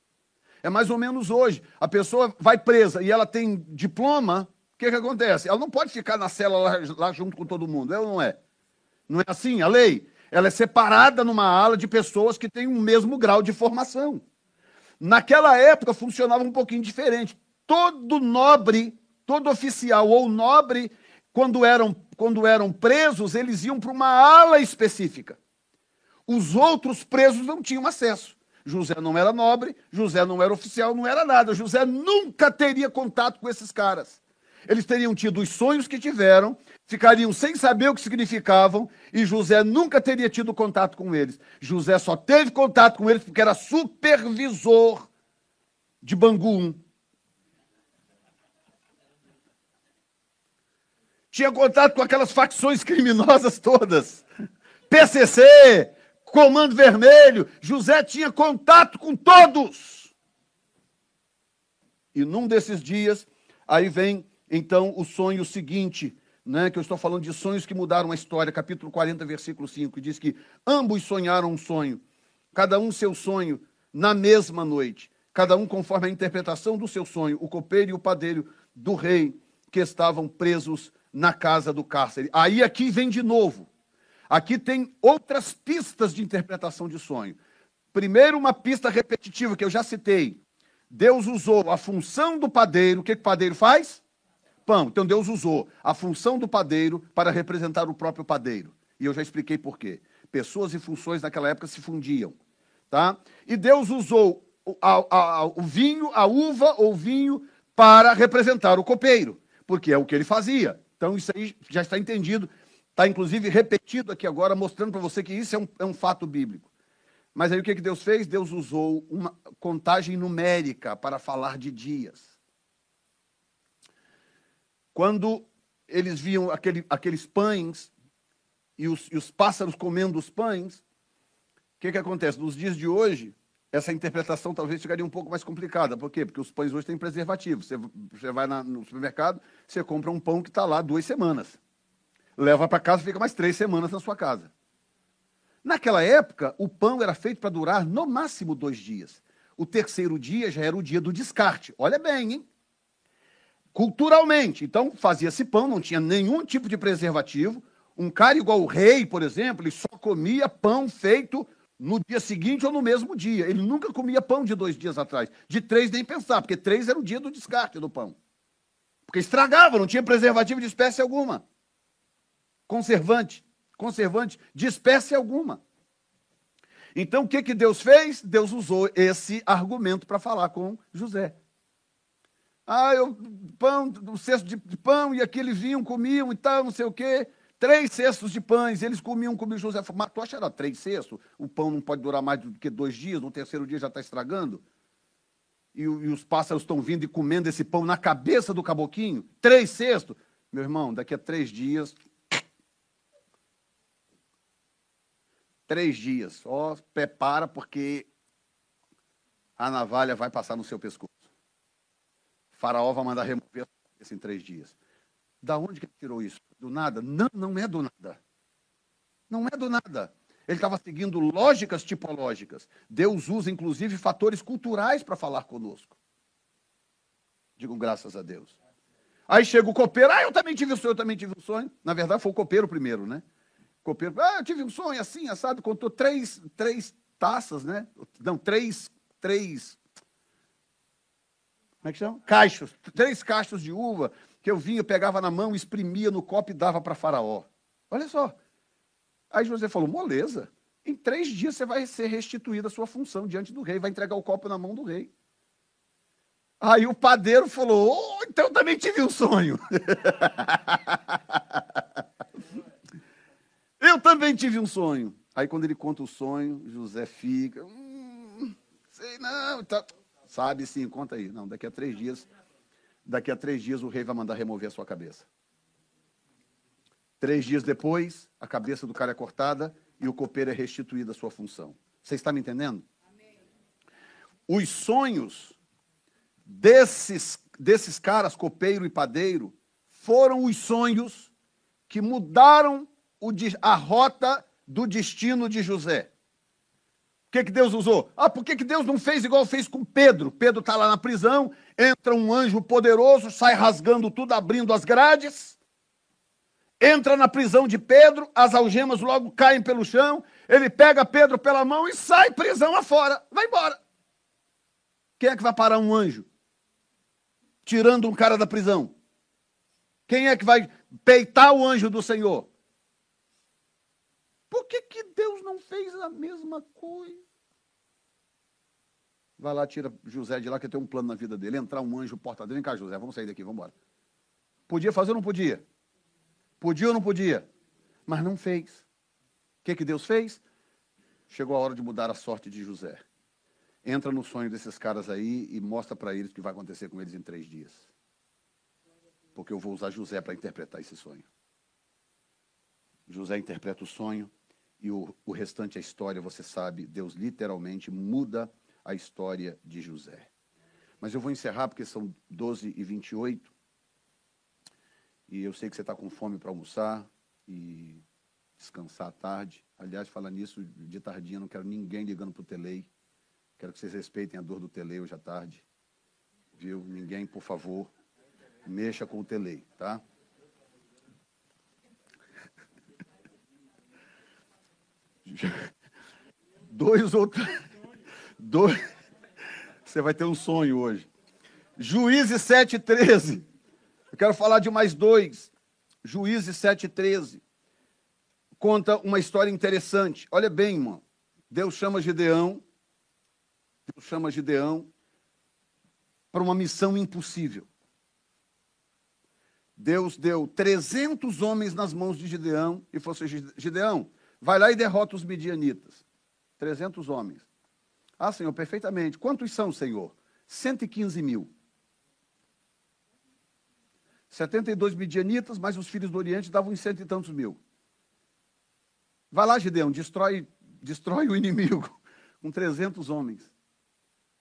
É 0.62 0.70
mais 0.70 0.88
ou 0.88 0.96
menos 0.96 1.30
hoje. 1.30 1.64
A 1.80 1.88
pessoa 1.88 2.32
vai 2.38 2.56
presa 2.56 3.02
e 3.02 3.10
ela 3.10 3.26
tem 3.26 3.66
diploma, 3.70 4.48
o 4.74 4.78
que, 4.78 4.88
que 4.88 4.96
acontece? 4.96 5.48
Ela 5.48 5.58
não 5.58 5.68
pode 5.68 5.90
ficar 5.90 6.16
na 6.16 6.28
cela 6.28 6.58
lá, 6.58 6.78
lá 6.96 7.12
junto 7.12 7.36
com 7.36 7.44
todo 7.44 7.66
mundo, 7.66 7.92
é 7.92 7.98
ou 7.98 8.06
não 8.06 8.22
é? 8.22 8.38
Não 9.08 9.18
é 9.18 9.24
assim 9.26 9.62
a 9.62 9.66
lei? 9.66 10.06
Ela 10.30 10.46
é 10.46 10.50
separada 10.50 11.24
numa 11.24 11.44
ala 11.44 11.76
de 11.76 11.88
pessoas 11.88 12.38
que 12.38 12.48
têm 12.48 12.68
o 12.68 12.80
mesmo 12.80 13.18
grau 13.18 13.42
de 13.42 13.52
formação. 13.52 14.22
Naquela 15.00 15.56
época 15.56 15.94
funcionava 15.94 16.44
um 16.44 16.52
pouquinho 16.52 16.82
diferente. 16.82 17.36
Todo 17.66 18.20
nobre, 18.20 18.98
todo 19.24 19.48
oficial 19.48 20.06
ou 20.08 20.28
nobre, 20.28 20.92
quando 21.32 21.64
eram, 21.64 21.96
quando 22.16 22.46
eram 22.46 22.70
presos, 22.70 23.34
eles 23.34 23.64
iam 23.64 23.80
para 23.80 23.92
uma 23.92 24.08
ala 24.08 24.60
específica. 24.60 25.38
Os 26.26 26.54
outros 26.54 27.02
presos 27.02 27.46
não 27.46 27.62
tinham 27.62 27.86
acesso. 27.86 28.36
José 28.64 29.00
não 29.00 29.16
era 29.16 29.32
nobre, 29.32 29.74
José 29.90 30.24
não 30.24 30.42
era 30.42 30.52
oficial, 30.52 30.94
não 30.94 31.06
era 31.06 31.24
nada. 31.24 31.54
José 31.54 31.86
nunca 31.86 32.50
teria 32.50 32.90
contato 32.90 33.40
com 33.40 33.48
esses 33.48 33.72
caras. 33.72 34.20
Eles 34.68 34.84
teriam 34.84 35.14
tido 35.14 35.40
os 35.40 35.48
sonhos 35.48 35.88
que 35.88 35.98
tiveram, 35.98 36.56
ficariam 36.90 37.32
sem 37.32 37.54
saber 37.54 37.88
o 37.88 37.94
que 37.94 38.00
significavam, 38.00 38.90
e 39.12 39.24
José 39.24 39.62
nunca 39.62 40.00
teria 40.00 40.28
tido 40.28 40.52
contato 40.52 40.96
com 40.96 41.14
eles. 41.14 41.38
José 41.60 41.96
só 42.00 42.16
teve 42.16 42.50
contato 42.50 42.98
com 42.98 43.08
eles 43.08 43.22
porque 43.22 43.40
era 43.40 43.54
supervisor 43.54 45.08
de 46.02 46.16
Bangu 46.16 46.48
1. 46.48 46.74
Tinha 51.30 51.52
contato 51.52 51.94
com 51.94 52.02
aquelas 52.02 52.32
facções 52.32 52.82
criminosas 52.82 53.60
todas. 53.60 54.24
PCC, 54.88 55.94
Comando 56.24 56.74
Vermelho. 56.74 57.48
José 57.60 58.02
tinha 58.02 58.32
contato 58.32 58.98
com 58.98 59.14
todos. 59.14 60.12
E 62.12 62.24
num 62.24 62.48
desses 62.48 62.82
dias, 62.82 63.28
aí 63.68 63.88
vem 63.88 64.28
então 64.50 64.92
o 64.96 65.04
sonho 65.04 65.44
seguinte, 65.44 66.19
né, 66.44 66.70
que 66.70 66.78
eu 66.78 66.80
estou 66.80 66.96
falando 66.96 67.22
de 67.22 67.32
sonhos 67.32 67.66
que 67.66 67.74
mudaram 67.74 68.10
a 68.10 68.14
história, 68.14 68.52
capítulo 68.52 68.90
40, 68.90 69.24
versículo 69.24 69.68
5, 69.68 69.94
que 69.94 70.00
diz 70.00 70.18
que 70.18 70.34
ambos 70.66 71.02
sonharam 71.02 71.52
um 71.52 71.58
sonho, 71.58 72.00
cada 72.54 72.78
um 72.78 72.90
seu 72.90 73.14
sonho, 73.14 73.60
na 73.92 74.14
mesma 74.14 74.64
noite, 74.64 75.10
cada 75.32 75.56
um 75.56 75.66
conforme 75.66 76.06
a 76.06 76.10
interpretação 76.10 76.76
do 76.76 76.88
seu 76.88 77.04
sonho, 77.04 77.38
o 77.40 77.48
copeiro 77.48 77.90
e 77.90 77.94
o 77.94 77.98
padeiro 77.98 78.48
do 78.74 78.94
rei 78.94 79.38
que 79.70 79.80
estavam 79.80 80.26
presos 80.26 80.92
na 81.12 81.32
casa 81.32 81.72
do 81.72 81.84
cárcere. 81.84 82.28
Aí 82.32 82.62
aqui 82.62 82.90
vem 82.90 83.08
de 83.08 83.22
novo. 83.22 83.68
Aqui 84.28 84.58
tem 84.58 84.94
outras 85.02 85.52
pistas 85.52 86.14
de 86.14 86.22
interpretação 86.22 86.88
de 86.88 86.98
sonho. 86.98 87.36
Primeiro, 87.92 88.38
uma 88.38 88.52
pista 88.52 88.88
repetitiva 88.88 89.56
que 89.56 89.64
eu 89.64 89.70
já 89.70 89.82
citei. 89.82 90.40
Deus 90.88 91.26
usou 91.26 91.68
a 91.70 91.76
função 91.76 92.38
do 92.38 92.48
padeiro. 92.48 93.00
O 93.00 93.04
que, 93.04 93.14
que 93.14 93.20
o 93.20 93.24
padeiro 93.24 93.54
faz? 93.54 94.00
Pão. 94.70 94.86
Então 94.86 95.04
Deus 95.04 95.26
usou 95.26 95.68
a 95.82 95.92
função 95.92 96.38
do 96.38 96.46
padeiro 96.46 97.02
para 97.12 97.32
representar 97.32 97.88
o 97.88 97.94
próprio 97.94 98.24
padeiro. 98.24 98.72
E 99.00 99.04
eu 99.04 99.12
já 99.12 99.20
expliquei 99.20 99.58
por 99.58 99.76
quê. 99.76 100.00
Pessoas 100.30 100.72
e 100.72 100.78
funções 100.78 101.22
naquela 101.22 101.48
época 101.48 101.66
se 101.66 101.80
fundiam. 101.80 102.32
Tá? 102.88 103.16
E 103.48 103.56
Deus 103.56 103.90
usou 103.90 104.48
a, 104.80 104.98
a, 105.10 105.38
a, 105.38 105.44
o 105.44 105.60
vinho, 105.60 106.12
a 106.14 106.24
uva 106.24 106.76
ou 106.78 106.94
vinho, 106.94 107.42
para 107.74 108.12
representar 108.12 108.78
o 108.78 108.84
copeiro, 108.84 109.40
porque 109.66 109.92
é 109.92 109.98
o 109.98 110.04
que 110.04 110.14
ele 110.14 110.22
fazia. 110.22 110.80
Então 110.96 111.16
isso 111.16 111.32
aí 111.34 111.56
já 111.68 111.80
está 111.82 111.98
entendido. 111.98 112.48
Está 112.90 113.08
inclusive 113.08 113.48
repetido 113.48 114.12
aqui 114.12 114.24
agora, 114.24 114.54
mostrando 114.54 114.92
para 114.92 115.00
você 115.00 115.20
que 115.20 115.34
isso 115.34 115.56
é 115.56 115.58
um, 115.58 115.66
é 115.80 115.84
um 115.84 115.94
fato 115.94 116.28
bíblico. 116.28 116.70
Mas 117.34 117.50
aí 117.50 117.58
o 117.58 117.62
que, 117.64 117.74
que 117.74 117.80
Deus 117.80 118.04
fez? 118.04 118.24
Deus 118.24 118.52
usou 118.52 119.04
uma 119.10 119.34
contagem 119.58 120.16
numérica 120.16 120.94
para 120.94 121.18
falar 121.18 121.58
de 121.58 121.72
dias. 121.72 122.29
Quando 124.92 125.44
eles 125.88 126.20
viam 126.20 126.50
aquele, 126.50 126.84
aqueles 126.88 127.26
pães 127.26 127.92
e 128.78 128.88
os, 128.88 129.08
e 129.12 129.16
os, 129.16 129.30
pássaros 129.30 129.74
comendo 129.74 130.18
os 130.18 130.30
pães, 130.30 130.78
o 130.78 131.80
que, 131.80 131.92
que 131.92 131.98
acontece? 131.98 132.38
Nos 132.38 132.56
dias 132.56 132.76
de 132.76 132.86
hoje, 132.86 133.34
essa 133.72 133.92
interpretação 133.92 134.54
talvez 134.54 134.82
ficaria 134.82 135.04
um 135.04 135.10
pouco 135.10 135.30
mais 135.30 135.44
complicada. 135.44 135.96
Por 135.96 136.10
quê? 136.10 136.24
Porque 136.26 136.40
os 136.40 136.50
pães 136.50 136.72
hoje 136.72 136.86
têm 136.86 136.98
preservativo. 136.98 137.62
Você, 137.62 137.76
você 138.10 138.32
vai 138.32 138.46
na, 138.46 138.64
no 138.64 138.84
supermercado, 138.84 139.40
você 139.66 139.82
compra 139.84 140.10
um 140.10 140.18
pão 140.18 140.42
que 140.42 140.50
está 140.50 140.64
lá 140.64 140.82
duas 140.82 141.04
semanas. 141.04 141.58
Leva 142.36 142.66
para 142.66 142.80
casa, 142.80 143.02
fica 143.02 143.18
mais 143.18 143.34
três 143.34 143.56
semanas 143.56 143.90
na 143.90 144.00
sua 144.00 144.16
casa. 144.16 144.50
Naquela 145.62 146.02
época, 146.02 146.54
o 146.58 146.68
pão 146.68 147.02
era 147.02 147.14
feito 147.14 147.38
para 147.38 147.50
durar 147.50 147.84
no 147.84 148.06
máximo 148.06 148.54
dois 148.54 148.78
dias. 148.78 149.22
O 149.56 149.66
terceiro 149.66 150.18
dia 150.18 150.50
já 150.50 150.64
era 150.64 150.74
o 150.74 150.82
dia 150.82 151.00
do 151.00 151.12
descarte. 151.12 151.74
Olha 151.76 151.98
bem, 151.98 152.32
hein? 152.32 152.48
Culturalmente. 153.72 154.64
Então, 154.64 154.92
fazia-se 154.94 155.44
pão, 155.44 155.68
não 155.68 155.80
tinha 155.80 156.00
nenhum 156.00 156.44
tipo 156.44 156.68
de 156.68 156.76
preservativo. 156.76 157.62
Um 157.96 158.10
cara 158.10 158.38
igual 158.38 158.60
o 158.60 158.66
rei, 158.66 159.04
por 159.04 159.22
exemplo, 159.22 159.62
ele 159.62 159.70
só 159.70 159.88
comia 159.88 160.48
pão 160.48 160.88
feito 160.88 161.46
no 161.78 162.00
dia 162.06 162.20
seguinte 162.20 162.66
ou 162.66 162.72
no 162.72 162.82
mesmo 162.82 163.16
dia. 163.16 163.46
Ele 163.48 163.62
nunca 163.62 163.92
comia 163.92 164.20
pão 164.20 164.44
de 164.44 164.54
dois 164.54 164.76
dias 164.76 164.98
atrás. 164.98 165.30
De 165.48 165.60
três 165.60 165.90
nem 165.90 166.04
pensar, 166.04 166.42
porque 166.42 166.56
três 166.56 166.88
era 166.88 166.98
o 166.98 167.02
dia 167.02 167.20
do 167.20 167.30
descarte 167.30 167.78
do 167.78 167.88
pão. 167.88 168.14
Porque 169.06 169.18
estragava, 169.18 169.78
não 169.78 169.86
tinha 169.86 170.02
preservativo 170.02 170.60
de 170.60 170.66
espécie 170.66 171.00
alguma. 171.00 171.44
Conservante 172.66 173.44
conservante 173.80 174.38
de 174.54 174.66
espécie 174.66 175.14
alguma. 175.14 175.62
Então, 176.94 177.22
o 177.22 177.28
que, 177.28 177.42
que 177.42 177.54
Deus 177.54 177.80
fez? 177.80 178.20
Deus 178.20 178.52
usou 178.52 178.90
esse 178.94 179.42
argumento 179.46 180.06
para 180.06 180.18
falar 180.18 180.50
com 180.50 180.76
José. 180.92 181.34
Ah, 182.72 182.94
eu, 182.94 183.18
pão, 183.58 183.92
um 184.06 184.16
cesto 184.16 184.46
de 184.46 184.76
pão, 184.76 185.12
e 185.12 185.20
aqui 185.20 185.40
eles 185.40 185.58
vinham, 185.58 185.82
comiam 185.82 186.30
e 186.30 186.36
tal, 186.36 186.62
não 186.62 186.70
sei 186.70 186.86
o 186.86 186.92
quê. 186.92 187.26
Três 187.58 187.90
cestos 187.90 188.30
de 188.30 188.40
pães, 188.40 188.80
eles 188.80 189.00
comiam, 189.00 189.36
comiam. 189.36 189.58
José 189.58 189.82
falou, 189.82 189.98
mas 189.98 190.12
tu 190.12 190.20
acha 190.22 190.36
era 190.36 190.48
três 190.48 190.78
cestos? 190.78 191.18
O 191.36 191.48
pão 191.48 191.68
não 191.68 191.80
pode 191.80 192.00
durar 192.00 192.22
mais 192.22 192.38
do 192.38 192.52
que 192.52 192.70
dois 192.70 192.94
dias, 192.94 193.20
no 193.20 193.28
terceiro 193.28 193.66
dia 193.66 193.80
já 193.80 193.88
está 193.88 193.98
estragando? 193.98 194.62
E, 195.74 195.82
e, 195.82 195.86
os 195.86 196.22
pássaros 196.22 196.62
estão 196.62 196.80
vindo 196.80 197.02
e 197.02 197.08
comendo 197.08 197.48
esse 197.48 197.64
pão 197.64 197.84
na 197.84 197.96
cabeça 197.96 198.54
do 198.54 198.62
caboquinho? 198.62 199.28
Três 199.40 199.70
cestos? 199.70 200.16
Meu 200.52 200.62
irmão, 200.62 200.94
daqui 200.94 201.12
a 201.12 201.18
três 201.18 201.50
dias 201.50 201.92
três 205.66 205.96
dias. 205.96 206.40
Ó, 206.44 206.76
prepara, 206.94 207.48
porque 207.48 208.06
a 209.56 209.68
navalha 209.68 210.14
vai 210.14 210.30
passar 210.30 210.56
no 210.56 210.62
seu 210.62 210.78
pescoço. 210.78 211.19
O 212.60 212.66
faraó 212.66 212.92
vai 212.92 213.02
mandar 213.02 213.22
remover 213.22 213.66
isso 213.98 214.12
em 214.12 214.18
três 214.18 214.42
dias. 214.42 214.76
Da 215.42 215.56
onde 215.56 215.80
que 215.80 215.86
ele 215.86 215.92
tirou 215.98 216.20
isso? 216.20 216.38
Do 216.58 216.68
nada? 216.68 217.00
Não, 217.00 217.26
não 217.32 217.58
é 217.58 217.66
do 217.66 217.80
nada. 217.80 218.20
Não 219.30 219.46
é 219.46 219.56
do 219.56 219.70
nada. 219.70 220.12
Ele 220.46 220.58
estava 220.58 220.76
seguindo 220.76 221.18
lógicas 221.18 221.82
tipológicas. 221.82 222.68
Deus 222.88 223.30
usa, 223.30 223.50
inclusive, 223.50 223.96
fatores 223.96 224.42
culturais 224.42 225.02
para 225.02 225.16
falar 225.16 225.44
conosco. 225.44 225.96
Digo 227.56 227.74
graças 227.76 228.14
a 228.14 228.20
Deus. 228.20 228.54
Aí 229.26 229.42
chega 229.42 229.70
o 229.70 229.72
copeiro, 229.72 230.12
ah, 230.12 230.20
eu 230.20 230.30
também 230.32 230.54
tive 230.54 230.74
um 230.74 230.76
sonho, 230.76 230.90
eu 230.90 230.96
também 230.96 231.16
tive 231.16 231.32
um 231.34 231.40
sonho. 231.40 231.70
Na 231.82 231.94
verdade, 231.94 232.20
foi 232.20 232.30
o 232.30 232.34
copeiro 232.34 232.68
primeiro, 232.68 233.06
né? 233.06 233.22
copeiro, 233.82 234.20
ah, 234.20 234.36
eu 234.38 234.44
tive 234.44 234.62
um 234.62 234.68
sonho 234.68 235.00
assim, 235.00 235.30
assado, 235.30 235.62
contou 235.62 235.88
três, 235.88 236.42
três 236.54 236.94
taças, 237.18 237.64
né? 237.64 237.86
Não, 238.20 238.36
três, 238.36 238.90
três, 239.18 239.78
como 241.80 241.88
é 241.88 241.92
que 241.92 241.98
chama? 241.98 242.20
Caixos, 242.26 242.74
três 242.94 243.22
caixos 243.22 243.62
de 243.62 243.72
uva 243.72 244.12
que 244.42 244.50
eu 244.50 244.56
vinha, 244.56 244.84
pegava 244.84 245.20
na 245.20 245.30
mão, 245.30 245.54
exprimia 245.54 246.10
no 246.10 246.22
copo 246.22 246.50
e 246.50 246.54
dava 246.54 246.80
para 246.80 246.94
faraó. 246.94 247.44
Olha 247.90 248.06
só. 248.08 248.34
Aí 249.30 249.44
José 249.44 249.68
falou, 249.68 249.88
moleza, 249.88 250.50
em 250.84 250.94
três 250.94 251.28
dias 251.28 251.56
você 251.56 251.64
vai 251.64 251.86
ser 251.86 252.06
restituída 252.06 252.68
a 252.68 252.70
sua 252.70 252.86
função 252.86 253.26
diante 253.26 253.52
do 253.52 253.62
rei, 253.62 253.78
vai 253.78 253.90
entregar 253.90 254.14
o 254.14 254.22
copo 254.22 254.48
na 254.48 254.58
mão 254.58 254.74
do 254.74 254.82
rei. 254.82 255.12
Aí 256.60 256.86
o 256.86 256.94
padeiro 256.94 257.48
falou, 257.48 257.90
oh, 257.90 258.24
então 258.24 258.46
eu 258.46 258.52
também 258.52 258.76
tive 258.76 259.00
um 259.02 259.08
sonho. 259.08 259.58
Eu 263.80 263.98
também 263.98 264.36
tive 264.36 264.58
um 264.58 264.66
sonho. 264.66 265.16
Aí 265.34 265.48
quando 265.48 265.64
ele 265.64 265.74
conta 265.74 266.02
o 266.02 266.06
sonho, 266.06 266.62
José 266.66 267.06
fica. 267.06 267.64
Hum, 267.64 268.54
sei 268.90 269.18
não. 269.18 269.64
Tá. 269.64 269.84
Sabe 270.40 270.66
sim, 270.66 270.88
conta 270.88 271.16
aí. 271.16 271.28
Não, 271.28 271.46
daqui 271.46 271.66
a 271.66 271.70
três 271.70 271.98
dias. 271.98 272.26
Daqui 273.04 273.30
a 273.30 273.36
três 273.36 273.62
dias 273.62 273.82
o 273.82 273.88
rei 273.88 274.02
vai 274.02 274.16
mandar 274.16 274.32
remover 274.32 274.68
a 274.68 274.70
sua 274.70 274.86
cabeça. 274.86 275.26
Três 277.18 277.44
dias 277.44 277.62
depois, 277.62 278.26
a 278.40 278.46
cabeça 278.46 278.86
do 278.86 278.94
cara 278.94 279.12
é 279.12 279.14
cortada 279.14 279.76
e 280.00 280.08
o 280.08 280.14
copeiro 280.14 280.50
é 280.50 280.54
restituído 280.54 281.10
à 281.10 281.14
sua 281.14 281.30
função. 281.30 281.76
Você 282.02 282.14
está 282.14 282.32
me 282.32 282.40
entendendo? 282.40 282.82
Amém. 283.06 283.38
Os 284.48 284.66
sonhos 284.70 285.52
desses, 286.46 287.38
desses 287.58 287.98
caras, 287.98 288.34
copeiro 288.34 288.86
e 288.86 288.88
padeiro, 288.88 289.52
foram 289.90 290.44
os 290.44 290.56
sonhos 290.56 291.30
que 291.86 292.00
mudaram 292.00 292.88
o, 293.20 293.28
a 293.60 293.74
rota 293.74 294.42
do 294.66 294.86
destino 294.86 295.50
de 295.50 295.62
José. 295.62 296.10
Que, 297.30 297.44
que 297.44 297.52
Deus 297.52 297.72
usou? 297.72 298.10
Ah, 298.16 298.28
por 298.28 298.44
que, 298.44 298.56
que 298.56 298.64
Deus 298.64 298.84
não 298.84 298.98
fez 298.98 299.24
igual 299.24 299.46
fez 299.46 299.68
com 299.68 299.84
Pedro? 299.84 300.32
Pedro 300.32 300.60
está 300.60 300.74
lá 300.74 300.88
na 300.88 300.96
prisão, 300.96 301.52
entra 301.78 302.12
um 302.14 302.34
anjo 302.34 302.60
poderoso, 302.60 303.30
sai 303.30 303.54
rasgando 303.54 304.10
tudo, 304.10 304.32
abrindo 304.32 304.72
as 304.72 304.84
grades, 304.84 305.56
entra 306.80 307.16
na 307.16 307.28
prisão 307.28 307.68
de 307.68 307.78
Pedro, 307.78 308.28
as 308.34 308.52
algemas 308.52 309.00
logo 309.00 309.30
caem 309.30 309.62
pelo 309.62 309.84
chão, 309.84 310.24
ele 310.48 310.68
pega 310.68 311.04
Pedro 311.04 311.38
pela 311.38 311.64
mão 311.64 311.86
e 311.86 311.94
sai 311.94 312.32
prisão 312.32 312.74
afora, 312.74 313.22
vai 313.30 313.46
embora. 313.46 313.80
Quem 315.16 315.30
é 315.30 315.36
que 315.36 315.42
vai 315.42 315.54
parar 315.54 315.78
um 315.78 315.94
anjo? 315.94 316.24
Tirando 317.64 318.08
um 318.08 318.14
cara 318.14 318.36
da 318.36 318.46
prisão. 318.46 318.96
Quem 320.08 320.28
é 320.28 320.36
que 320.36 320.44
vai 320.44 320.68
peitar 321.04 321.52
o 321.52 321.64
anjo 321.64 321.88
do 321.88 322.02
Senhor? 322.02 322.49
Por 324.50 324.64
que, 324.64 324.82
que 324.82 325.04
Deus 325.04 325.42
não 325.42 325.60
fez 325.60 325.94
a 325.94 326.10
mesma 326.10 326.60
coisa? 326.60 327.22
Vai 329.38 329.54
lá, 329.54 329.66
tira 329.66 329.90
José 330.04 330.40
de 330.40 330.50
lá, 330.50 330.58
que 330.58 330.68
tem 330.68 330.78
um 330.78 330.86
plano 330.86 331.08
na 331.08 331.14
vida 331.14 331.38
dele. 331.38 331.56
Entrar 331.56 331.80
um 331.80 331.98
anjo 331.98 332.16
portadeiro. 332.16 332.56
Vem 332.56 332.62
cá, 332.62 332.76
José, 332.76 332.98
vamos 332.98 333.14
sair 333.14 333.26
daqui, 333.26 333.44
vamos 333.44 333.58
embora. 333.58 333.72
Podia 334.66 334.92
fazer 334.92 335.12
ou 335.12 335.14
não 335.14 335.22
podia? 335.22 335.64
Podia 336.58 336.88
ou 336.88 336.94
não 336.94 337.00
podia? 337.00 337.48
Mas 338.04 338.22
não 338.22 338.36
fez. 338.36 338.80
O 339.60 339.64
que, 339.64 339.76
que 339.76 339.84
Deus 339.84 340.04
fez? 340.04 340.42
Chegou 341.28 341.56
a 341.56 341.60
hora 341.60 341.74
de 341.74 341.80
mudar 341.80 342.10
a 342.10 342.14
sorte 342.14 342.50
de 342.50 342.62
José. 342.62 342.98
Entra 343.84 344.10
no 344.10 344.22
sonho 344.22 344.50
desses 344.50 344.76
caras 344.76 345.08
aí 345.08 345.48
e 345.50 345.60
mostra 345.60 345.96
para 345.96 346.14
eles 346.14 346.32
o 346.32 346.34
que 346.34 346.40
vai 346.40 346.52
acontecer 346.52 346.88
com 346.88 347.00
eles 347.00 347.14
em 347.14 347.22
três 347.22 347.46
dias. 347.46 347.72
Porque 349.32 349.52
eu 349.52 349.58
vou 349.58 349.72
usar 349.72 349.90
José 349.90 350.20
para 350.20 350.34
interpretar 350.34 350.80
esse 350.80 350.96
sonho. 350.96 351.24
José 353.08 353.38
interpreta 353.38 353.84
o 353.84 353.86
sonho 353.86 354.30
e 354.80 354.90
o, 354.90 355.14
o 355.24 355.32
restante 355.32 355.78
é 355.78 355.80
história, 355.80 356.20
você 356.20 356.42
sabe, 356.42 356.86
Deus 356.86 357.14
literalmente 357.14 357.90
muda 357.90 358.50
a 358.84 358.94
história 358.94 359.58
de 359.64 359.80
José. 359.80 360.28
Mas 361.00 361.14
eu 361.14 361.20
vou 361.20 361.30
encerrar 361.30 361.68
porque 361.68 361.84
são 361.84 362.14
12 362.28 362.74
e 362.76 362.84
28 362.84 363.54
e 365.28 365.42
eu 365.42 365.52
sei 365.52 365.70
que 365.70 365.76
você 365.76 365.82
está 365.82 365.94
com 365.94 366.10
fome 366.10 366.38
para 366.38 366.50
almoçar 366.50 367.08
e 367.46 368.02
descansar 368.58 369.08
à 369.08 369.12
tarde. 369.12 369.64
Aliás, 369.78 370.08
falar 370.08 370.30
nisso, 370.30 370.64
de 370.64 371.00
tardinha, 371.00 371.38
não 371.38 371.48
quero 371.48 371.64
ninguém 371.64 372.04
ligando 372.04 372.32
para 372.32 372.42
o 372.42 372.44
Telei. 372.44 372.84
Quero 373.56 373.72
que 373.72 373.78
vocês 373.78 373.92
respeitem 373.92 374.38
a 374.38 374.42
dor 374.42 374.58
do 374.58 374.68
Telei 374.68 375.00
hoje 375.00 375.14
à 375.14 375.18
tarde. 375.18 375.64
Viu? 376.52 376.84
Ninguém, 376.84 377.26
por 377.26 377.42
favor, 377.42 377.90
mexa 378.66 379.06
com 379.06 379.20
o 379.20 379.24
Telei, 379.24 379.64
tá? 379.78 380.02
Dois 386.70 387.14
ou, 387.14 387.30
Dois... 388.38 388.80
Você 389.84 390.00
vai 390.00 390.14
ter 390.14 390.24
um 390.24 390.34
sonho 390.36 390.78
hoje. 390.78 391.10
Juízes 391.76 392.42
7,13. 392.42 393.42
Eu 394.12 394.18
quero 394.18 394.32
falar 394.32 394.60
de 394.60 394.70
mais 394.70 394.94
dois. 394.94 395.50
Juízes 396.04 396.56
7,13. 396.56 397.40
Conta 398.56 398.98
uma 398.98 399.18
história 399.18 399.50
interessante. 399.50 400.28
Olha 400.30 400.48
bem, 400.48 400.76
irmão. 400.76 401.02
Deus 401.50 401.74
chama 401.74 402.00
Gideão. 402.00 402.62
Deus 403.92 404.06
chama 404.06 404.30
Gideão 404.30 404.86
para 406.30 406.42
uma 406.42 406.54
missão 406.54 406.96
impossível. 406.96 407.66
Deus 409.76 410.16
deu 410.16 410.46
300 410.46 411.42
homens 411.42 411.74
nas 411.74 411.92
mãos 411.92 412.16
de 412.18 412.26
Gideão 412.26 412.86
e 412.92 413.00
falou 413.00 413.16
assim: 413.16 413.50
Gideão, 413.56 414.10
vai 414.40 414.58
lá 414.58 414.70
e 414.70 414.76
derrota 414.76 415.16
os 415.16 415.24
midianitas. 415.24 416.04
300 416.58 417.08
homens. 417.08 417.46
Ah, 418.18 418.32
Senhor, 418.32 418.52
perfeitamente. 418.52 419.18
Quantos 419.18 419.52
são, 419.52 419.72
Senhor? 419.72 420.14
115 420.46 421.22
mil. 421.22 421.50
72 424.28 424.94
midianitas, 424.94 425.58
mais 425.58 425.76
os 425.76 425.88
filhos 425.88 426.10
do 426.10 426.18
Oriente 426.18 426.50
davam 426.50 426.72
uns 426.72 426.80
cento 426.80 427.00
e 427.00 427.04
tantos 427.04 427.30
mil. 427.30 427.58
Vai 429.30 429.46
lá, 429.46 429.58
Gideão, 429.58 429.90
destrói, 429.90 430.46
destrói 430.60 431.28
o 431.28 431.36
inimigo 431.36 432.00
com 432.40 432.50
300 432.50 433.10
homens. 433.10 433.49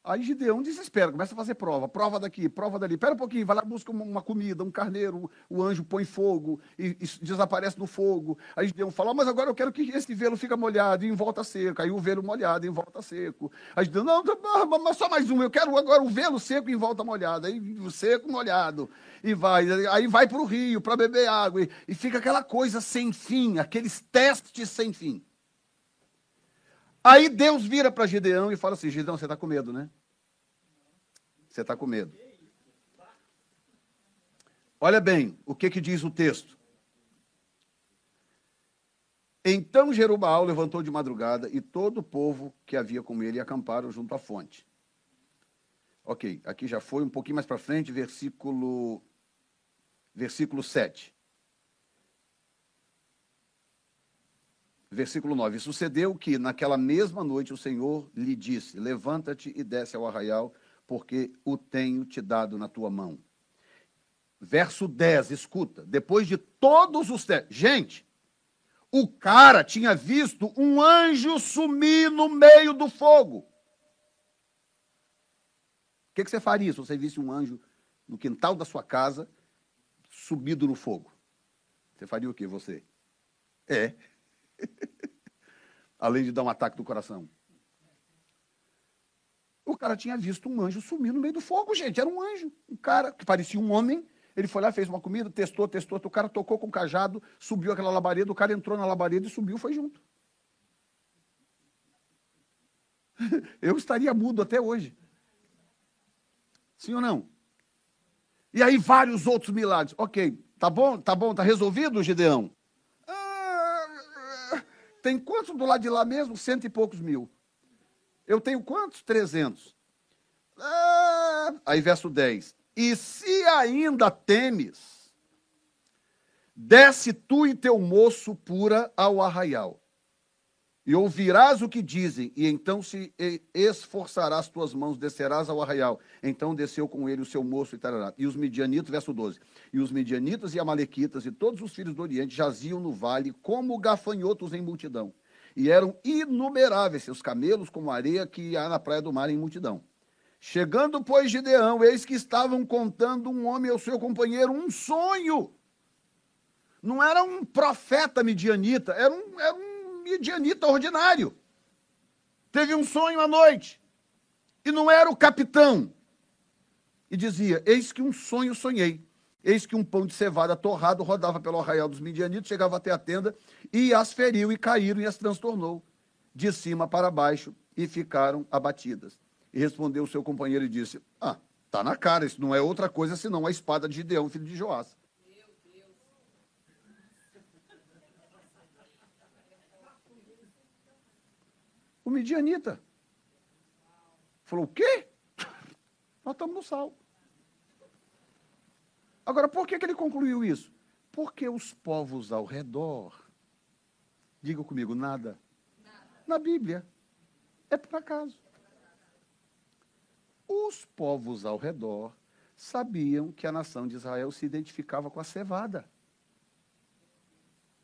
Aí 0.02 0.24
Gideão 0.24 0.62
desespera, 0.62 1.12
começa 1.12 1.34
a 1.34 1.36
fazer 1.36 1.56
prova, 1.56 1.88
prova 1.88 2.20
daqui, 2.20 2.48
prova 2.48 2.80
dali. 2.80 2.94
Espera 2.94 3.14
um 3.14 3.18
pouquinho, 3.18 3.46
vai 3.46 3.58
lá, 3.58 3.62
busca 3.62 3.92
uma 3.92 4.22
comida, 4.22 4.64
um 4.64 4.72
carneiro, 4.72 5.30
o 5.50 5.62
anjo 5.62 5.84
põe 5.84 6.06
fogo 6.06 6.60
e, 6.78 6.98
e 7.00 7.08
desaparece 7.22 7.78
no 7.78 7.86
fogo. 7.86 8.38
Aí 8.56 8.68
Gideão 8.68 8.92
fala, 8.92 9.14
mas 9.14 9.28
agora 9.28 9.50
eu 9.50 9.56
quero 9.56 9.74
que 9.74 9.90
esse 9.92 10.16
velo 10.16 10.38
fique 10.38 10.56
molhado 10.56 11.04
e 11.04 11.10
em 11.10 11.16
volta 11.16 11.44
seco. 11.44 11.82
Aí 11.82 11.92
o 11.92 12.00
velo 12.00 12.24
molhado 12.24 12.66
em 12.66 12.70
volta 12.70 13.02
seco. 13.02 13.52
Aí 13.76 13.86
Gideão, 13.86 14.06
não, 14.06 14.24
mas 14.80 14.96
só 14.96 15.10
mais 15.10 15.30
um, 15.30 15.44
eu 15.44 15.50
quero 15.50 15.78
agora 15.78 16.02
o 16.02 16.10
velo 16.10 16.40
seco 16.40 16.70
em 16.70 16.78
volta 16.78 17.04
molhado. 17.04 17.48
Aí 17.48 17.60
o 17.60 17.92
seco 17.92 18.32
molhado. 18.32 18.90
E 19.22 19.34
vai, 19.34 19.70
aí 19.88 20.08
vai 20.08 20.30
para 20.30 20.40
o 20.40 20.46
rio 20.46 20.80
para 20.80 20.96
beber 20.96 21.28
água. 21.28 21.62
E, 21.62 21.70
e 21.90 21.94
fica 21.94 22.20
aquela 22.20 22.42
coisa 22.42 22.80
sem 22.80 23.12
fim, 23.12 23.60
aqueles 23.60 24.00
testes 24.12 24.70
sem 24.70 24.94
fim. 24.94 25.22
Aí 27.10 27.28
Deus 27.28 27.66
vira 27.66 27.92
para 27.92 28.06
Gideão 28.06 28.52
e 28.52 28.56
fala 28.56 28.76
assim: 28.76 28.92
Gideão, 28.92 29.18
você 29.18 29.26
está 29.26 29.36
com 29.36 29.48
medo, 29.48 29.74
né? 29.74 29.90
Você 31.50 31.62
está 31.62 31.76
com 31.76 31.88
medo. 31.88 32.16
Olha 34.80 35.02
bem 35.02 35.36
o 35.44 35.56
que, 35.56 35.72
que 35.72 35.82
diz 35.82 36.04
o 36.04 36.12
texto. 36.12 36.56
Então 39.44 39.92
Jerubal 39.92 40.46
levantou 40.46 40.84
de 40.84 40.92
madrugada 40.92 41.50
e 41.52 41.60
todo 41.60 41.98
o 41.98 42.04
povo 42.04 42.54
que 42.64 42.78
havia 42.78 43.02
com 43.02 43.24
ele 43.24 43.40
acamparam 43.40 43.92
junto 43.92 44.14
à 44.14 44.20
fonte. 44.20 44.68
Ok, 46.06 46.40
aqui 46.46 46.68
já 46.68 46.80
foi 46.80 47.04
um 47.04 47.10
pouquinho 47.10 47.36
mais 47.36 47.46
para 47.48 47.58
frente, 47.58 47.92
versículo, 47.92 49.02
versículo 50.14 50.62
7. 50.62 51.12
Versículo 54.92 55.36
9: 55.36 55.60
Sucedeu 55.60 56.16
que 56.16 56.38
naquela 56.38 56.78
mesma 56.78 57.24
noite 57.24 57.54
o 57.54 57.58
Senhor 57.58 58.10
lhe 58.16 58.36
disse: 58.36 58.80
Levanta-te 58.80 59.54
e 59.56 59.64
desce 59.64 59.96
ao 59.96 60.08
arraial, 60.08 60.54
porque 60.88 61.32
o 61.46 61.58
tenho 61.58 62.06
te 62.06 62.22
dado 62.22 62.58
na 62.58 62.68
tua 62.68 62.90
mão. 62.90 63.20
Verso 64.42 64.88
10, 64.88 65.32
escuta. 65.32 65.86
Depois 65.86 66.28
de 66.28 66.38
todos 66.38 67.10
os 67.10 67.26
testes. 67.26 67.56
Gente, 67.56 68.08
o 68.92 69.08
cara 69.08 69.64
tinha 69.64 69.94
visto 69.94 70.52
um 70.58 70.82
anjo 70.82 71.38
sumir 71.40 72.10
no 72.10 72.30
meio 72.30 72.74
do 72.74 72.90
fogo. 72.90 73.40
O 73.40 73.46
que, 76.16 76.24
que 76.24 76.32
você 76.32 76.40
faria 76.40 76.72
se 76.72 76.80
você 76.80 76.98
visse 76.98 77.20
um 77.20 77.32
anjo 77.32 77.60
no 78.08 78.18
quintal 78.18 78.56
da 78.56 78.66
sua 78.66 78.82
casa 78.82 79.30
subido 80.10 80.68
no 80.68 80.74
fogo? 80.74 81.14
Você 81.96 82.08
faria 82.08 82.30
o 82.30 82.34
que 82.34 82.48
você? 82.48 82.84
É. 83.68 83.94
Além 86.00 86.24
de 86.24 86.32
dar 86.32 86.44
um 86.44 86.50
ataque 86.50 86.78
do 86.78 86.84
coração. 86.84 87.30
O 89.66 89.78
cara 89.78 89.96
tinha 89.96 90.18
visto 90.18 90.50
um 90.50 90.62
anjo 90.62 90.82
sumir 90.82 91.14
no 91.14 91.20
meio 91.20 91.34
do 91.34 91.42
fogo, 91.42 91.76
gente. 91.76 92.00
Era 92.00 92.10
um 92.10 92.22
anjo. 92.22 92.52
Um 92.68 92.76
cara 92.76 93.12
que 93.12 93.24
parecia 93.24 93.60
um 93.60 93.72
homem. 93.72 94.08
Ele 94.36 94.48
foi 94.48 94.62
lá, 94.62 94.72
fez 94.72 94.90
uma 94.90 95.00
comida, 95.00 95.30
testou, 95.30 95.68
testou. 95.68 96.00
O 96.04 96.10
cara 96.10 96.28
tocou 96.28 96.58
com 96.58 96.68
o 96.68 96.72
cajado, 96.72 97.22
subiu 97.38 97.72
aquela 97.72 97.92
labareda. 97.92 98.32
O 98.32 98.36
cara 98.36 98.54
entrou 98.54 98.78
na 98.78 98.86
labareda 98.86 99.28
e 99.28 99.30
subiu, 99.30 99.58
foi 99.58 99.74
junto. 99.74 100.02
Eu 103.62 103.78
estaria 103.78 104.14
mudo 104.14 104.42
até 104.42 104.60
hoje. 104.60 104.98
Sim 106.78 106.96
ou 106.96 107.02
não? 107.02 107.30
E 108.54 108.64
aí 108.64 108.78
vários 108.78 109.28
outros 109.28 109.54
milagres. 109.54 109.94
Ok, 109.98 110.44
tá 110.58 110.70
bom, 110.70 110.98
tá 110.98 111.14
bom, 111.14 111.36
tá 111.36 111.44
resolvido, 111.44 112.02
Gideão? 112.02 112.52
Tem 115.02 115.20
quantos 115.20 115.56
do 115.56 115.66
lado 115.66 115.82
de 115.82 115.90
lá 115.90 116.06
mesmo? 116.06 116.38
Cento 116.38 116.66
e 116.66 116.70
poucos 116.70 117.00
mil. 117.00 117.30
Eu 118.28 118.40
tenho 118.40 118.62
quantos? 118.62 119.02
Trezentos. 119.02 119.76
Ah, 120.58 121.54
aí 121.66 121.82
verso 121.82 122.10
10. 122.10 122.56
E 122.76 122.96
se 122.96 123.44
ainda 123.46 124.12
temes, 124.12 125.12
desce 126.56 127.14
tu 127.14 127.48
e 127.48 127.56
teu 127.56 127.80
moço 127.80 128.36
pura 128.36 128.92
ao 128.96 129.22
arraial 129.22 129.80
e 130.90 130.96
ouvirás 130.96 131.62
o 131.62 131.70
que 131.70 131.84
dizem, 131.84 132.34
e 132.36 132.48
então 132.48 132.82
se 132.82 133.14
esforçarás 133.54 134.48
tuas 134.48 134.74
mãos, 134.74 134.98
descerás 134.98 135.48
ao 135.48 135.62
arraial. 135.62 136.00
Então 136.24 136.56
desceu 136.56 136.88
com 136.88 137.08
ele 137.08 137.22
o 137.22 137.26
seu 137.28 137.44
moço 137.44 137.76
e 137.76 137.78
tarará. 137.78 138.12
E 138.18 138.26
os 138.26 138.36
midianitas, 138.36 138.90
verso 138.90 139.14
12, 139.14 139.40
e 139.72 139.80
os 139.80 139.92
midianitas 139.92 140.56
e 140.56 140.60
amalequitas 140.60 141.28
e 141.28 141.32
todos 141.32 141.62
os 141.62 141.76
filhos 141.76 141.94
do 141.94 142.02
Oriente 142.02 142.36
jaziam 142.36 142.80
no 142.80 142.92
vale 142.92 143.32
como 143.44 143.78
gafanhotos 143.78 144.52
em 144.52 144.64
multidão. 144.64 145.14
E 145.56 145.70
eram 145.70 145.96
inumeráveis 146.04 147.04
seus 147.04 147.22
camelos 147.22 147.70
como 147.70 147.92
areia 147.92 148.26
que 148.26 148.58
há 148.58 148.68
na 148.68 148.80
praia 148.80 149.04
do 149.04 149.14
mar 149.14 149.30
em 149.30 149.38
multidão. 149.38 149.84
Chegando, 150.40 151.04
pois, 151.04 151.30
Gideão, 151.30 151.84
eis 151.84 152.04
que 152.04 152.16
estavam 152.16 152.66
contando 152.66 153.30
um 153.30 153.46
homem 153.46 153.70
ao 153.70 153.78
seu 153.78 154.00
companheiro 154.00 154.52
um 154.52 154.72
sonho. 154.72 155.54
Não 156.82 157.04
era 157.04 157.22
um 157.22 157.46
profeta 157.46 158.24
midianita, 158.24 158.94
era 158.94 159.14
um, 159.14 159.40
era 159.40 159.54
um 159.54 159.69
midianita 160.00 160.68
ordinário. 160.68 161.36
Teve 162.52 162.74
um 162.74 162.84
sonho 162.84 163.20
à 163.20 163.28
noite. 163.28 163.80
E 164.66 164.72
não 164.72 164.90
era 164.90 165.10
o 165.10 165.16
capitão. 165.16 165.94
E 167.10 167.18
dizia: 167.18 167.64
Eis 167.66 167.92
que 167.92 168.02
um 168.02 168.12
sonho 168.12 168.54
sonhei. 168.54 169.08
Eis 169.44 169.66
que 169.66 169.76
um 169.76 169.84
pão 169.84 170.06
de 170.06 170.14
cevada 170.14 170.56
torrado 170.56 171.04
rodava 171.04 171.40
pelo 171.40 171.60
arraial 171.60 171.88
dos 171.88 172.00
midianitas, 172.00 172.48
chegava 172.48 172.76
até 172.76 172.92
a 172.92 172.98
tenda, 172.98 173.36
e 173.72 173.94
as 173.94 174.12
feriu, 174.12 174.52
e 174.52 174.58
caíram, 174.58 175.00
e 175.00 175.06
as 175.06 175.18
transtornou, 175.18 175.82
de 176.36 176.52
cima 176.52 176.88
para 176.88 177.10
baixo, 177.10 177.56
e 177.76 177.88
ficaram 177.88 178.46
abatidas. 178.52 179.18
E 179.54 179.60
respondeu 179.60 180.04
o 180.04 180.08
seu 180.08 180.22
companheiro 180.22 180.66
e 180.66 180.70
disse: 180.70 181.02
Ah, 181.22 181.38
está 181.66 181.84
na 181.84 181.96
cara, 181.96 182.26
isso 182.26 182.42
não 182.42 182.54
é 182.54 182.62
outra 182.62 182.90
coisa 182.90 183.16
senão 183.16 183.48
a 183.48 183.52
espada 183.52 183.88
de 183.88 183.96
Gideão, 183.96 184.28
filho 184.28 184.46
de 184.46 184.56
Joás. 184.56 184.96
O 192.10 192.12
midianita. 192.12 192.82
Falou, 194.44 194.66
o 194.66 194.68
quê? 194.68 195.08
Nós 196.26 196.34
estamos 196.34 196.56
no 196.56 196.64
sal. 196.64 196.94
Agora, 199.26 199.48
por 199.48 199.68
que, 199.68 199.78
que 199.78 199.86
ele 199.86 199.96
concluiu 199.96 200.44
isso? 200.44 200.74
Porque 201.12 201.48
os 201.48 201.72
povos 201.72 202.32
ao 202.32 202.46
redor, 202.46 203.30
diga 204.42 204.64
comigo, 204.64 204.96
nada, 204.96 205.40
nada. 205.84 206.08
na 206.26 206.40
Bíblia, 206.40 206.86
é 207.70 207.78
por 207.78 207.96
acaso. 207.96 208.40
Os 210.48 210.84
povos 210.84 211.46
ao 211.46 211.58
redor 211.58 212.16
sabiam 212.56 213.32
que 213.32 213.46
a 213.46 213.52
nação 213.52 213.88
de 213.88 213.96
Israel 213.96 214.32
se 214.32 214.46
identificava 214.46 215.12
com 215.12 215.20
a 215.20 215.24
cevada. 215.24 215.88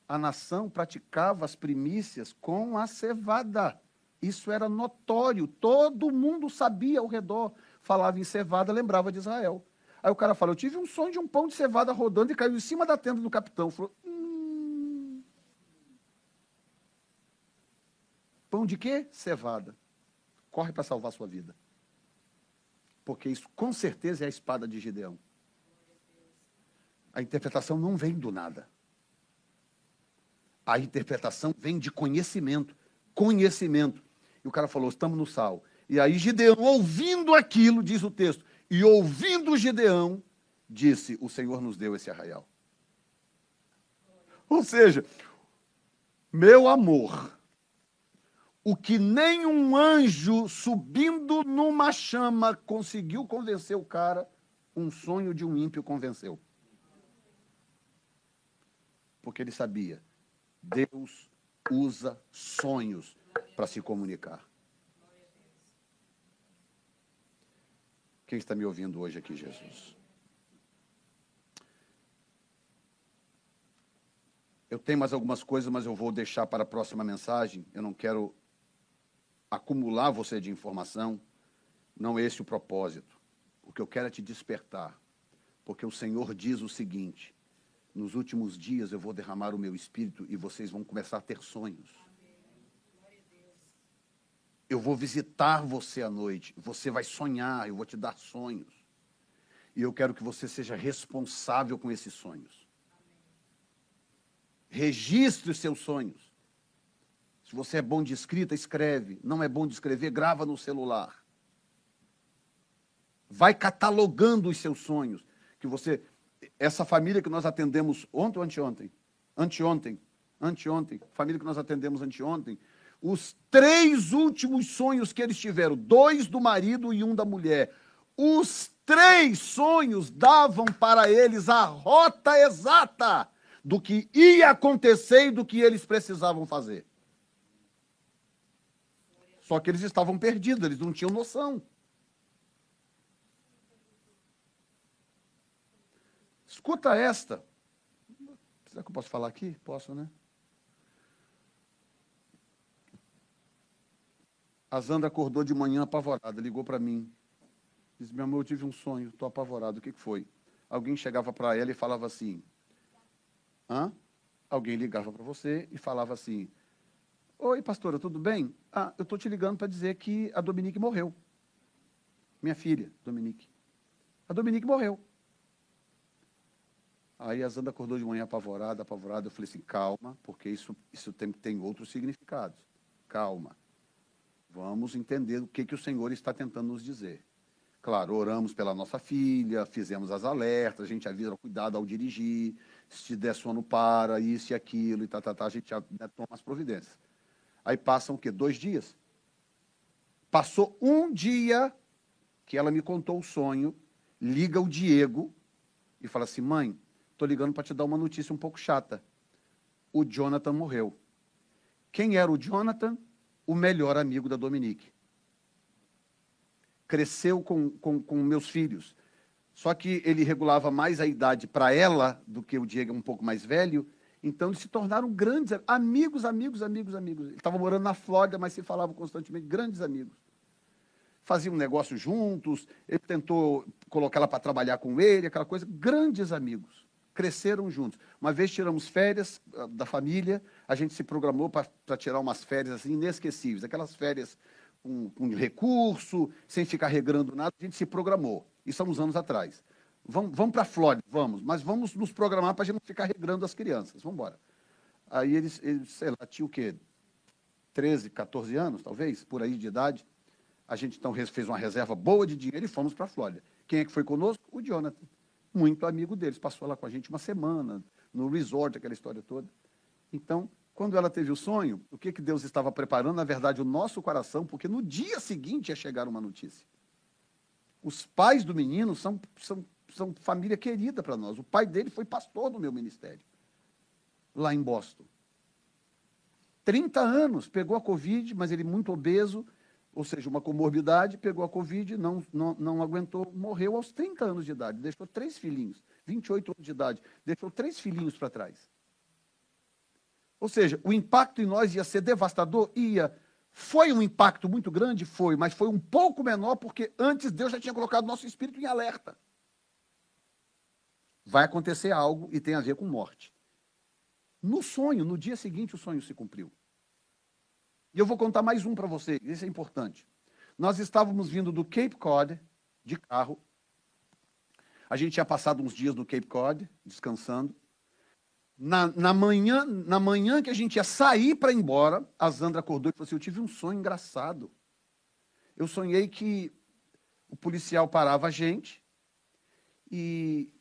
A 0.08 0.18
nação 0.18 0.68
praticava 0.70 1.46
as 1.46 1.56
primícias 1.56 2.34
com 2.34 2.78
a 2.78 2.88
cevada. 2.88 3.80
Isso 4.26 4.52
era 4.52 4.68
notório, 4.68 5.46
todo 5.46 6.12
mundo 6.12 6.50
sabia 6.50 7.00
ao 7.00 7.06
redor. 7.06 7.54
Falava 7.80 8.20
em 8.20 8.24
cevada, 8.24 8.74
lembrava 8.74 9.12
de 9.12 9.20
Israel. 9.20 9.64
Aí 10.02 10.10
o 10.10 10.16
cara 10.16 10.34
fala: 10.34 10.52
Eu 10.52 10.56
tive 10.56 10.78
um 10.78 10.86
sonho 10.88 11.12
de 11.12 11.20
um 11.20 11.28
pão 11.28 11.48
de 11.48 11.54
cevada 11.54 11.92
rodando 11.92 12.32
e 12.32 12.36
caiu 12.36 12.56
em 12.56 12.60
cima 12.60 12.88
da 12.88 12.98
tenda 12.98 13.22
do 13.22 13.30
capitão. 13.30 13.70
Falou: 13.70 13.96
hum... 14.04 15.22
Pão 18.50 18.66
de 18.66 18.78
quê? 18.78 19.08
Cevada. 19.12 19.76
Corre 20.50 20.72
para 20.74 20.84
salvar 20.84 21.12
sua 21.12 21.28
vida. 21.28 21.56
Porque 23.04 23.30
isso 23.30 23.48
com 23.56 23.72
certeza 23.72 24.24
é 24.24 24.26
a 24.26 24.30
espada 24.30 24.68
de 24.68 24.80
Gideão. 24.80 25.20
A 27.14 27.22
interpretação 27.22 27.78
não 27.78 27.96
vem 27.96 28.14
do 28.14 28.32
nada. 28.32 28.68
A 30.66 30.80
interpretação 30.80 31.54
vem 31.56 31.78
de 31.78 31.92
conhecimento. 31.92 32.76
Conhecimento. 33.14 34.05
E 34.46 34.48
o 34.48 34.52
cara 34.52 34.68
falou: 34.68 34.88
estamos 34.88 35.18
no 35.18 35.26
sal. 35.26 35.64
E 35.90 36.00
aí 36.00 36.20
Gideão, 36.20 36.56
ouvindo 36.60 37.34
aquilo, 37.34 37.82
diz 37.82 38.04
o 38.04 38.12
texto, 38.12 38.46
e 38.70 38.84
ouvindo 38.84 39.58
Gideão, 39.58 40.24
disse: 40.70 41.18
O 41.20 41.28
Senhor 41.28 41.60
nos 41.60 41.76
deu 41.76 41.96
esse 41.96 42.12
arraial. 42.12 42.48
Ou 44.48 44.64
seja, 44.64 45.04
meu 46.32 46.68
amor, 46.68 47.36
o 48.64 48.76
que 48.76 49.00
nem 49.00 49.48
um 49.48 49.76
anjo 49.76 50.48
subindo 50.48 51.44
numa 51.44 51.92
chama 51.92 52.56
conseguiu 52.56 53.26
convencer 53.26 53.76
o 53.76 53.84
cara, 53.84 54.30
um 54.76 54.92
sonho 54.92 55.34
de 55.34 55.44
um 55.44 55.58
ímpio 55.58 55.82
convenceu. 55.82 56.40
Porque 59.24 59.42
ele 59.42 59.52
sabia, 59.52 60.04
Deus 60.62 61.32
usa 61.72 62.22
sonhos 62.30 63.18
para 63.56 63.68
se 63.68 63.82
comunicar. 63.82 64.46
Quem 68.28 68.38
está 68.38 68.56
me 68.56 68.66
ouvindo 68.66 69.00
hoje 69.00 69.18
aqui, 69.18 69.36
Jesus? 69.36 69.96
Eu 74.70 74.80
tenho 74.80 74.98
mais 74.98 75.14
algumas 75.14 75.44
coisas, 75.44 75.72
mas 75.72 75.86
eu 75.86 75.96
vou 75.96 76.12
deixar 76.12 76.46
para 76.48 76.64
a 76.64 76.66
próxima 76.66 77.04
mensagem. 77.04 77.66
Eu 77.74 77.82
não 77.82 77.94
quero 77.94 78.36
acumular 79.50 80.12
você 80.12 80.42
de 80.42 80.50
informação. 80.50 81.22
Não 81.98 82.20
é 82.20 82.24
esse 82.24 82.42
o 82.42 82.46
propósito. 82.46 83.18
O 83.64 83.72
que 83.72 83.82
eu 83.82 83.88
quero 83.88 84.08
é 84.08 84.10
te 84.10 84.22
despertar. 84.22 85.00
Porque 85.64 85.86
o 85.86 85.92
Senhor 85.92 86.34
diz 86.34 86.62
o 86.62 86.68
seguinte: 86.68 87.34
nos 87.94 88.16
últimos 88.16 88.58
dias 88.58 88.92
eu 88.92 89.00
vou 89.00 89.14
derramar 89.14 89.56
o 89.56 89.60
meu 89.60 89.74
espírito 89.74 90.26
e 90.28 90.36
vocês 90.36 90.72
vão 90.72 90.84
começar 90.84 91.18
a 91.18 91.22
ter 91.22 91.42
sonhos. 91.42 92.05
Eu 94.70 94.80
vou 94.80 94.96
visitar 94.96 95.62
você 95.62 96.02
à 96.02 96.10
noite, 96.10 96.54
você 96.58 96.90
vai 96.90 97.04
sonhar, 97.04 97.68
eu 97.68 97.76
vou 97.76 97.86
te 97.86 97.96
dar 97.96 98.18
sonhos. 98.18 98.74
E 99.76 99.82
eu 99.82 99.94
quero 99.94 100.14
que 100.14 100.24
você 100.24 100.48
seja 100.48 100.76
responsável 100.76 101.78
com 101.78 101.92
esses 101.92 102.14
sonhos. 102.14 102.66
Registre 104.70 105.52
os 105.52 105.60
seus 105.60 105.80
sonhos. 105.80 106.34
Se 107.44 107.56
você 107.56 107.78
é 107.78 107.82
bom 107.82 108.02
de 108.02 108.14
escrita, 108.14 108.56
escreve. 108.56 109.20
Não 109.24 109.44
é 109.44 109.48
bom 109.48 109.68
de 109.68 109.74
escrever, 109.74 110.10
grava 110.10 110.46
no 110.46 110.58
celular. 110.58 111.24
Vai 113.30 113.54
catalogando 113.54 114.50
os 114.50 114.58
seus 114.58 114.80
sonhos. 114.80 115.24
Que 115.60 115.68
você. 115.68 116.02
Essa 116.58 116.84
família 116.84 117.22
que 117.22 117.30
nós 117.30 117.46
atendemos 117.46 118.08
ontem 118.12 118.40
ou 118.40 118.44
anteontem? 118.44 118.92
Anteontem. 119.38 120.00
Anteontem. 120.42 121.00
Família 121.14 121.40
que 121.40 121.46
nós 121.46 121.58
atendemos 121.58 122.02
anteontem 122.02 122.58
os 123.02 123.36
três 123.50 124.14
últimos 124.14 124.68
sonhos 124.72 125.14
que 125.14 125.22
eles 125.22 125.38
tiveram, 125.38 125.76
dois 125.76 126.28
do 126.28 126.42
marido 126.42 126.94
e 126.94 127.04
um 127.04 127.16
da 127.16 127.24
mulher, 127.24 127.74
os 128.18 128.72
três 128.86 129.40
sonhos 129.40 130.10
davam 130.10 130.66
para 130.66 131.10
eles 131.10 131.50
a 131.50 131.66
rota 131.66 132.38
exata 132.40 133.30
do 133.64 133.82
que 133.82 134.10
ia 134.14 134.52
acontecer 134.52 135.28
e 135.28 135.32
do 135.32 135.46
que 135.46 135.60
eles 135.60 135.86
precisavam 135.86 136.46
fazer. 136.46 136.86
Só 139.42 139.60
que 139.60 139.70
eles 139.70 139.82
estavam 139.82 140.18
perdidos, 140.18 140.66
eles 140.66 140.80
não 140.80 140.92
tinham 140.92 141.12
noção. 141.12 141.62
Escuta 146.48 146.96
esta. 146.96 147.44
Será 148.70 148.84
que 148.84 148.90
eu 148.90 148.94
posso 148.94 149.10
falar 149.10 149.28
aqui? 149.28 149.56
Posso, 149.64 149.94
né? 149.94 150.10
A 154.76 154.82
Zandra 154.82 155.08
acordou 155.08 155.42
de 155.42 155.54
manhã 155.54 155.84
apavorada, 155.84 156.42
ligou 156.42 156.62
para 156.62 156.78
mim. 156.78 157.10
Disse, 157.98 158.14
meu 158.14 158.26
amor, 158.26 158.40
eu 158.40 158.44
tive 158.44 158.66
um 158.66 158.74
sonho, 158.74 159.08
estou 159.08 159.26
apavorado. 159.26 159.80
O 159.80 159.82
que, 159.82 159.94
que 159.94 160.02
foi? 160.02 160.28
Alguém 160.70 160.98
chegava 160.98 161.32
para 161.32 161.56
ela 161.56 161.72
e 161.72 161.74
falava 161.74 162.06
assim, 162.06 162.44
hã? 163.70 163.94
Alguém 164.50 164.76
ligava 164.76 165.14
para 165.14 165.24
você 165.24 165.66
e 165.72 165.78
falava 165.78 166.14
assim, 166.14 166.50
oi, 167.40 167.62
pastora, 167.62 167.98
tudo 167.98 168.20
bem? 168.20 168.54
Ah, 168.70 168.94
eu 168.98 169.04
estou 169.04 169.18
te 169.18 169.30
ligando 169.30 169.58
para 169.58 169.68
dizer 169.68 169.96
que 169.96 170.30
a 170.36 170.42
Dominique 170.42 170.78
morreu. 170.78 171.16
Minha 172.42 172.54
filha, 172.54 172.92
Dominique. 173.06 173.48
A 174.28 174.34
Dominique 174.34 174.68
morreu. 174.68 175.00
Aí 177.18 177.42
a 177.42 177.48
Zanda 177.48 177.70
acordou 177.70 177.98
de 177.98 178.04
manhã 178.04 178.26
apavorada, 178.26 178.82
apavorada. 178.82 179.28
Eu 179.28 179.32
falei 179.32 179.48
assim, 179.48 179.62
calma, 179.62 180.18
porque 180.22 180.50
isso, 180.50 180.76
isso 180.92 181.14
tem, 181.14 181.32
tem 181.32 181.62
outros 181.62 181.90
significados. 181.90 182.60
Calma. 183.08 183.56
Vamos 184.56 184.96
entender 184.96 185.44
o 185.44 185.48
que, 185.48 185.66
que 185.66 185.76
o 185.76 185.78
Senhor 185.78 186.14
está 186.14 186.34
tentando 186.34 186.70
nos 186.70 186.82
dizer. 186.82 187.22
Claro, 187.82 188.16
oramos 188.16 188.54
pela 188.54 188.74
nossa 188.74 188.98
filha, 188.98 189.66
fizemos 189.66 190.12
as 190.12 190.24
alertas, 190.24 190.86
a 190.86 190.88
gente 190.88 191.10
avisa 191.10 191.36
cuidado 191.36 191.76
ao 191.76 191.86
dirigir, 191.86 192.56
se 192.88 193.18
der 193.18 193.36
sono 193.36 193.62
para, 193.62 194.18
isso 194.18 194.54
e 194.54 194.56
aquilo, 194.56 195.04
e 195.04 195.08
tá, 195.10 195.20
tá, 195.20 195.36
tá, 195.36 195.46
a 195.46 195.50
gente 195.50 195.74
né, 195.74 196.08
toma 196.16 196.30
as 196.32 196.42
providências. 196.42 196.98
Aí 197.66 197.76
passam 197.76 198.16
o 198.16 198.18
quê? 198.18 198.32
Dois 198.32 198.56
dias. 198.56 198.96
Passou 200.32 200.78
um 200.82 201.12
dia 201.12 201.74
que 202.46 202.58
ela 202.58 202.72
me 202.72 202.82
contou 202.82 203.20
o 203.20 203.24
sonho, 203.24 203.76
liga 204.22 204.62
o 204.62 204.70
Diego 204.70 205.34
e 206.00 206.08
fala 206.08 206.24
assim: 206.24 206.42
mãe, 206.42 206.80
estou 207.12 207.28
ligando 207.28 207.52
para 207.52 207.64
te 207.64 207.74
dar 207.74 207.84
uma 207.84 207.98
notícia 207.98 208.34
um 208.34 208.38
pouco 208.38 208.58
chata. 208.58 209.04
O 209.92 210.06
Jonathan 210.06 210.54
morreu. 210.54 210.98
Quem 211.92 212.16
era 212.16 212.32
o 212.32 212.38
Jonathan? 212.38 212.98
O 213.46 213.56
melhor 213.56 213.98
amigo 213.98 214.30
da 214.30 214.36
Dominique. 214.36 214.92
Cresceu 216.88 217.42
com, 217.42 217.70
com, 217.70 218.02
com 218.02 218.16
meus 218.24 218.50
filhos. 218.50 218.96
Só 219.54 219.74
que 219.74 220.02
ele 220.06 220.24
regulava 220.24 220.70
mais 220.70 221.00
a 221.00 221.06
idade 221.06 221.48
para 221.48 221.74
ela 221.74 222.22
do 222.28 222.44
que 222.44 222.60
o 222.60 222.66
Diego, 222.66 222.94
um 222.94 223.02
pouco 223.02 223.24
mais 223.24 223.46
velho. 223.46 223.88
Então 224.22 224.50
eles 224.50 224.60
se 224.60 224.68
tornaram 224.68 225.12
grandes 225.12 225.58
amigos, 225.68 226.26
amigos, 226.26 226.62
amigos, 226.62 226.96
amigos. 226.96 227.28
Ele 227.28 227.38
estava 227.38 227.58
morando 227.58 227.84
na 227.84 227.94
Flórida, 227.94 228.38
mas 228.38 228.54
se 228.54 228.62
falavam 228.62 228.94
constantemente, 228.94 229.46
grandes 229.46 229.82
amigos. 229.82 230.18
Faziam 231.24 231.56
negócio 231.56 231.98
juntos, 231.98 232.68
ele 232.88 233.00
tentou 233.00 233.66
colocar 233.90 234.20
ela 234.20 234.28
para 234.28 234.40
trabalhar 234.40 234.78
com 234.78 235.02
ele, 235.02 235.28
aquela 235.28 235.46
coisa, 235.46 235.66
grandes 235.68 236.32
amigos 236.32 236.85
cresceram 237.16 237.72
juntos. 237.72 237.98
Uma 238.22 238.34
vez 238.34 238.52
tiramos 238.52 238.88
férias 238.88 239.42
ah, 239.56 239.66
da 239.68 239.86
família, 239.86 240.44
a 240.68 240.76
gente 240.76 240.94
se 240.94 241.04
programou 241.04 241.50
para 241.50 241.98
tirar 241.98 242.20
umas 242.20 242.44
férias 242.44 242.76
assim, 242.76 242.94
inesquecíveis, 242.94 243.64
aquelas 243.64 243.96
férias 243.96 244.38
com, 244.84 245.10
com 245.10 245.30
recurso, 245.30 246.30
sem 246.48 246.66
ficar 246.66 246.88
regrando 246.88 247.36
nada, 247.36 247.54
a 247.60 247.64
gente 247.64 247.76
se 247.76 247.86
programou. 247.86 248.46
Isso 248.66 248.84
há 248.84 248.86
uns 248.86 249.00
anos 249.00 249.16
atrás. 249.16 249.64
Vamos, 250.08 250.36
vamos 250.36 250.52
para 250.52 250.62
a 250.62 250.66
Flórida, 250.66 251.04
vamos, 251.10 251.42
mas 251.42 251.64
vamos 251.64 251.96
nos 251.96 252.12
programar 252.12 252.54
para 252.54 252.64
a 252.64 252.66
gente 252.66 252.76
não 252.76 252.82
ficar 252.86 253.06
regrando 253.06 253.44
as 253.46 253.56
crianças. 253.56 254.04
Vamos 254.04 254.16
embora. 254.16 254.40
Aí 255.10 255.36
eles, 255.36 255.60
eles, 255.64 255.90
sei 255.90 256.10
lá, 256.10 256.28
tinha 256.28 256.46
o 256.46 256.50
quê? 256.50 256.76
13, 257.74 258.10
14 258.10 258.56
anos, 258.56 258.84
talvez, 258.84 259.24
por 259.24 259.42
aí 259.42 259.58
de 259.58 259.68
idade. 259.68 260.06
A 260.68 260.76
gente 260.76 260.98
então 260.98 261.14
fez 261.14 261.48
uma 261.48 261.58
reserva 261.58 261.96
boa 261.96 262.28
de 262.28 262.36
dinheiro 262.36 262.66
e 262.66 262.68
fomos 262.68 262.94
para 262.94 263.06
a 263.06 263.08
Flórida. 263.08 263.42
Quem 263.68 263.80
é 263.80 263.86
que 263.86 263.92
foi 263.92 264.04
conosco? 264.04 264.44
O 264.52 264.62
Jonathan 264.62 265.06
muito 265.56 265.86
amigo 265.86 266.16
deles. 266.16 266.38
Passou 266.38 266.68
lá 266.68 266.76
com 266.76 266.86
a 266.86 266.90
gente 266.90 267.10
uma 267.10 267.18
semana, 267.18 267.84
no 268.14 268.28
resort, 268.28 268.78
aquela 268.78 268.94
história 268.94 269.22
toda. 269.22 269.48
Então, 270.12 270.50
quando 270.74 270.98
ela 270.98 271.10
teve 271.10 271.32
o 271.32 271.36
sonho, 271.36 271.82
o 271.90 271.98
que, 271.98 272.12
que 272.12 272.22
Deus 272.22 272.44
estava 272.44 272.72
preparando? 272.72 273.16
Na 273.16 273.24
verdade, 273.24 273.62
o 273.62 273.66
nosso 273.66 274.02
coração, 274.02 274.46
porque 274.46 274.68
no 274.68 274.82
dia 274.82 275.20
seguinte 275.20 275.70
ia 275.70 275.76
chegar 275.76 276.08
uma 276.08 276.20
notícia. 276.20 276.68
Os 277.82 278.06
pais 278.06 278.44
do 278.44 278.54
menino 278.54 278.94
são, 278.96 279.20
são, 279.38 279.66
são 279.94 280.14
família 280.16 280.58
querida 280.58 281.02
para 281.02 281.16
nós. 281.16 281.40
O 281.40 281.44
pai 281.44 281.66
dele 281.66 281.90
foi 281.90 282.04
pastor 282.04 282.50
do 282.50 282.60
meu 282.60 282.72
ministério, 282.72 283.22
lá 284.36 284.54
em 284.54 284.62
Boston. 284.62 285.06
30 286.66 287.00
anos, 287.00 287.48
pegou 287.48 287.78
a 287.78 287.82
Covid, 287.82 288.34
mas 288.34 288.52
ele 288.52 288.64
muito 288.64 288.92
obeso, 288.92 289.46
ou 289.96 290.04
seja, 290.04 290.30
uma 290.30 290.42
comorbidade, 290.42 291.18
pegou 291.18 291.44
a 291.44 291.50
Covid, 291.50 291.98
não, 291.98 292.22
não, 292.34 292.54
não 292.60 292.84
aguentou, 292.84 293.32
morreu 293.34 293.78
aos 293.78 293.94
30 293.94 294.26
anos 294.26 294.46
de 294.46 294.52
idade, 294.52 294.78
deixou 294.78 295.08
três 295.08 295.38
filhinhos, 295.38 295.82
28 296.06 296.52
anos 296.52 296.66
de 296.66 296.72
idade, 296.72 297.02
deixou 297.26 297.50
três 297.50 297.80
filhinhos 297.80 298.18
para 298.18 298.30
trás. 298.30 298.70
Ou 300.38 300.50
seja, 300.50 300.80
o 300.84 300.92
impacto 300.92 301.42
em 301.42 301.46
nós 301.46 301.74
ia 301.74 301.84
ser 301.86 302.02
devastador? 302.02 302.70
Ia. 302.76 303.16
Foi 303.52 303.94
um 303.94 304.02
impacto 304.02 304.50
muito 304.50 304.70
grande? 304.70 305.06
Foi, 305.06 305.38
mas 305.38 305.54
foi 305.54 305.70
um 305.70 305.80
pouco 305.80 306.22
menor 306.22 306.58
porque 306.58 306.92
antes 307.00 307.32
Deus 307.32 307.54
já 307.54 307.60
tinha 307.60 307.74
colocado 307.74 308.06
nosso 308.06 308.28
espírito 308.28 308.60
em 308.60 308.66
alerta. 308.66 309.18
Vai 311.26 311.46
acontecer 311.46 311.92
algo 311.92 312.30
e 312.34 312.40
tem 312.42 312.54
a 312.54 312.60
ver 312.60 312.76
com 312.76 312.86
morte. 312.86 313.34
No 314.42 314.62
sonho, 314.62 315.06
no 315.06 315.18
dia 315.18 315.38
seguinte, 315.38 315.74
o 315.74 315.78
sonho 315.78 316.02
se 316.02 316.14
cumpriu. 316.14 316.52
E 317.96 318.00
eu 318.00 318.06
vou 318.06 318.18
contar 318.18 318.42
mais 318.42 318.66
um 318.66 318.76
para 318.76 318.86
você, 318.86 319.22
isso 319.24 319.46
é 319.46 319.48
importante. 319.48 320.06
Nós 320.58 320.80
estávamos 320.80 321.30
vindo 321.30 321.50
do 321.50 321.64
Cape 321.64 321.96
Cod, 321.96 322.38
de 322.84 322.98
carro. 322.98 323.42
A 324.90 324.98
gente 324.98 325.14
tinha 325.14 325.24
passado 325.24 325.64
uns 325.64 325.74
dias 325.74 325.96
no 325.96 326.06
Cape 326.06 326.28
Cod, 326.28 326.70
descansando. 326.86 327.56
Na, 328.58 328.88
na, 328.88 329.14
manhã, 329.14 329.64
na 329.64 329.98
manhã 329.98 330.42
que 330.42 330.50
a 330.50 330.54
gente 330.54 330.76
ia 330.76 330.84
sair 330.84 331.36
para 331.36 331.54
ir 331.54 331.56
embora, 331.56 332.06
a 332.20 332.30
Zandra 332.30 332.60
acordou 332.60 332.90
e 332.90 332.94
falou 332.94 333.06
assim: 333.06 333.16
Eu 333.16 333.20
tive 333.20 333.40
um 333.40 333.48
sonho 333.48 333.80
engraçado. 333.80 334.52
Eu 335.56 335.66
sonhei 335.66 336.10
que 336.10 336.52
o 337.30 337.38
policial 337.38 337.88
parava 337.88 338.28
a 338.28 338.32
gente 338.32 338.84
e 339.90 340.54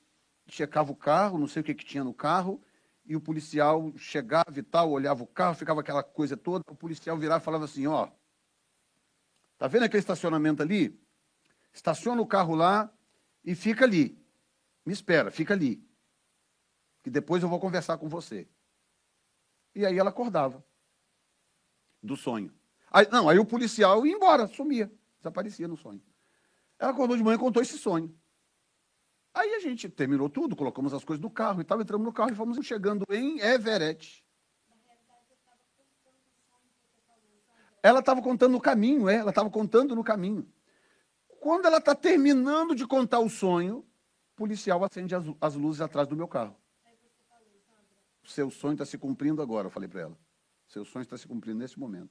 checava 0.47 0.93
o 0.93 0.97
carro, 0.97 1.37
não 1.37 1.49
sei 1.49 1.62
o 1.62 1.64
que, 1.64 1.74
que 1.74 1.85
tinha 1.85 2.05
no 2.05 2.14
carro, 2.14 2.62
e 3.05 3.14
o 3.14 3.20
policial 3.20 3.92
chegava 3.96 4.59
e 4.59 4.62
tal, 4.62 4.90
olhava 4.90 5.22
o 5.22 5.26
carro, 5.26 5.55
ficava 5.55 5.80
aquela 5.80 6.02
coisa 6.02 6.36
toda, 6.36 6.64
o 6.68 6.74
policial 6.74 7.18
virava 7.18 7.42
e 7.42 7.44
falava 7.44 7.64
assim, 7.64 7.86
ó, 7.86 8.09
tá 9.59 9.66
vendo 9.68 9.84
aquele 9.84 10.00
estacionamento 10.00 10.62
ali? 10.62 10.98
Estaciona 11.72 12.22
o 12.22 12.26
carro 12.26 12.55
lá 12.55 12.92
e 13.44 13.55
fica 13.55 13.84
ali. 13.84 14.18
Me 14.86 14.92
espera, 14.92 15.30
fica 15.30 15.55
ali. 15.55 15.86
Que 17.02 17.11
depois 17.11 17.42
eu 17.42 17.48
vou 17.48 17.61
conversar 17.61 17.98
com 17.98 18.09
você. 18.09 18.48
E 19.74 19.84
aí 19.84 19.98
ela 19.98 20.11
acordava 20.11 20.64
do 22.02 22.16
sonho. 22.16 22.55
Aí, 22.90 23.09
não, 23.11 23.28
aí 23.28 23.38
o 23.38 23.44
policial 23.44 24.07
ia 24.07 24.14
embora, 24.14 24.46
sumia, 24.46 24.90
desaparecia 25.18 25.66
no 25.66 25.76
sonho. 25.76 26.02
Ela 26.78 26.92
acordou 26.92 27.16
de 27.16 27.22
manhã 27.22 27.36
e 27.36 27.40
contou 27.40 27.62
esse 27.62 27.76
sonho. 27.76 28.16
Aí 29.35 29.53
a 29.55 29.59
gente 29.59 29.89
terminou 29.89 30.30
tudo, 30.30 30.55
colocamos 30.55 30.95
as 30.95 31.05
coisas 31.05 31.20
no 31.20 31.28
carro 31.28 31.61
e 31.61 31.64
tal, 31.64 31.80
entramos 31.80 32.07
no 32.07 32.12
carro 32.12 32.30
e 32.30 32.37
fomos 32.37 32.64
chegando 32.64 33.05
em 33.11 33.41
Everett. 33.41 34.24
Ela 37.82 37.99
estava 37.99 38.22
contando 38.22 38.53
no 38.53 38.61
caminho, 38.61 39.09
é, 39.09 39.16
ela 39.16 39.30
estava 39.30 39.51
contando 39.51 39.95
no 39.95 40.05
caminho. 40.05 40.49
Quando 41.41 41.66
ela 41.66 41.78
está 41.78 41.95
terminando 41.95 42.74
de 42.74 42.87
contar 42.87 43.18
o 43.18 43.28
sonho, 43.28 43.85
o 44.32 44.37
policial 44.37 44.82
acende 44.85 45.14
as, 45.14 45.24
as 45.41 45.55
luzes 45.57 45.80
atrás 45.80 46.07
do 46.07 46.16
meu 46.16 46.28
carro. 46.28 46.57
O 48.22 48.28
seu 48.28 48.51
sonho 48.51 48.72
está 48.74 48.87
se 48.87 48.97
cumprindo 48.97 49.43
agora, 49.43 49.66
eu 49.66 49.70
falei 49.70 49.89
para 49.89 50.03
ela. 50.03 50.18
O 50.66 50.72
seu 50.72 50.85
sonho 50.85 51.03
está 51.03 51.18
se 51.18 51.26
cumprindo 51.26 51.59
nesse 51.59 51.78
momento. 51.78 52.11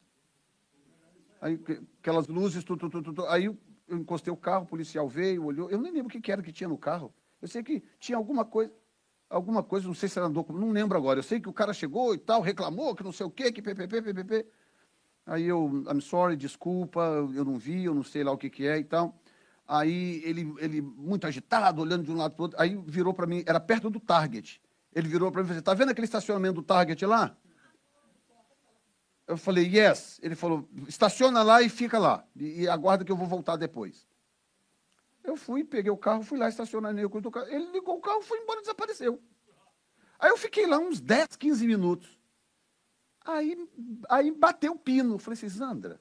Aí, 1.42 1.60
aquelas 2.00 2.28
luzes, 2.28 2.64
tudo, 2.64 2.88
tudo, 2.90 3.02
tudo. 3.02 3.26
Aí 3.28 3.50
eu 3.88 3.98
encostei 3.98 4.32
o 4.32 4.38
carro, 4.38 4.64
o 4.64 4.68
policial 4.68 5.08
veio, 5.08 5.46
olhou. 5.46 5.70
Eu 5.70 5.80
nem 5.80 5.92
lembro 5.92 6.08
o 6.18 6.22
que 6.22 6.32
era 6.32 6.42
que 6.42 6.52
tinha 6.52 6.68
no 6.68 6.78
carro. 6.78 7.14
Eu 7.42 7.48
sei 7.48 7.62
que 7.62 7.84
tinha 8.00 8.18
alguma 8.18 8.46
coisa, 8.46 8.72
alguma 9.30 9.62
coisa, 9.64 9.88
não 9.88 9.94
sei 9.94 10.08
se 10.08 10.18
era 10.18 10.30
documento, 10.30 10.66
não 10.66 10.72
lembro 10.72 10.98
agora. 10.98 11.20
Eu 11.20 11.24
sei 11.24 11.40
que 11.40 11.50
o 11.50 11.54
cara 11.54 11.74
chegou 11.74 12.14
e 12.14 12.18
tal, 12.18 12.42
reclamou 12.42 12.96
que 12.96 13.04
não 13.04 13.12
sei 13.12 13.26
o 13.26 13.32
quê, 13.32 13.52
que 13.52 13.62
ppp, 13.62 14.02
ppp. 14.02 14.46
Aí 15.26 15.46
eu, 15.46 15.84
I'm 15.90 16.02
sorry, 16.02 16.36
desculpa, 16.36 17.02
eu 17.34 17.46
não 17.46 17.58
vi, 17.58 17.86
eu 17.86 17.94
não 17.94 18.04
sei 18.04 18.24
lá 18.24 18.32
o 18.32 18.38
que, 18.38 18.50
que 18.50 18.68
é 18.68 18.78
e 18.80 18.84
tal. 18.84 19.18
Aí 19.68 20.22
ele, 20.26 20.54
ele, 20.60 20.82
muito 20.82 21.26
agitado, 21.26 21.82
olhando 21.82 22.04
de 22.04 22.12
um 22.12 22.18
lado 22.18 22.36
para 22.36 22.42
o 22.42 22.44
outro, 22.44 22.62
aí 22.62 22.76
virou 22.86 23.14
para 23.14 23.26
mim, 23.26 23.44
era 23.46 23.60
perto 23.60 23.90
do 23.90 24.00
Target. 24.00 24.62
Ele 24.94 25.08
virou 25.08 25.32
para 25.32 25.42
mim 25.42 25.46
e 25.46 25.50
falou: 25.50 25.60
Está 25.60 25.74
vendo 25.74 25.90
aquele 25.90 26.06
estacionamento 26.06 26.56
do 26.56 26.64
Target 26.64 27.06
lá? 27.06 27.36
Eu 29.34 29.38
falei, 29.38 29.66
yes. 29.66 30.20
Ele 30.22 30.36
falou, 30.36 30.68
estaciona 30.88 31.44
lá 31.44 31.62
e 31.62 31.70
fica 31.70 31.98
lá. 31.98 32.26
E, 32.36 32.62
e 32.62 32.68
aguarda 32.68 33.04
que 33.04 33.12
eu 33.12 33.18
vou 33.18 33.28
voltar 33.28 33.56
depois. 33.56 34.08
Eu 35.24 35.38
fui, 35.38 35.64
peguei 35.64 35.92
o 35.92 35.98
carro, 35.98 36.24
fui 36.24 36.38
lá, 36.38 36.50
estacionei 36.50 37.06
o 37.06 37.10
carro. 37.10 37.48
Ele 37.48 37.72
ligou 37.72 37.98
o 37.98 38.02
carro, 38.02 38.22
foi 38.22 38.40
embora 38.40 38.60
e 38.60 38.64
desapareceu. 38.64 39.22
Aí 40.20 40.30
eu 40.30 40.38
fiquei 40.38 40.68
lá 40.68 40.78
uns 40.78 41.00
10, 41.00 41.36
15 41.38 41.66
minutos. 41.66 42.20
Aí, 43.26 43.58
aí 44.10 44.32
bateu 44.32 44.74
o 44.74 44.78
pino. 44.78 45.18
falei 45.18 45.38
assim, 45.38 45.50
Sandra, 45.50 46.00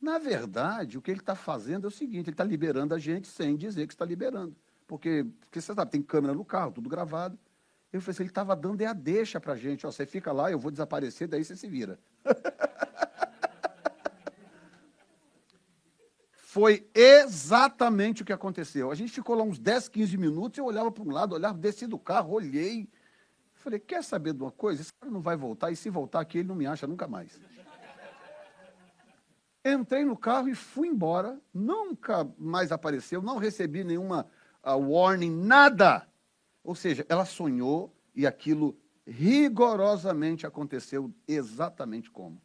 na 0.00 0.18
verdade, 0.18 0.96
o 0.96 1.02
que 1.02 1.10
ele 1.10 1.20
está 1.20 1.34
fazendo 1.34 1.86
é 1.86 1.88
o 1.88 1.90
seguinte: 1.90 2.26
ele 2.26 2.34
está 2.34 2.44
liberando 2.44 2.94
a 2.94 2.98
gente 2.98 3.28
sem 3.28 3.56
dizer 3.56 3.86
que 3.86 3.94
está 3.94 4.04
liberando. 4.04 4.56
Porque, 4.86 5.26
porque 5.40 5.60
você 5.60 5.74
sabe, 5.74 5.90
tem 5.90 6.02
câmera 6.02 6.32
no 6.32 6.44
carro, 6.44 6.72
tudo 6.72 6.88
gravado. 6.88 7.38
Eu 7.92 8.00
falei 8.00 8.12
assim, 8.12 8.22
ele 8.22 8.30
estava 8.30 8.54
dando 8.54 8.80
é 8.80 8.86
a 8.86 8.92
deixa 8.92 9.40
para 9.40 9.54
a 9.54 9.56
gente. 9.56 9.86
Ó, 9.86 9.90
você 9.90 10.06
fica 10.06 10.32
lá, 10.32 10.50
eu 10.50 10.58
vou 10.58 10.70
desaparecer, 10.70 11.26
daí 11.26 11.44
você 11.44 11.56
se 11.56 11.68
vira. 11.68 11.98
Foi 16.56 16.88
exatamente 16.94 18.22
o 18.22 18.24
que 18.24 18.32
aconteceu. 18.32 18.90
A 18.90 18.94
gente 18.94 19.12
ficou 19.12 19.36
lá 19.36 19.42
uns 19.42 19.58
10, 19.58 19.88
15 19.88 20.16
minutos, 20.16 20.56
eu 20.56 20.64
olhava 20.64 20.90
para 20.90 21.02
um 21.04 21.10
lado, 21.10 21.34
olhava, 21.34 21.58
desci 21.58 21.86
do 21.86 21.98
carro, 21.98 22.32
olhei. 22.32 22.88
Falei, 23.52 23.78
quer 23.78 24.02
saber 24.02 24.32
de 24.32 24.42
uma 24.42 24.50
coisa? 24.50 24.80
Esse 24.80 24.92
cara 24.94 25.12
não 25.12 25.20
vai 25.20 25.36
voltar, 25.36 25.70
e 25.70 25.76
se 25.76 25.90
voltar 25.90 26.20
aqui, 26.20 26.38
ele 26.38 26.48
não 26.48 26.54
me 26.54 26.66
acha 26.66 26.86
nunca 26.86 27.06
mais. 27.06 27.38
Entrei 29.62 30.04
no 30.04 30.16
carro 30.16 30.48
e 30.48 30.54
fui 30.54 30.88
embora. 30.88 31.38
Nunca 31.52 32.26
mais 32.38 32.72
apareceu, 32.72 33.20
não 33.20 33.36
recebi 33.36 33.82
nenhuma 33.82 34.26
uh, 34.64 34.78
warning, 34.78 35.34
nada. 35.34 36.08
Ou 36.62 36.74
seja, 36.74 37.04
ela 37.08 37.24
sonhou 37.24 37.94
e 38.14 38.26
aquilo 38.26 38.78
rigorosamente 39.06 40.46
aconteceu 40.46 41.14
exatamente 41.28 42.10
como. 42.10 42.42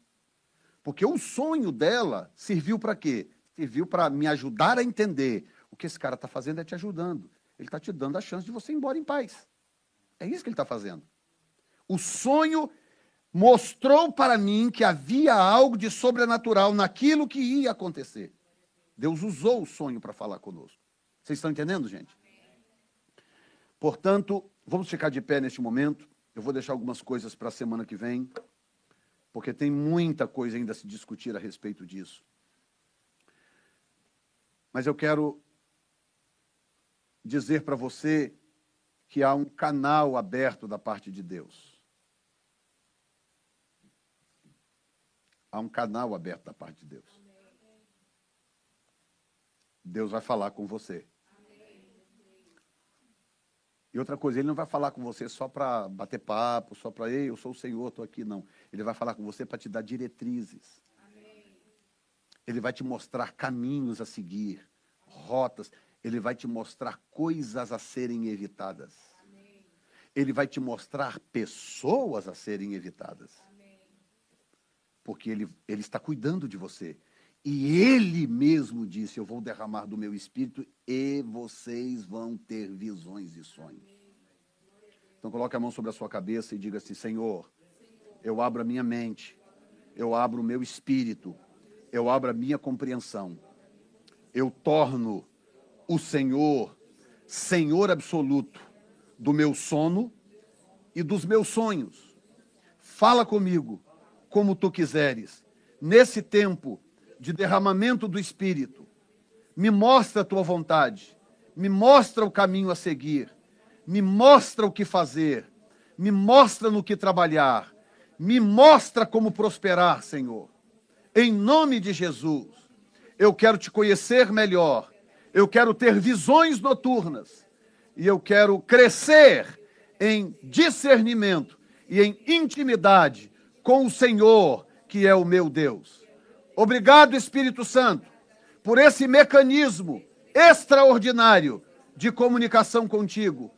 Porque 0.84 1.06
o 1.06 1.18
sonho 1.18 1.72
dela 1.72 2.32
serviu 2.36 2.78
para 2.78 2.96
quê? 2.96 3.30
Serviu 3.56 3.86
para 3.86 4.10
me 4.10 4.28
ajudar 4.28 4.78
a 4.78 4.84
entender. 4.84 5.46
O 5.70 5.76
que 5.76 5.86
esse 5.86 6.00
cara 6.00 6.16
está 6.16 6.28
fazendo 6.28 6.62
é 6.62 6.64
te 6.64 6.76
ajudando. 6.76 7.30
Ele 7.58 7.68
está 7.68 7.80
te 7.80 7.92
dando 7.92 8.18
a 8.18 8.22
chance 8.22 8.46
de 8.46 8.52
você 8.52 8.72
ir 8.72 8.76
embora 8.76 8.98
em 8.98 9.04
paz. 9.04 9.48
É 10.20 10.28
isso 10.28 10.44
que 10.44 10.50
ele 10.50 10.54
está 10.54 10.66
fazendo. 10.66 11.04
O 11.88 11.98
sonho 11.98 12.70
mostrou 13.34 14.12
para 14.12 14.38
mim 14.38 14.70
que 14.70 14.84
havia 14.84 15.34
algo 15.34 15.78
de 15.78 15.90
sobrenatural 15.90 16.74
naquilo 16.74 17.28
que 17.28 17.40
ia 17.40 17.72
acontecer. 17.72 18.34
Deus 18.98 19.24
usou 19.24 19.64
o 19.64 19.66
sonho 19.66 20.00
para 20.00 20.14
falar 20.14 20.40
conosco. 20.40 20.78
Vocês 21.24 21.38
estão 21.38 21.52
entendendo, 21.52 21.88
gente? 21.88 22.16
Portanto, 23.80 24.44
vamos 24.66 24.90
ficar 24.90 25.10
de 25.10 25.22
pé 25.22 25.40
neste 25.40 25.62
momento. 25.62 26.08
Eu 26.34 26.42
vou 26.42 26.54
deixar 26.54 26.74
algumas 26.74 27.02
coisas 27.02 27.36
para 27.36 27.50
a 27.50 27.52
semana 27.52 27.86
que 27.86 27.96
vem, 27.96 28.32
porque 29.34 29.54
tem 29.54 29.70
muita 29.70 30.28
coisa 30.28 30.58
ainda 30.58 30.72
a 30.72 30.76
se 30.76 30.88
discutir 30.88 31.36
a 31.36 31.40
respeito 31.40 31.86
disso. 31.86 32.24
Mas 34.72 34.88
eu 34.88 34.96
quero 34.96 35.42
dizer 37.24 37.64
para 37.64 37.76
você 37.76 38.34
que 39.10 39.24
há 39.24 39.34
um 39.34 39.46
canal 39.46 40.16
aberto 40.16 40.68
da 40.68 40.80
parte 40.80 41.12
de 41.12 41.22
Deus. 41.22 41.80
Há 45.52 45.60
um 45.60 45.68
canal 45.68 46.16
aberto 46.16 46.46
da 46.46 46.54
parte 46.54 46.80
de 46.80 46.86
Deus. 46.86 47.22
Deus 49.84 50.12
vai 50.12 50.22
falar 50.22 50.52
com 50.52 50.66
você. 50.66 51.06
E 53.94 54.00
outra 54.00 54.16
coisa, 54.16 54.40
ele 54.40 54.48
não 54.48 54.56
vai 54.56 54.66
falar 54.66 54.92
com 54.92 55.04
você 55.04 55.28
só 55.28 55.50
para 55.50 55.90
bater 55.90 56.20
papo, 56.20 56.74
só 56.76 56.90
para, 56.90 57.12
ei, 57.12 57.30
eu 57.30 57.36
sou 57.36 57.52
o 57.52 57.56
Senhor, 57.56 57.90
estou 57.90 58.06
aqui, 58.06 58.24
não. 58.24 58.46
Ele 58.72 58.84
vai 58.84 58.94
falar 58.94 59.16
com 59.16 59.24
você 59.24 59.46
para 59.46 59.58
te 59.58 59.68
dar 59.68 59.82
diretrizes. 59.82 60.82
Amém. 61.06 61.58
Ele 62.48 62.62
vai 62.62 62.72
te 62.72 62.84
mostrar 62.84 63.34
caminhos 63.34 64.00
a 64.00 64.06
seguir, 64.06 64.66
rotas. 65.02 65.70
Ele 66.02 66.22
vai 66.22 66.34
te 66.34 66.48
mostrar 66.48 67.02
coisas 67.12 67.72
a 67.72 67.78
serem 67.78 68.30
evitadas. 68.30 68.96
Amém. 69.24 69.66
Ele 70.16 70.32
vai 70.32 70.48
te 70.48 70.60
mostrar 70.60 71.20
pessoas 71.32 72.30
a 72.30 72.34
serem 72.34 72.74
evitadas. 72.76 73.44
Amém. 73.50 73.82
Porque 75.04 75.30
ele, 75.30 75.50
ele 75.68 75.82
está 75.82 76.00
cuidando 76.00 76.48
de 76.48 76.56
você. 76.56 76.98
E 77.44 77.80
ele 77.80 78.28
mesmo 78.28 78.86
disse: 78.86 79.20
Eu 79.20 79.26
vou 79.26 79.42
derramar 79.42 79.86
do 79.86 79.98
meu 79.98 80.14
espírito 80.14 80.66
e 80.88 81.24
vocês 81.24 82.06
vão 82.06 82.38
ter 82.38 82.72
visões 82.72 83.36
e 83.36 83.44
sonhos. 83.44 84.00
Então 85.18 85.32
coloque 85.32 85.56
a 85.56 85.60
mão 85.60 85.72
sobre 85.72 85.90
a 85.90 85.94
sua 85.94 86.10
cabeça 86.10 86.56
e 86.56 86.60
diga 86.60 86.78
assim: 86.78 86.94
Senhor, 86.94 87.52
eu 88.24 88.42
abro 88.42 88.62
a 88.62 88.66
minha 88.66 88.84
mente, 88.84 89.38
eu 89.96 90.14
abro 90.14 90.42
o 90.42 90.44
meu 90.44 90.62
espírito, 90.62 91.36
eu 91.92 92.10
abro 92.10 92.30
a 92.30 92.34
minha 92.34 92.58
compreensão. 92.58 93.40
Eu 94.34 94.50
torno 94.50 95.26
o 95.88 95.98
Senhor 95.98 96.78
Senhor 97.32 97.90
absoluto 97.90 98.60
do 99.18 99.32
meu 99.32 99.56
sono 99.56 100.12
e 100.94 101.02
dos 101.02 101.24
meus 101.24 101.48
sonhos. 101.48 102.14
Fala 102.78 103.26
comigo 103.26 103.82
como 104.30 104.54
tu 104.54 104.70
quiseres. 104.70 105.42
Nesse 105.80 106.22
tempo, 106.22 106.78
de 107.22 107.32
derramamento 107.32 108.08
do 108.08 108.20
Espírito. 108.20 108.88
Me 109.56 109.70
mostra 109.70 110.24
a 110.24 110.26
tua 110.26 110.42
vontade, 110.42 111.16
me 111.56 111.70
mostra 111.70 112.26
o 112.26 112.32
caminho 112.32 112.72
a 112.72 112.76
seguir, 112.76 113.32
me 113.86 114.02
mostra 114.02 114.66
o 114.66 114.72
que 114.72 114.84
fazer, 114.84 115.46
me 115.96 116.10
mostra 116.10 116.72
no 116.72 116.84
que 116.84 116.98
trabalhar, 116.98 117.72
me 118.18 118.40
mostra 118.40 119.06
como 119.06 119.32
prosperar, 119.32 120.02
Senhor. 120.02 120.50
Em 121.16 121.32
nome 121.32 121.80
de 121.80 121.94
Jesus, 121.94 122.48
eu 123.20 123.32
quero 123.36 123.60
te 123.60 123.70
conhecer 123.70 124.32
melhor, 124.32 124.92
eu 125.32 125.48
quero 125.48 125.76
ter 125.76 126.00
visões 126.00 126.60
noturnas 126.60 127.46
e 127.96 128.08
eu 128.08 128.20
quero 128.20 128.60
crescer 128.60 129.60
em 130.00 130.36
discernimento 130.42 131.60
e 131.88 132.02
em 132.02 132.20
intimidade 132.26 133.32
com 133.62 133.86
o 133.86 133.92
Senhor, 133.92 134.66
que 134.88 135.06
é 135.06 135.14
o 135.14 135.24
meu 135.24 135.48
Deus. 135.52 136.01
Obrigado, 136.56 137.16
Espírito 137.16 137.64
Santo, 137.64 138.06
por 138.64 138.78
esse 138.78 139.08
mecanismo 139.08 140.02
extraordinário 140.34 141.62
de 141.96 142.12
comunicação 142.12 142.88
contigo, 142.88 143.52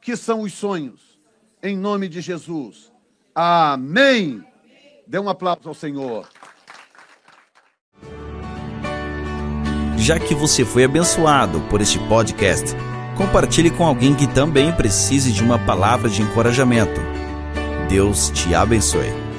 que 0.00 0.16
são 0.16 0.42
os 0.42 0.52
sonhos. 0.52 1.18
Em 1.62 1.76
nome 1.76 2.08
de 2.08 2.20
Jesus. 2.20 2.90
Amém. 3.34 4.42
Dê 5.06 5.18
um 5.18 5.28
aplauso 5.28 5.68
ao 5.68 5.74
Senhor. 5.74 6.28
Já 9.98 10.18
que 10.18 10.34
você 10.34 10.64
foi 10.64 10.84
abençoado 10.84 11.60
por 11.68 11.80
este 11.82 11.98
podcast, 12.08 12.74
compartilhe 13.16 13.70
com 13.70 13.84
alguém 13.84 14.14
que 14.14 14.26
também 14.26 14.72
precise 14.72 15.30
de 15.30 15.42
uma 15.42 15.58
palavra 15.58 16.08
de 16.08 16.22
encorajamento. 16.22 17.00
Deus 17.88 18.30
te 18.30 18.54
abençoe. 18.54 19.29